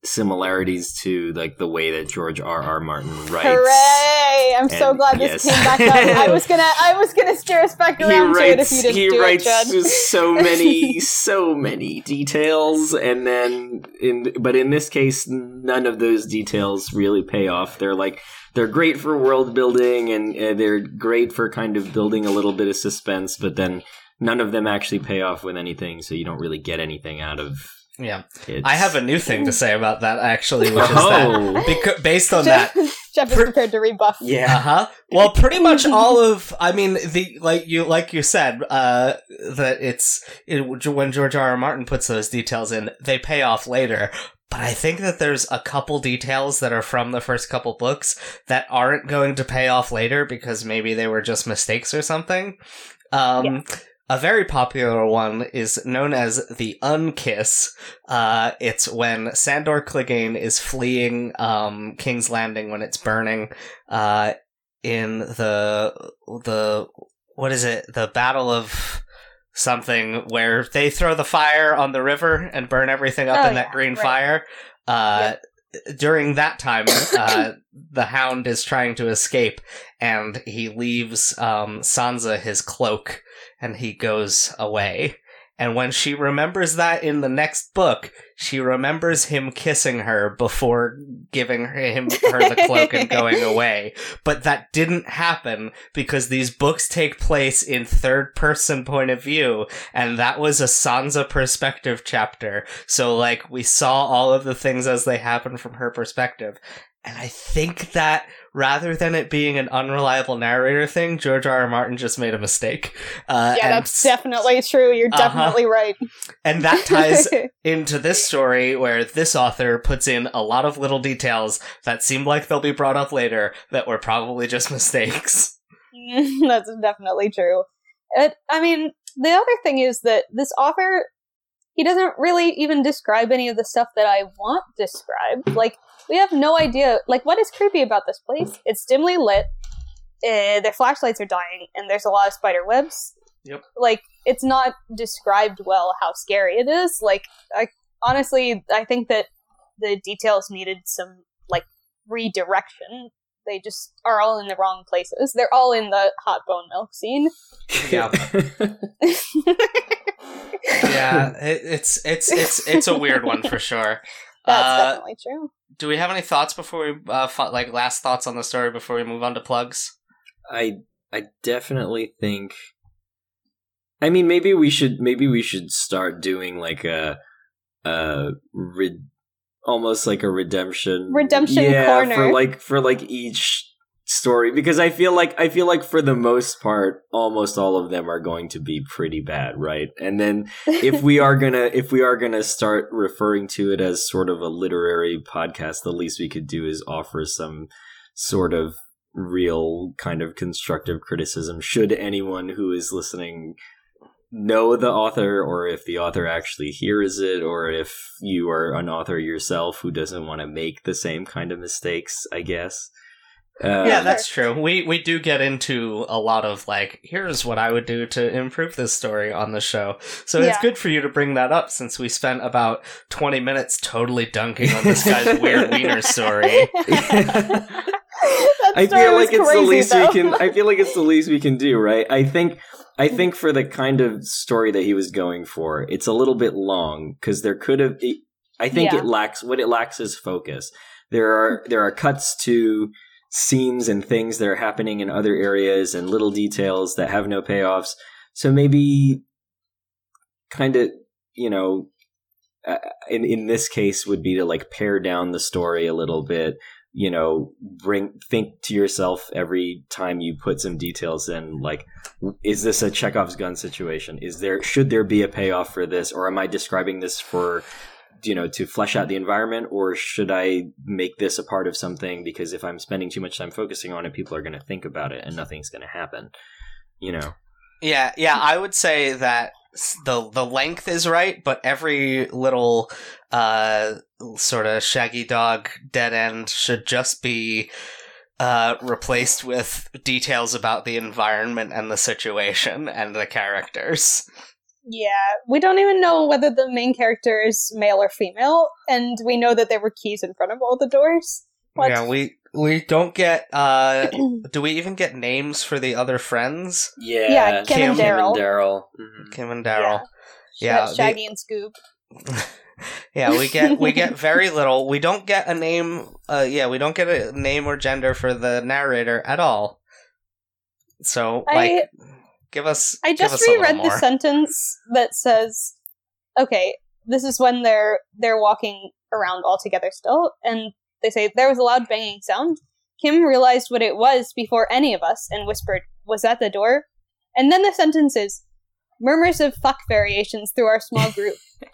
similarities 0.03 0.93
to 1.01 1.33
like 1.33 1.57
the 1.57 1.67
way 1.67 1.91
that 1.91 2.09
George 2.09 2.39
R. 2.39 2.61
R. 2.61 2.79
Martin 2.79 3.11
writes. 3.27 3.47
Hooray! 3.47 4.55
I'm 4.57 4.69
so 4.69 4.93
glad 4.93 5.19
this 5.19 5.43
yes. 5.43 5.55
came 5.55 5.63
back 5.65 5.81
up. 5.81 6.29
I 6.29 6.31
was 6.31 6.47
gonna, 6.47 6.63
I 6.81 6.95
was 6.97 7.13
gonna 7.13 7.35
steer 7.35 7.59
us 7.61 7.75
back 7.75 7.99
around 7.99 8.33
to 8.33 8.39
it 8.41 8.51
if 8.51 8.57
writes. 8.57 8.71
you 8.71 8.81
didn't 8.81 8.95
He 8.95 9.09
do 9.09 9.21
writes 9.21 9.45
it, 9.45 9.71
Judd. 9.73 9.85
so 9.85 10.33
many, 10.35 10.99
so 10.99 11.53
many 11.53 12.01
details, 12.01 12.93
and 12.93 13.27
then 13.27 13.83
in 13.99 14.33
but 14.39 14.55
in 14.55 14.69
this 14.69 14.89
case, 14.89 15.27
none 15.27 15.85
of 15.85 15.99
those 15.99 16.25
details 16.25 16.93
really 16.93 17.21
pay 17.23 17.47
off. 17.47 17.77
They're 17.77 17.95
like 17.95 18.21
they're 18.53 18.67
great 18.67 18.99
for 18.99 19.17
world 19.17 19.53
building, 19.53 20.11
and 20.11 20.35
uh, 20.35 20.53
they're 20.53 20.79
great 20.79 21.33
for 21.33 21.49
kind 21.49 21.75
of 21.75 21.93
building 21.93 22.25
a 22.25 22.31
little 22.31 22.53
bit 22.53 22.67
of 22.67 22.75
suspense, 22.75 23.37
but 23.37 23.57
then 23.57 23.83
none 24.19 24.39
of 24.39 24.51
them 24.51 24.65
actually 24.65 24.99
pay 24.99 25.21
off 25.21 25.43
with 25.43 25.57
anything, 25.57 26.01
so 26.01 26.15
you 26.15 26.23
don't 26.25 26.39
really 26.39 26.57
get 26.57 26.79
anything 26.79 27.19
out 27.21 27.39
of 27.39 27.57
yeah 27.99 28.23
it. 28.47 28.61
i 28.65 28.75
have 28.75 28.95
a 28.95 29.01
new 29.01 29.19
thing 29.19 29.45
to 29.45 29.51
say 29.51 29.73
about 29.73 30.01
that 30.01 30.17
actually 30.19 30.71
which 30.71 30.83
is 30.89 30.95
that 30.95 31.27
Oh. 31.29 31.53
beca- 31.67 32.01
based 32.01 32.33
on 32.33 32.45
that 32.45 32.73
Jeff, 32.73 32.95
Jeff 33.15 33.29
is 33.31 33.35
Per- 33.37 33.43
prepared 33.45 33.71
to 33.71 33.79
rebuff. 33.79 34.17
yeah. 34.21 34.55
Uh-huh. 34.57 34.87
Well, 35.11 35.31
pretty 35.31 35.59
much 35.59 35.85
all 35.85 36.19
of 36.19 36.53
I 36.59 36.71
mean 36.71 36.93
the 36.93 37.37
like 37.41 37.67
you 37.67 37.83
like 37.83 38.13
you 38.13 38.21
said 38.21 38.61
uh 38.69 39.13
that 39.55 39.81
it's 39.81 40.23
it, 40.47 40.61
when 40.61 41.11
George 41.11 41.35
R. 41.35 41.49
R. 41.49 41.57
Martin 41.57 41.85
puts 41.85 42.05
those 42.07 42.29
details 42.29 42.71
in, 42.71 42.91
they 43.03 43.17
pay 43.19 43.41
off 43.41 43.65
later. 43.67 44.11
But 44.51 44.61
I 44.61 44.73
think 44.73 44.99
that 44.99 45.19
there's 45.19 45.45
a 45.51 45.59
couple 45.59 45.99
details 45.99 46.59
that 46.59 46.71
are 46.73 46.81
from 46.83 47.11
the 47.11 47.21
first 47.21 47.49
couple 47.49 47.73
books 47.73 48.19
that 48.47 48.65
aren't 48.69 49.07
going 49.07 49.35
to 49.35 49.43
pay 49.43 49.67
off 49.67 49.91
later 49.91 50.23
because 50.25 50.63
maybe 50.63 50.93
they 50.93 51.07
were 51.07 51.21
just 51.21 51.45
mistakes 51.47 51.93
or 51.93 52.01
something. 52.03 52.57
Um 53.11 53.63
a 54.09 54.17
very 54.17 54.43
popular 54.45 55.05
one 55.05 55.43
is 55.53 55.85
known 55.85 56.13
as 56.13 56.47
the 56.47 56.77
Unkiss. 56.81 57.69
Uh, 58.07 58.51
it's 58.59 58.87
when 58.87 59.33
Sandor 59.35 59.81
Clegane 59.81 60.35
is 60.35 60.59
fleeing 60.59 61.33
um, 61.37 61.95
King's 61.97 62.29
Landing 62.29 62.71
when 62.71 62.81
it's 62.81 62.97
burning 62.97 63.49
uh, 63.87 64.33
in 64.83 65.19
the 65.19 65.93
the 66.43 66.87
what 67.35 67.51
is 67.51 67.63
it? 67.63 67.85
The 67.93 68.07
Battle 68.07 68.49
of 68.51 69.01
something 69.53 70.23
where 70.29 70.63
they 70.73 70.89
throw 70.89 71.15
the 71.15 71.23
fire 71.23 71.75
on 71.75 71.91
the 71.91 72.01
river 72.01 72.35
and 72.35 72.69
burn 72.69 72.89
everything 72.89 73.29
up 73.29 73.45
Oh, 73.45 73.49
in 73.49 73.55
that 73.55 73.67
yeah, 73.67 73.73
green 73.73 73.93
right. 73.93 74.01
fire. 74.01 74.43
Uh, 74.87 75.33
During 75.97 76.35
that 76.35 76.57
time, 76.59 76.85
uh, 77.17 77.53
the 77.91 78.05
Hound 78.05 78.47
is 78.47 78.63
trying 78.63 78.95
to 78.95 79.07
escape, 79.07 79.61
and 80.01 80.41
he 80.45 80.69
leaves 80.69 81.37
um, 81.37 81.81
Sansa 81.81 82.39
his 82.39 82.61
cloak, 82.61 83.23
and 83.61 83.75
he 83.75 83.93
goes 83.93 84.55
away. 84.57 85.17
And 85.59 85.75
when 85.75 85.91
she 85.91 86.15
remembers 86.15 86.77
that 86.77 87.03
in 87.03 87.19
the 87.19 87.27
next 87.27 87.73
book, 87.73 88.13
she 88.37 88.61
remembers 88.61 89.25
him 89.25 89.51
kissing 89.51 89.99
her 89.99 90.29
before 90.29 90.97
giving 91.31 91.65
her, 91.65 91.79
him 91.79 92.07
her 92.31 92.39
the 92.39 92.63
cloak 92.65 92.93
and 92.93 93.09
going 93.09 93.43
away. 93.43 93.93
But 94.23 94.43
that 94.43 94.71
didn't 94.71 95.09
happen 95.09 95.71
because 95.93 96.29
these 96.29 96.49
books 96.49 96.87
take 96.87 97.19
place 97.19 97.61
in 97.61 97.83
third 97.83 98.33
person 98.35 98.85
point 98.85 99.11
of 99.11 99.21
view, 99.21 99.67
and 99.93 100.17
that 100.17 100.39
was 100.39 100.61
a 100.61 100.65
Sansa 100.65 101.27
perspective 101.27 102.03
chapter. 102.05 102.65
So 102.87 103.17
like 103.17 103.49
we 103.49 103.61
saw 103.61 104.05
all 104.05 104.33
of 104.33 104.45
the 104.45 104.55
things 104.55 104.87
as 104.87 105.03
they 105.03 105.17
happen 105.17 105.57
from 105.57 105.73
her 105.73 105.91
perspective. 105.91 106.57
And 107.03 107.17
I 107.17 107.27
think 107.27 107.91
that 107.91 108.27
rather 108.59 108.93
than 108.95 109.15
it 109.15 109.29
being 109.29 109.57
an 109.57 109.69
unreliable 109.69 110.37
narrator 110.37 110.85
thing, 110.85 111.17
George 111.17 111.45
R. 111.45 111.61
R. 111.61 111.67
Martin 111.69 111.95
just 111.95 112.19
made 112.19 112.33
a 112.33 112.37
mistake. 112.37 112.93
Uh, 113.29 113.55
yeah, 113.57 113.63
and 113.67 113.73
that's 113.73 114.03
definitely 114.03 114.61
true. 114.61 114.91
You're 114.93 115.07
Uh-huh. 115.13 115.17
definitely 115.29 115.65
right. 115.65 115.95
and 116.43 116.61
that 116.63 116.85
ties 116.85 117.27
into 117.63 117.97
this 117.97 118.25
story 118.25 118.75
where 118.75 119.05
this 119.05 119.35
author 119.35 119.79
puts 119.79 120.07
in 120.07 120.27
a 120.33 120.43
lot 120.43 120.65
of 120.65 120.77
little 120.77 120.99
details 120.99 121.59
that 121.85 122.03
seem 122.03 122.25
like 122.25 122.47
they'll 122.47 122.59
be 122.59 122.71
brought 122.73 122.97
up 122.97 123.11
later 123.13 123.53
that 123.71 123.87
were 123.87 123.97
probably 123.97 124.45
just 124.45 124.69
mistakes. 124.77 125.57
That's 126.41 126.69
definitely 126.81 127.29
true. 127.31 127.63
It, 128.15 128.35
I 128.49 128.59
mean, 128.61 128.91
the 129.15 129.29
other 129.31 129.45
thing 129.63 129.79
is 129.79 130.01
that 130.01 130.25
this 130.31 130.51
author, 130.57 131.05
he 131.75 131.83
doesn't 131.83 132.13
really 132.17 132.49
even 132.51 132.83
describe 132.83 133.31
any 133.31 133.47
of 133.47 133.55
the 133.57 133.63
stuff 133.63 133.87
that 133.95 134.05
I 134.05 134.23
want 134.37 134.63
described. 134.77 135.55
Like, 135.55 135.77
we 136.09 136.17
have 136.17 136.31
no 136.31 136.57
idea. 136.57 136.99
Like, 137.07 137.25
what 137.25 137.39
is 137.39 137.51
creepy 137.51 137.81
about 137.81 138.03
this 138.07 138.19
place? 138.19 138.59
It's 138.65 138.85
dimly 138.85 139.17
lit. 139.17 139.45
Uh, 140.23 140.59
their 140.59 140.73
flashlights 140.73 141.21
are 141.21 141.25
dying, 141.25 141.67
and 141.75 141.89
there's 141.89 142.05
a 142.05 142.09
lot 142.09 142.27
of 142.27 142.33
spider 142.33 142.65
webs. 142.65 143.13
Yep. 143.45 143.63
Like, 143.77 144.01
it's 144.25 144.43
not 144.43 144.73
described 144.95 145.61
well 145.65 145.93
how 146.01 146.11
scary 146.13 146.55
it 146.55 146.67
is. 146.67 146.99
Like, 147.01 147.25
I 147.55 147.67
honestly, 148.03 148.65
I 148.71 148.83
think 148.85 149.07
that 149.07 149.27
the 149.79 149.99
details 150.03 150.49
needed 150.49 150.79
some 150.85 151.23
like 151.49 151.63
redirection 152.07 153.11
they 153.49 153.59
just 153.59 153.93
are 154.05 154.21
all 154.21 154.39
in 154.39 154.47
the 154.47 154.55
wrong 154.57 154.83
places. 154.87 155.33
They're 155.35 155.53
all 155.53 155.73
in 155.73 155.89
the 155.89 156.13
hot 156.23 156.41
bone 156.47 156.65
milk 156.69 156.93
scene. 156.93 157.29
Yeah. 157.89 158.11
yeah, 160.83 161.35
it, 161.43 161.61
it's 161.63 162.05
it's 162.05 162.31
it's 162.31 162.67
it's 162.67 162.87
a 162.87 162.97
weird 162.97 163.25
one 163.25 163.41
for 163.41 163.59
sure. 163.59 164.01
That's 164.45 164.67
Uh, 164.67 164.77
definitely 164.91 165.17
true. 165.21 165.51
Do 165.77 165.87
we 165.87 165.97
have 165.97 166.11
any 166.11 166.21
thoughts 166.21 166.53
before 166.53 166.85
we 166.85 166.99
uh, 167.07 167.27
fo- 167.27 167.51
like 167.51 167.71
last 167.73 168.01
thoughts 168.01 168.27
on 168.27 168.35
the 168.35 168.43
story 168.43 168.71
before 168.71 168.95
we 168.95 169.03
move 169.03 169.23
on 169.23 169.33
to 169.35 169.41
plugs? 169.41 169.97
I 170.51 170.77
I 171.11 171.25
definitely 171.43 172.13
think. 172.19 172.53
I 174.01 174.09
mean, 174.09 174.27
maybe 174.27 174.53
we 174.53 174.69
should 174.69 174.99
maybe 174.99 175.27
we 175.27 175.41
should 175.41 175.71
start 175.71 176.21
doing 176.21 176.57
like 176.57 176.85
a, 176.85 177.19
a 177.83 178.29
red, 178.53 179.07
almost 179.65 180.07
like 180.07 180.23
a 180.23 180.29
redemption 180.29 181.11
Redemption 181.13 181.63
yeah, 181.63 181.85
corner. 181.85 182.15
for 182.15 182.33
like 182.33 182.61
for 182.61 182.81
like 182.81 183.03
each 183.03 183.68
story 184.09 184.51
because 184.51 184.79
I 184.79 184.89
feel 184.89 185.13
like 185.13 185.39
I 185.39 185.49
feel 185.49 185.67
like 185.67 185.83
for 185.83 186.01
the 186.01 186.15
most 186.15 186.59
part, 186.61 187.03
almost 187.13 187.57
all 187.57 187.77
of 187.77 187.91
them 187.91 188.09
are 188.09 188.19
going 188.19 188.49
to 188.49 188.59
be 188.59 188.83
pretty 188.89 189.21
bad, 189.21 189.55
right? 189.57 189.89
And 190.01 190.19
then 190.19 190.51
if 190.67 191.03
we 191.03 191.19
are 191.19 191.37
gonna 191.37 191.69
if 191.71 191.91
we 191.91 192.01
are 192.01 192.17
gonna 192.17 192.43
start 192.43 192.89
referring 192.91 193.47
to 193.49 193.71
it 193.71 193.79
as 193.79 194.09
sort 194.09 194.29
of 194.29 194.41
a 194.41 194.47
literary 194.47 195.21
podcast, 195.21 195.83
the 195.83 195.93
least 195.93 196.19
we 196.19 196.27
could 196.27 196.47
do 196.47 196.65
is 196.65 196.83
offer 196.87 197.23
some 197.23 197.67
sort 198.15 198.53
of 198.53 198.75
real 199.13 199.93
kind 199.97 200.21
of 200.21 200.35
constructive 200.35 201.01
criticism 201.01 201.59
should 201.59 201.91
anyone 201.91 202.49
who 202.49 202.71
is 202.71 202.91
listening 202.91 203.55
know 204.31 204.75
the 204.75 204.89
author 204.89 205.41
or 205.41 205.65
if 205.65 205.83
the 205.85 205.97
author 205.97 206.27
actually 206.27 206.69
hears 206.69 207.17
it 207.17 207.41
or 207.41 207.71
if 207.71 208.11
you 208.21 208.47
are 208.47 208.73
an 208.73 208.87
author 208.87 209.17
yourself 209.17 209.79
who 209.79 209.89
doesn't 209.89 210.27
want 210.27 210.39
to 210.39 210.47
make 210.47 210.83
the 210.83 210.93
same 210.93 211.25
kind 211.25 211.51
of 211.51 211.57
mistakes 211.57 212.27
i 212.31 212.41
guess 212.41 212.91
uh, 213.63 213.83
yeah, 213.87 214.01
that's 214.01 214.27
true. 214.27 214.53
We 214.59 214.83
we 214.83 215.01
do 215.01 215.19
get 215.19 215.41
into 215.41 216.05
a 216.07 216.19
lot 216.19 216.45
of 216.45 216.67
like, 216.67 216.99
here's 217.03 217.43
what 217.43 217.57
I 217.57 217.71
would 217.71 217.85
do 217.85 218.05
to 218.07 218.33
improve 218.37 218.75
this 218.75 218.93
story 218.93 219.33
on 219.33 219.51
the 219.51 219.59
show. 219.61 219.97
So 220.25 220.41
it's 220.41 220.57
good 220.59 220.77
for 220.77 220.89
you 220.89 221.01
to 221.01 221.09
bring 221.09 221.33
that 221.33 221.51
up 221.51 221.69
since 221.69 221.99
we 221.99 222.07
spent 222.09 222.43
about 222.43 222.83
twenty 223.09 223.39
minutes 223.39 223.77
totally 223.81 224.25
dunking 224.25 224.71
on 224.71 224.83
this 224.83 225.03
guy's 225.03 225.39
weird 225.39 225.71
wiener 225.73 226.01
story. 226.01 226.69
That 226.87 227.67
I 228.75 228.87
feel 228.87 229.13
like 229.13 229.33
it's 229.33 229.51
the 229.51 229.61
least 229.61 229.91
though. 229.91 230.07
we 230.07 230.13
can. 230.13 230.33
I 230.35 230.51
feel 230.51 230.65
like 230.65 230.79
it's 230.79 230.93
the 230.93 231.01
least 231.01 231.29
we 231.29 231.39
can 231.39 231.57
do, 231.57 231.77
right? 231.77 232.05
I 232.09 232.23
think. 232.23 232.59
I 232.97 233.07
think 233.07 233.33
for 233.33 233.53
the 233.53 233.63
kind 233.63 234.01
of 234.01 234.25
story 234.25 234.71
that 234.71 234.81
he 234.83 234.93
was 234.93 235.09
going 235.09 235.45
for, 235.45 235.83
it's 235.89 236.05
a 236.05 236.11
little 236.11 236.35
bit 236.35 236.53
long 236.53 237.13
because 237.13 237.41
there 237.43 237.55
could 237.55 237.79
have. 237.79 237.97
I 238.59 238.67
think 238.67 238.91
Yeah. 238.91 238.99
it 238.99 239.05
lacks 239.05 239.41
what 239.41 239.59
it 239.61 239.67
lacks 239.69 240.01
is 240.01 240.17
focus. 240.17 240.69
There 241.09 241.31
are 241.31 241.63
there 241.67 241.81
are 241.81 241.91
cuts 241.91 242.35
to 242.43 242.91
scenes 243.29 243.87
and 243.87 244.03
things 244.03 244.37
that 244.37 244.47
are 244.47 244.55
happening 244.55 244.99
in 244.99 245.09
other 245.09 245.35
areas 245.35 245.93
and 245.95 246.09
little 246.09 246.31
details 246.31 246.95
that 246.95 247.09
have 247.09 247.27
no 247.27 247.41
payoffs. 247.41 247.95
So 248.33 248.51
maybe, 248.51 249.23
kind 250.49 250.75
of, 250.75 250.89
you 251.33 251.49
know, 251.49 251.89
uh, 252.67 252.77
in 253.09 253.23
in 253.23 253.47
this 253.47 253.69
case, 253.69 254.05
would 254.05 254.21
be 254.23 254.35
to 254.35 254.45
like 254.45 254.71
pare 254.71 254.99
down 254.99 255.31
the 255.31 255.39
story 255.39 255.87
a 255.87 255.93
little 255.93 256.23
bit 256.23 256.57
you 256.91 257.11
know 257.11 257.53
bring 257.61 258.19
think 258.29 258.61
to 258.61 258.73
yourself 258.73 259.29
every 259.33 259.83
time 259.89 260.19
you 260.19 260.35
put 260.35 260.59
some 260.59 260.77
details 260.77 261.29
in 261.29 261.59
like 261.59 261.85
is 262.43 262.63
this 262.63 262.81
a 262.81 262.89
chekhov's 262.89 263.35
gun 263.35 263.55
situation 263.55 264.17
is 264.19 264.39
there 264.39 264.61
should 264.63 264.89
there 264.89 265.03
be 265.03 265.21
a 265.21 265.27
payoff 265.27 265.73
for 265.73 265.85
this 265.85 266.11
or 266.11 266.27
am 266.27 266.37
i 266.37 266.47
describing 266.47 266.99
this 266.99 267.19
for 267.19 267.63
you 268.23 268.35
know 268.35 268.47
to 268.47 268.65
flesh 268.65 268.95
out 268.95 269.07
the 269.07 269.15
environment 269.15 269.67
or 269.71 269.95
should 269.95 270.31
i 270.31 270.63
make 270.85 271.17
this 271.17 271.39
a 271.39 271.43
part 271.43 271.67
of 271.67 271.77
something 271.77 272.23
because 272.23 272.53
if 272.53 272.63
i'm 272.63 272.79
spending 272.79 273.09
too 273.09 273.21
much 273.21 273.37
time 273.37 273.51
focusing 273.51 273.93
on 273.93 274.05
it 274.05 274.13
people 274.13 274.35
are 274.35 274.41
going 274.41 274.53
to 274.53 274.59
think 274.59 274.85
about 274.85 275.11
it 275.11 275.23
and 275.25 275.35
nothing's 275.35 275.69
going 275.69 275.81
to 275.81 275.87
happen 275.87 276.29
you 276.99 277.11
know 277.11 277.33
Yeah, 277.81 278.11
yeah, 278.17 278.37
I 278.37 278.57
would 278.57 278.73
say 278.73 279.13
that 279.13 279.53
the 280.05 280.29
the 280.29 280.45
length 280.45 280.87
is 280.87 281.07
right, 281.07 281.43
but 281.43 281.61
every 281.63 282.25
little 282.27 282.91
uh 283.31 283.95
sort 284.35 284.65
of 284.65 284.83
shaggy 284.83 285.23
dog 285.23 285.69
dead 285.91 286.13
end 286.13 286.49
should 286.49 286.85
just 286.85 287.21
be 287.21 287.71
uh 288.39 288.75
replaced 288.81 289.43
with 289.43 289.89
details 290.03 290.53
about 290.53 290.85
the 290.85 290.97
environment 290.97 291.71
and 291.73 291.89
the 291.89 291.97
situation 291.97 292.89
and 292.89 293.15
the 293.15 293.25
characters. 293.25 294.29
Yeah, 294.91 295.09
we 295.47 295.59
don't 295.59 295.77
even 295.77 296.01
know 296.01 296.25
whether 296.25 296.49
the 296.49 296.69
main 296.71 296.93
character 296.95 297.41
is 297.45 297.71
male 297.75 297.97
or 297.97 298.09
female, 298.09 298.69
and 298.87 299.17
we 299.23 299.37
know 299.37 299.53
that 299.53 299.69
there 299.69 299.79
were 299.79 299.91
keys 299.91 300.23
in 300.23 300.33
front 300.33 300.51
of 300.51 300.59
all 300.61 300.77
the 300.77 300.87
doors. 300.87 301.45
What? 301.75 301.89
Yeah, 301.89 302.07
we 302.07 302.37
we 302.53 302.81
don't 302.83 303.13
get 303.13 303.47
uh 303.53 304.07
do 304.51 304.61
we 304.61 304.71
even 304.71 304.95
get 304.95 305.15
names 305.15 305.63
for 305.63 305.79
the 305.79 305.93
other 305.95 306.17
friends? 306.17 306.91
yeah 306.97 307.29
Yeah, 307.29 307.63
Kim 307.65 307.91
and 307.91 307.99
Daryl. 307.99 308.35
daryl 308.35 308.83
Mhm. 308.99 309.31
Kim 309.31 309.51
and 309.51 309.63
Daryl. 309.63 310.01
Yeah, 310.59 310.77
Yeah, 310.77 310.85
Sh- 310.85 310.89
the- 310.89 310.95
Shaggy 310.95 311.25
and 311.27 311.37
Scoop. 311.37 311.75
yeah, 313.13 313.29
we 313.37 313.47
get 313.47 313.77
we 313.79 313.91
get 313.91 314.17
very 314.29 314.49
little. 314.49 314.87
We 314.87 314.97
don't 314.99 315.25
get 315.27 315.47
a 315.47 315.53
name. 315.53 316.09
Uh, 316.27 316.47
yeah, 316.49 316.67
we 316.67 316.79
don't 316.79 316.95
get 316.95 317.07
a 317.07 317.31
name 317.39 317.67
or 317.67 317.77
gender 317.77 318.13
for 318.15 318.33
the 318.33 318.61
narrator 318.61 319.21
at 319.25 319.39
all. 319.39 319.79
So, 321.01 321.43
I- 321.47 321.55
like, 321.55 321.89
give 322.51 322.65
us. 322.65 322.97
I 323.03 323.13
just 323.13 323.35
us 323.35 323.47
reread 323.47 323.77
the 323.83 323.91
sentence 323.91 324.77
that 324.93 325.13
says, 325.13 325.75
"Okay, 326.39 326.75
this 327.05 327.23
is 327.23 327.39
when 327.39 327.63
they're 327.63 327.99
they're 328.17 328.39
walking 328.39 328.91
around 329.13 329.43
all 329.45 329.57
together 329.61 329.89
still, 329.91 330.33
and 330.43 330.73
they 331.01 331.09
say 331.09 331.31
there 331.35 331.49
was 331.49 331.57
a 331.57 331.63
loud 331.63 331.87
banging 331.87 332.19
sound. 332.21 332.57
Kim 333.01 333.23
realized 333.23 333.67
what 333.69 333.81
it 333.81 333.95
was 333.95 334.33
before 334.35 334.71
any 334.71 334.93
of 334.93 335.01
us, 335.01 335.27
and 335.31 335.47
whispered, 335.47 335.81
"Was 336.05 336.21
that 336.21 336.39
the 336.39 336.49
door?" 336.49 336.85
And 337.35 337.51
then 337.51 337.61
the 337.63 337.71
sentence 337.71 338.15
is, 338.15 338.43
"Murmurs 338.99 339.39
of 339.39 339.55
fuck 339.55 339.77
variations 339.87 340.51
through 340.55 340.67
our 340.67 340.79
small 340.79 341.11
group." 341.11 341.35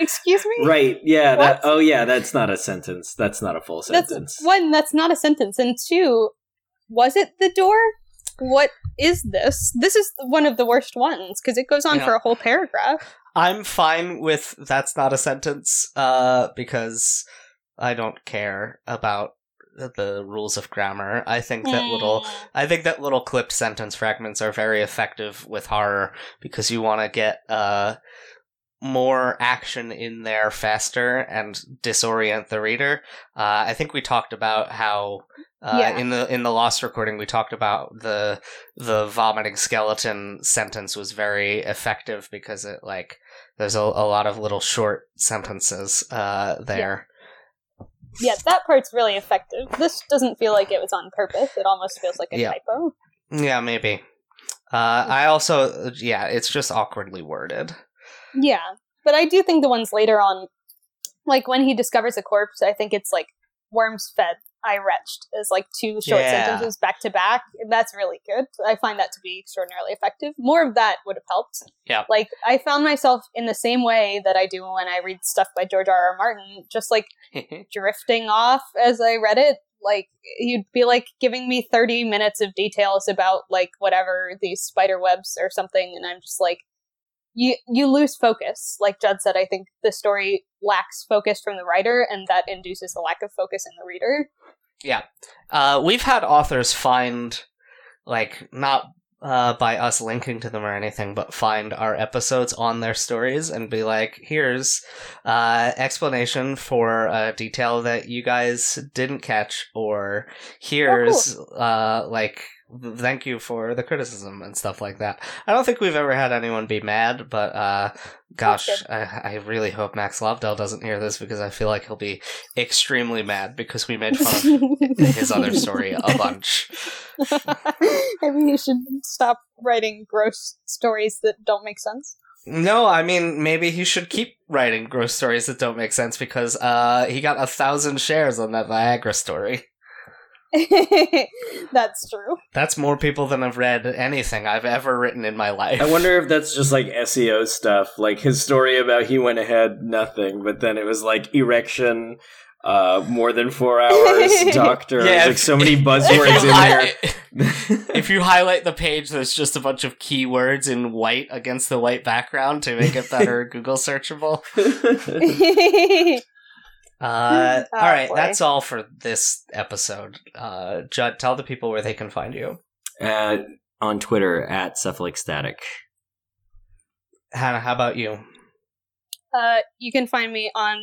Excuse 0.00 0.44
me. 0.46 0.66
right 0.66 0.98
yeah 1.04 1.36
that 1.36 1.60
oh 1.64 1.78
yeah 1.78 2.06
that's 2.06 2.32
not 2.32 2.48
a 2.48 2.56
sentence 2.56 3.14
that's 3.14 3.42
not 3.42 3.56
a 3.56 3.60
full 3.60 3.84
That's 3.86 4.08
sentence 4.08 4.38
one. 4.42 4.70
That's 4.70 4.94
not 4.94 5.12
a 5.12 5.16
sentence, 5.16 5.58
and 5.58 5.76
two, 5.78 6.30
was 6.88 7.14
it 7.14 7.32
the 7.38 7.50
door? 7.50 7.76
What 8.38 8.70
is 8.98 9.22
this? 9.22 9.72
This 9.78 9.96
is 9.96 10.10
one 10.24 10.46
of 10.46 10.56
the 10.56 10.66
worst 10.66 10.96
ones 10.96 11.40
because 11.40 11.58
it 11.58 11.66
goes 11.68 11.84
on 11.84 11.98
Yeah. 11.98 12.04
for 12.04 12.14
a 12.14 12.18
whole 12.18 12.36
paragraph. 12.36 13.14
I'm 13.34 13.64
fine 13.64 14.20
with 14.20 14.54
that's 14.58 14.96
not 14.96 15.12
a 15.12 15.18
sentence 15.18 15.90
uh, 15.96 16.48
because 16.54 17.24
I 17.78 17.94
don't 17.94 18.22
care 18.24 18.80
about 18.86 19.30
the 19.74 20.22
rules 20.26 20.58
of 20.58 20.68
grammar. 20.68 21.24
I 21.26 21.40
think 21.40 21.64
that 21.64 21.90
little 21.90 22.26
I 22.54 22.66
think 22.66 22.84
that 22.84 23.00
little 23.00 23.22
clipped 23.22 23.52
sentence 23.52 23.94
fragments 23.94 24.42
are 24.42 24.52
very 24.52 24.82
effective 24.82 25.46
with 25.48 25.66
horror 25.66 26.12
because 26.40 26.70
you 26.70 26.82
want 26.82 27.00
to 27.00 27.08
get 27.08 27.38
uh, 27.48 27.94
more 28.82 29.36
action 29.40 29.90
in 29.90 30.24
there 30.24 30.50
faster 30.50 31.18
and 31.20 31.58
disorient 31.82 32.48
the 32.48 32.60
reader. 32.60 33.02
Uh, 33.34 33.64
I 33.66 33.74
think 33.74 33.94
we 33.94 34.02
talked 34.02 34.34
about 34.34 34.72
how 34.72 35.20
uh, 35.62 35.78
Yeah. 35.80 35.98
in 35.98 36.10
the 36.10 36.32
in 36.32 36.42
the 36.42 36.50
lost 36.52 36.82
recording 36.82 37.18
we 37.18 37.26
talked 37.26 37.52
about 37.52 37.92
the 38.00 38.40
the 38.76 39.06
vomiting 39.06 39.56
skeleton 39.56 40.42
sentence 40.42 40.96
was 40.96 41.12
very 41.12 41.58
effective 41.60 42.28
because 42.32 42.64
it 42.64 42.80
like 42.82 43.18
there's 43.58 43.74
a, 43.76 43.80
a 43.80 44.06
lot 44.06 44.26
of 44.26 44.38
little 44.38 44.60
short 44.60 45.02
sentences 45.16 46.04
uh, 46.10 46.56
there. 46.62 47.06
Yeah, 48.20 48.34
that 48.44 48.60
part's 48.66 48.92
really 48.92 49.16
effective. 49.16 49.68
This 49.78 50.02
doesn't 50.10 50.38
feel 50.38 50.52
like 50.52 50.70
it 50.70 50.80
was 50.80 50.92
on 50.92 51.10
purpose. 51.16 51.50
It 51.56 51.64
almost 51.64 51.98
feels 52.00 52.18
like 52.18 52.28
a 52.32 52.38
Yeah. 52.38 52.52
typo. 52.52 52.94
Yeah, 53.30 53.60
maybe. 53.60 54.02
Uh, 54.72 55.06
I 55.08 55.26
also, 55.26 55.90
yeah, 55.96 56.26
it's 56.26 56.50
just 56.50 56.70
awkwardly 56.70 57.22
worded. 57.22 57.74
Yeah, 58.34 58.60
but 59.04 59.14
I 59.14 59.24
do 59.26 59.42
think 59.42 59.62
the 59.62 59.68
ones 59.68 59.92
later 59.92 60.20
on, 60.20 60.48
like 61.26 61.46
when 61.48 61.62
he 61.62 61.74
discovers 61.74 62.16
a 62.16 62.22
corpse, 62.22 62.60
I 62.62 62.72
think 62.72 62.92
it's 62.92 63.12
like 63.12 63.26
worms 63.70 64.12
fed, 64.14 64.36
I 64.64 64.78
retched, 64.78 65.26
as 65.38 65.48
like 65.50 65.66
two 65.78 66.00
short 66.00 66.22
Yeah. 66.22 66.44
sentences 66.46 66.76
back 66.76 67.00
to 67.00 67.10
back. 67.10 67.42
That's 67.68 67.94
really 67.94 68.20
good. 68.26 68.44
I 68.66 68.76
find 68.76 68.98
that 68.98 69.12
to 69.12 69.20
be 69.22 69.38
extraordinarily 69.40 69.92
effective. 69.92 70.34
More 70.38 70.66
of 70.66 70.74
that 70.74 70.96
would 71.06 71.16
have 71.16 71.24
helped. 71.28 71.62
Yeah. 71.86 72.04
Like 72.08 72.28
I 72.46 72.58
found 72.58 72.84
myself 72.84 73.22
in 73.34 73.46
the 73.46 73.54
same 73.54 73.82
way 73.84 74.20
that 74.24 74.36
I 74.36 74.46
do 74.46 74.62
when 74.62 74.88
I 74.88 75.00
read 75.04 75.18
stuff 75.24 75.48
by 75.56 75.64
George 75.64 75.88
R. 75.88 75.94
R. 75.94 76.16
Martin, 76.16 76.64
just 76.70 76.90
like 76.90 77.06
drifting 77.72 78.28
off 78.28 78.62
as 78.82 79.00
I 79.00 79.16
read 79.16 79.38
it. 79.38 79.58
Like 79.84 80.08
you'd 80.38 80.66
be 80.72 80.84
like 80.84 81.08
giving 81.20 81.48
me 81.48 81.66
30 81.72 82.04
minutes 82.04 82.40
of 82.40 82.54
details 82.54 83.08
about 83.08 83.42
like 83.50 83.70
whatever 83.80 84.38
these 84.40 84.60
spider 84.62 85.00
webs 85.00 85.36
or 85.40 85.50
something 85.50 85.94
and 85.96 86.06
I'm 86.06 86.20
just 86.20 86.40
like 86.40 86.58
you 87.34 87.56
you 87.68 87.86
lose 87.86 88.16
focus. 88.16 88.76
Like 88.80 89.00
Judd 89.00 89.20
said, 89.20 89.36
I 89.36 89.46
think 89.46 89.68
the 89.82 89.92
story 89.92 90.44
lacks 90.62 91.04
focus 91.08 91.40
from 91.42 91.56
the 91.56 91.64
writer 91.64 92.06
and 92.08 92.26
that 92.28 92.44
induces 92.48 92.94
a 92.94 93.00
lack 93.00 93.22
of 93.22 93.32
focus 93.32 93.64
in 93.66 93.72
the 93.78 93.86
reader. 93.86 94.28
Yeah, 94.84 95.02
uh, 95.50 95.80
we've 95.84 96.02
had 96.02 96.24
authors 96.24 96.72
find, 96.72 97.40
like, 98.04 98.48
not 98.52 98.86
uh, 99.20 99.52
by 99.52 99.76
us 99.76 100.00
linking 100.00 100.40
to 100.40 100.50
them 100.50 100.64
or 100.64 100.74
anything, 100.74 101.14
but 101.14 101.32
find 101.32 101.72
our 101.72 101.94
episodes 101.94 102.52
on 102.52 102.80
their 102.80 102.94
stories 102.94 103.48
and 103.48 103.70
be 103.70 103.84
like, 103.84 104.18
here's 104.20 104.84
uh, 105.24 105.70
explanation 105.76 106.56
for 106.56 107.06
a 107.06 107.32
detail 107.36 107.82
that 107.82 108.08
you 108.08 108.24
guys 108.24 108.80
didn't 108.92 109.20
catch, 109.20 109.68
or 109.72 110.26
here's, 110.58 111.38
uh, 111.38 112.04
like, 112.08 112.42
thank 112.80 113.26
you 113.26 113.38
for 113.38 113.74
the 113.74 113.82
criticism 113.82 114.42
and 114.42 114.56
stuff 114.56 114.80
like 114.80 114.98
that. 114.98 115.20
I 115.46 115.52
don't 115.52 115.64
think 115.64 115.80
we've 115.80 115.96
ever 115.96 116.14
had 116.14 116.32
anyone 116.32 116.66
be 116.66 116.80
mad, 116.80 117.28
but 117.28 117.54
uh, 117.54 117.92
gosh, 118.34 118.68
I, 118.88 119.20
I 119.24 119.34
really 119.46 119.70
hope 119.70 119.94
Max 119.94 120.20
Lobdell 120.20 120.56
doesn't 120.56 120.82
hear 120.82 120.98
this 120.98 121.18
because 121.18 121.40
I 121.40 121.50
feel 121.50 121.68
like 121.68 121.86
he'll 121.86 121.96
be 121.96 122.22
extremely 122.56 123.22
mad 123.22 123.56
because 123.56 123.88
we 123.88 123.96
made 123.96 124.16
fun 124.16 124.78
of 124.80 124.98
his 124.98 125.30
other 125.30 125.52
story 125.54 125.92
a 125.92 126.16
bunch. 126.16 126.70
Maybe 128.22 128.50
you 128.50 128.58
should 128.58 128.78
stop 129.02 129.40
writing 129.60 130.06
gross 130.08 130.58
stories 130.64 131.20
that 131.22 131.44
don't 131.44 131.64
make 131.64 131.78
sense. 131.78 132.16
No, 132.44 132.86
I 132.86 133.04
mean 133.04 133.40
maybe 133.42 133.70
he 133.70 133.84
should 133.84 134.10
keep 134.10 134.34
writing 134.48 134.84
gross 134.84 135.14
stories 135.14 135.46
that 135.46 135.60
don't 135.60 135.76
make 135.76 135.92
sense 135.92 136.18
because 136.18 136.56
uh, 136.56 137.06
he 137.08 137.20
got 137.20 137.40
a 137.40 137.46
thousand 137.46 138.00
shares 138.00 138.40
on 138.40 138.50
that 138.50 138.66
Viagra 138.66 139.14
story. 139.14 139.66
That's 141.72 142.08
true. 142.08 142.36
That's 142.52 142.76
more 142.76 142.96
people 142.96 143.26
than 143.26 143.42
I've 143.42 143.56
read 143.56 143.86
anything 143.86 144.46
I've 144.46 144.64
ever 144.64 144.98
written 144.98 145.24
in 145.24 145.36
my 145.36 145.50
life. 145.50 145.80
I 145.80 145.90
wonder 145.90 146.18
if 146.18 146.28
that's 146.28 146.54
just 146.54 146.72
like 146.72 146.86
SEO 146.86 147.46
stuff, 147.46 147.98
like 147.98 148.20
his 148.20 148.42
story 148.42 148.78
about 148.78 149.06
he 149.06 149.18
went 149.18 149.38
ahead 149.38 149.82
nothing, 149.82 150.42
but 150.42 150.60
then 150.60 150.76
it 150.76 150.84
was 150.84 151.02
like 151.02 151.34
erection, 151.34 152.18
uh, 152.64 153.04
more 153.08 153.32
than 153.32 153.50
four 153.50 153.80
hours, 153.80 154.30
doctor. 154.52 154.98
Yeah, 154.98 155.04
There's, 155.04 155.26
like 155.26 155.38
so 155.38 155.56
many 155.56 155.76
buzzwords 155.82 156.42
in 156.42 156.48
there. 156.48 157.94
if 157.94 158.10
you 158.10 158.20
highlight 158.20 158.64
the 158.64 158.72
page, 158.72 159.10
there's 159.10 159.32
just 159.32 159.56
a 159.56 159.60
bunch 159.60 159.84
of 159.84 159.98
keywords 159.98 160.70
in 160.70 160.92
white 160.92 161.28
against 161.30 161.70
the 161.70 161.78
white 161.78 162.04
background 162.04 162.62
to 162.64 162.76
make 162.78 162.94
it 162.94 163.10
better 163.10 163.44
Google 163.44 163.76
searchable. 163.76 164.42
Uh, 167.02 167.64
Oh, 167.72 167.78
all 167.78 167.82
right, 167.90 168.08
boy. 168.08 168.14
that's 168.16 168.40
all 168.40 168.60
for 168.60 168.84
this 168.98 169.44
episode. 169.52 170.18
Uh, 170.34 170.82
Judd, 170.90 171.18
tell 171.18 171.34
the 171.36 171.42
people 171.42 171.70
where 171.70 171.82
they 171.82 171.94
can 171.94 172.10
find 172.10 172.34
you. 172.34 172.58
Uh, 173.00 173.38
on 173.80 173.98
Twitter 173.98 174.44
at 174.44 174.78
Cephalic 174.78 175.16
Static. 175.16 175.58
Hannah, 177.32 177.58
how 177.60 177.72
about 177.74 177.96
you? 177.96 178.20
Uh, 179.36 179.58
you 179.78 179.90
can 179.90 180.06
find 180.06 180.32
me 180.32 180.50
on 180.54 180.76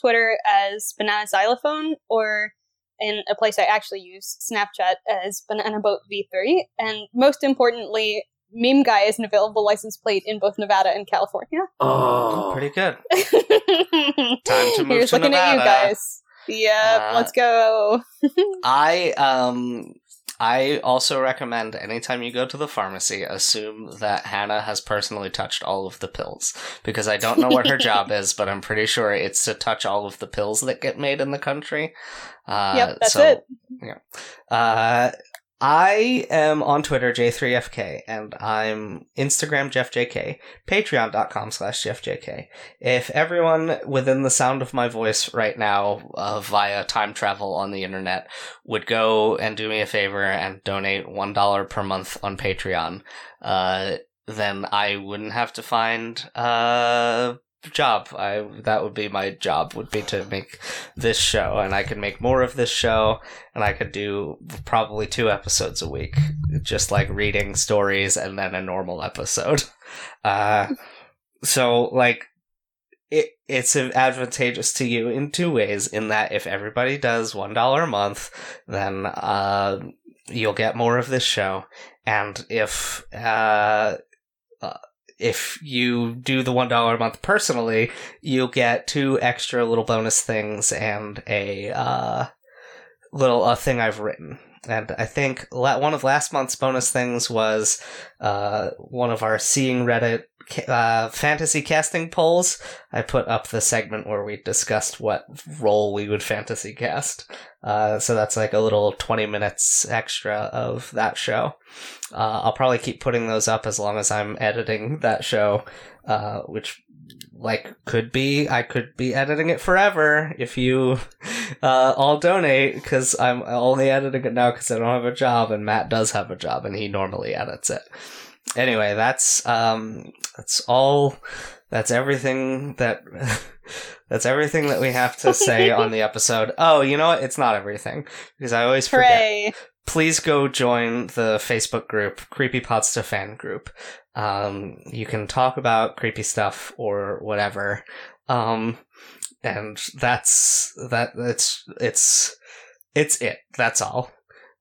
Twitter 0.00 0.38
as 0.46 0.94
Banana 0.96 1.26
Xylophone 1.26 1.94
or 2.08 2.52
in 3.00 3.22
a 3.28 3.34
place 3.34 3.58
I 3.58 3.62
actually 3.64 4.00
use, 4.00 4.36
Snapchat, 4.52 4.94
as 5.24 5.42
Banana 5.48 5.80
Boat 5.80 6.00
V3. 6.12 6.60
And 6.78 7.08
most 7.12 7.42
importantly, 7.42 8.24
Meme 8.54 8.82
Guy 8.84 9.00
is 9.02 9.18
an 9.18 9.24
available 9.24 9.64
license 9.64 9.96
plate 9.96 10.22
in 10.26 10.38
both 10.38 10.56
Nevada 10.58 10.90
and 10.90 11.06
California. 11.06 11.60
Oh, 11.80 12.50
Pretty 12.52 12.70
good. 12.70 12.96
Time 14.44 14.70
to 14.76 14.84
move 14.84 14.88
Here's 14.98 15.10
to 15.10 15.16
looking 15.18 15.34
at 15.34 15.52
you 15.52 15.58
Nevada. 15.58 15.88
guys. 15.88 16.22
Yep, 16.46 17.00
Uh, 17.02 17.12
let's 17.14 17.32
go. 17.32 18.02
I 18.64 19.12
um 19.12 19.94
I 20.40 20.78
also 20.82 21.20
recommend 21.20 21.74
anytime 21.76 22.22
you 22.22 22.32
go 22.32 22.44
to 22.44 22.56
the 22.56 22.66
pharmacy, 22.68 23.22
assume 23.22 23.90
that 24.00 24.26
Hannah 24.26 24.60
has 24.62 24.80
personally 24.80 25.30
touched 25.30 25.62
all 25.62 25.86
of 25.86 26.00
the 26.00 26.08
pills 26.08 26.52
because 26.82 27.06
I 27.08 27.16
don't 27.18 27.38
know 27.38 27.48
what 27.48 27.68
her 27.68 27.78
job 27.78 28.10
is, 28.10 28.34
but 28.34 28.48
I'm 28.48 28.60
pretty 28.60 28.86
sure 28.86 29.12
it's 29.12 29.44
to 29.44 29.54
touch 29.54 29.86
all 29.86 30.06
of 30.06 30.18
the 30.18 30.26
pills 30.26 30.60
that 30.62 30.80
get 30.80 30.98
made 30.98 31.20
in 31.20 31.30
the 31.30 31.38
country. 31.38 31.94
Uh, 32.48 32.74
Yep, 32.76 32.98
that's 33.00 33.12
so, 33.12 33.22
it. 33.82 33.96
Uh, 34.50 35.12
I 35.66 36.26
am 36.28 36.62
on 36.62 36.82
Twitter, 36.82 37.10
J3FK, 37.10 38.02
and 38.06 38.34
I'm 38.34 39.06
Instagram, 39.16 39.70
JeffJK, 39.70 40.38
patreon.com 40.66 41.50
slash 41.52 41.82
JeffJK. 41.82 42.48
If 42.80 43.08
everyone 43.08 43.78
within 43.86 44.20
the 44.20 44.28
sound 44.28 44.60
of 44.60 44.74
my 44.74 44.88
voice 44.88 45.32
right 45.32 45.58
now, 45.58 46.10
uh, 46.12 46.40
via 46.40 46.84
time 46.84 47.14
travel 47.14 47.54
on 47.54 47.70
the 47.70 47.82
internet, 47.82 48.28
would 48.66 48.84
go 48.84 49.36
and 49.36 49.56
do 49.56 49.70
me 49.70 49.80
a 49.80 49.86
favor 49.86 50.22
and 50.22 50.62
donate 50.64 51.06
$1 51.06 51.70
per 51.70 51.82
month 51.82 52.18
on 52.22 52.36
Patreon, 52.36 53.00
uh, 53.40 53.96
then 54.26 54.66
I 54.70 54.96
wouldn't 54.96 55.32
have 55.32 55.54
to 55.54 55.62
find 55.62 56.22
a 56.34 57.38
job. 57.72 58.08
I 58.16 58.46
that 58.62 58.82
would 58.82 58.94
be 58.94 59.08
my 59.08 59.30
job 59.30 59.74
would 59.74 59.90
be 59.90 60.02
to 60.02 60.24
make 60.26 60.58
this 60.96 61.18
show 61.18 61.58
and 61.58 61.74
I 61.74 61.82
could 61.82 61.98
make 61.98 62.20
more 62.20 62.42
of 62.42 62.54
this 62.54 62.70
show 62.70 63.20
and 63.54 63.64
I 63.64 63.72
could 63.72 63.92
do 63.92 64.38
probably 64.64 65.06
two 65.06 65.30
episodes 65.30 65.82
a 65.82 65.88
week 65.88 66.16
just 66.62 66.90
like 66.90 67.08
reading 67.08 67.54
stories 67.54 68.16
and 68.16 68.38
then 68.38 68.54
a 68.54 68.62
normal 68.62 69.02
episode. 69.02 69.64
Uh 70.24 70.68
so 71.44 71.84
like 71.92 72.24
it 73.10 73.28
it's 73.46 73.76
advantageous 73.76 74.72
to 74.72 74.86
you 74.86 75.08
in 75.08 75.30
two 75.30 75.52
ways 75.52 75.86
in 75.86 76.08
that 76.08 76.32
if 76.32 76.46
everybody 76.48 76.98
does 76.98 77.34
$1 77.34 77.84
a 77.84 77.86
month 77.86 78.30
then 78.66 79.06
uh 79.06 79.78
you'll 80.28 80.54
get 80.54 80.74
more 80.74 80.98
of 80.98 81.08
this 81.08 81.22
show 81.22 81.64
and 82.06 82.44
if 82.48 83.04
uh 83.14 83.98
uh, 84.62 84.78
if 85.18 85.58
you 85.62 86.14
do 86.14 86.42
the 86.42 86.52
one 86.52 86.68
dollar 86.68 86.96
a 86.96 86.98
month 86.98 87.22
personally, 87.22 87.90
you'll 88.20 88.48
get 88.48 88.86
two 88.86 89.20
extra 89.20 89.64
little 89.64 89.84
bonus 89.84 90.20
things 90.20 90.72
and 90.72 91.22
a 91.26 91.70
uh, 91.70 92.26
little 93.12 93.44
a 93.44 93.56
thing 93.56 93.80
I've 93.80 94.00
written. 94.00 94.38
And 94.66 94.94
I 94.98 95.04
think 95.04 95.46
one 95.50 95.94
of 95.94 96.04
last 96.04 96.32
month's 96.32 96.56
bonus 96.56 96.90
things 96.90 97.28
was 97.28 97.82
uh, 98.20 98.70
one 98.78 99.10
of 99.10 99.22
our 99.22 99.38
Seeing 99.38 99.84
Reddit 99.84 100.24
uh, 100.68 101.08
fantasy 101.08 101.62
casting 101.62 102.10
polls. 102.10 102.62
I 102.92 103.02
put 103.02 103.28
up 103.28 103.48
the 103.48 103.60
segment 103.60 104.06
where 104.06 104.24
we 104.24 104.36
discussed 104.42 105.00
what 105.00 105.26
role 105.60 105.92
we 105.92 106.08
would 106.08 106.22
fantasy 106.22 106.74
cast. 106.74 107.30
Uh, 107.62 107.98
so 107.98 108.14
that's 108.14 108.36
like 108.36 108.52
a 108.52 108.60
little 108.60 108.92
20 108.92 109.26
minutes 109.26 109.88
extra 109.88 110.34
of 110.52 110.90
that 110.92 111.16
show. 111.16 111.56
Uh, 112.12 112.42
I'll 112.44 112.52
probably 112.52 112.78
keep 112.78 113.00
putting 113.00 113.26
those 113.26 113.48
up 113.48 113.66
as 113.66 113.78
long 113.78 113.98
as 113.98 114.10
I'm 114.10 114.36
editing 114.40 114.98
that 115.00 115.24
show, 115.24 115.64
uh, 116.06 116.40
which 116.42 116.82
like 117.36 117.74
could 117.84 118.12
be 118.12 118.48
I 118.48 118.62
could 118.62 118.96
be 118.96 119.14
editing 119.14 119.50
it 119.50 119.60
forever 119.60 120.34
if 120.38 120.56
you 120.56 120.98
uh, 121.62 121.94
I'll 121.96 122.18
donate 122.18 122.74
because 122.74 123.18
I'm 123.18 123.42
only 123.42 123.90
editing 123.90 124.24
it 124.24 124.32
now 124.32 124.50
because 124.50 124.70
I 124.70 124.78
don't 124.78 124.86
have 124.86 125.04
a 125.04 125.14
job, 125.14 125.50
and 125.50 125.64
Matt 125.64 125.88
does 125.88 126.12
have 126.12 126.30
a 126.30 126.36
job, 126.36 126.64
and 126.64 126.76
he 126.76 126.88
normally 126.88 127.34
edits 127.34 127.70
it. 127.70 127.82
Anyway, 128.56 128.94
that's 128.94 129.44
um, 129.46 130.12
that's 130.36 130.60
all. 130.68 131.16
That's 131.70 131.90
everything 131.90 132.74
that. 132.76 133.02
that's 134.08 134.26
everything 134.26 134.68
that 134.68 134.80
we 134.80 134.92
have 134.92 135.16
to 135.18 135.32
say 135.32 135.70
on 135.70 135.90
the 135.90 136.02
episode. 136.02 136.52
Oh, 136.58 136.82
you 136.82 136.96
know 136.96 137.08
what? 137.08 137.22
It's 137.22 137.38
not 137.38 137.56
everything 137.56 138.06
because 138.38 138.52
I 138.52 138.64
always 138.64 138.86
forget 138.86 139.54
please 139.86 140.20
go 140.20 140.48
join 140.48 141.08
the 141.08 141.38
Facebook 141.40 141.88
group, 141.88 142.20
Creepypasta 142.30 143.02
Fan 143.02 143.36
Group. 143.36 143.70
Um, 144.14 144.78
you 144.86 145.06
can 145.06 145.26
talk 145.26 145.56
about 145.56 145.96
creepy 145.96 146.22
stuff 146.22 146.72
or 146.76 147.18
whatever. 147.22 147.84
Um, 148.28 148.78
and 149.42 149.80
that's 149.94 150.72
that. 150.90 151.12
It's 151.16 151.64
it's 151.80 152.36
it's 152.94 153.20
it. 153.20 153.38
That's 153.56 153.82
all. 153.82 154.10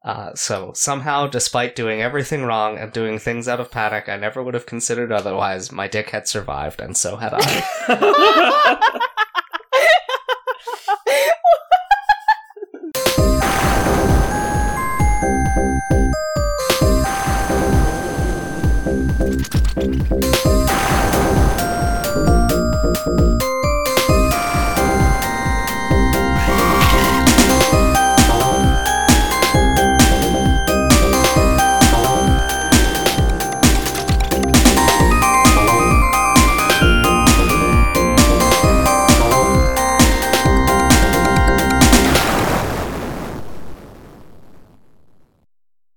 Uh, 0.03 0.33
so 0.35 0.73
somehow, 0.75 1.27
despite 1.27 1.77
doing 1.77 2.01
everything 2.01 2.43
wrong 2.43 2.77
and 2.77 2.91
doing 2.91 3.17
things 3.17 3.47
out 3.47 3.61
of 3.61 3.71
panic 3.71 4.09
I 4.09 4.17
never 4.17 4.43
would 4.43 4.53
have 4.53 4.65
considered 4.65 5.13
otherwise, 5.13 5.71
my 5.71 5.87
dick 5.87 6.09
had 6.09 6.27
survived, 6.27 6.81
and 6.81 6.97
so 6.97 7.15
had 7.15 7.33
I. 7.33 8.99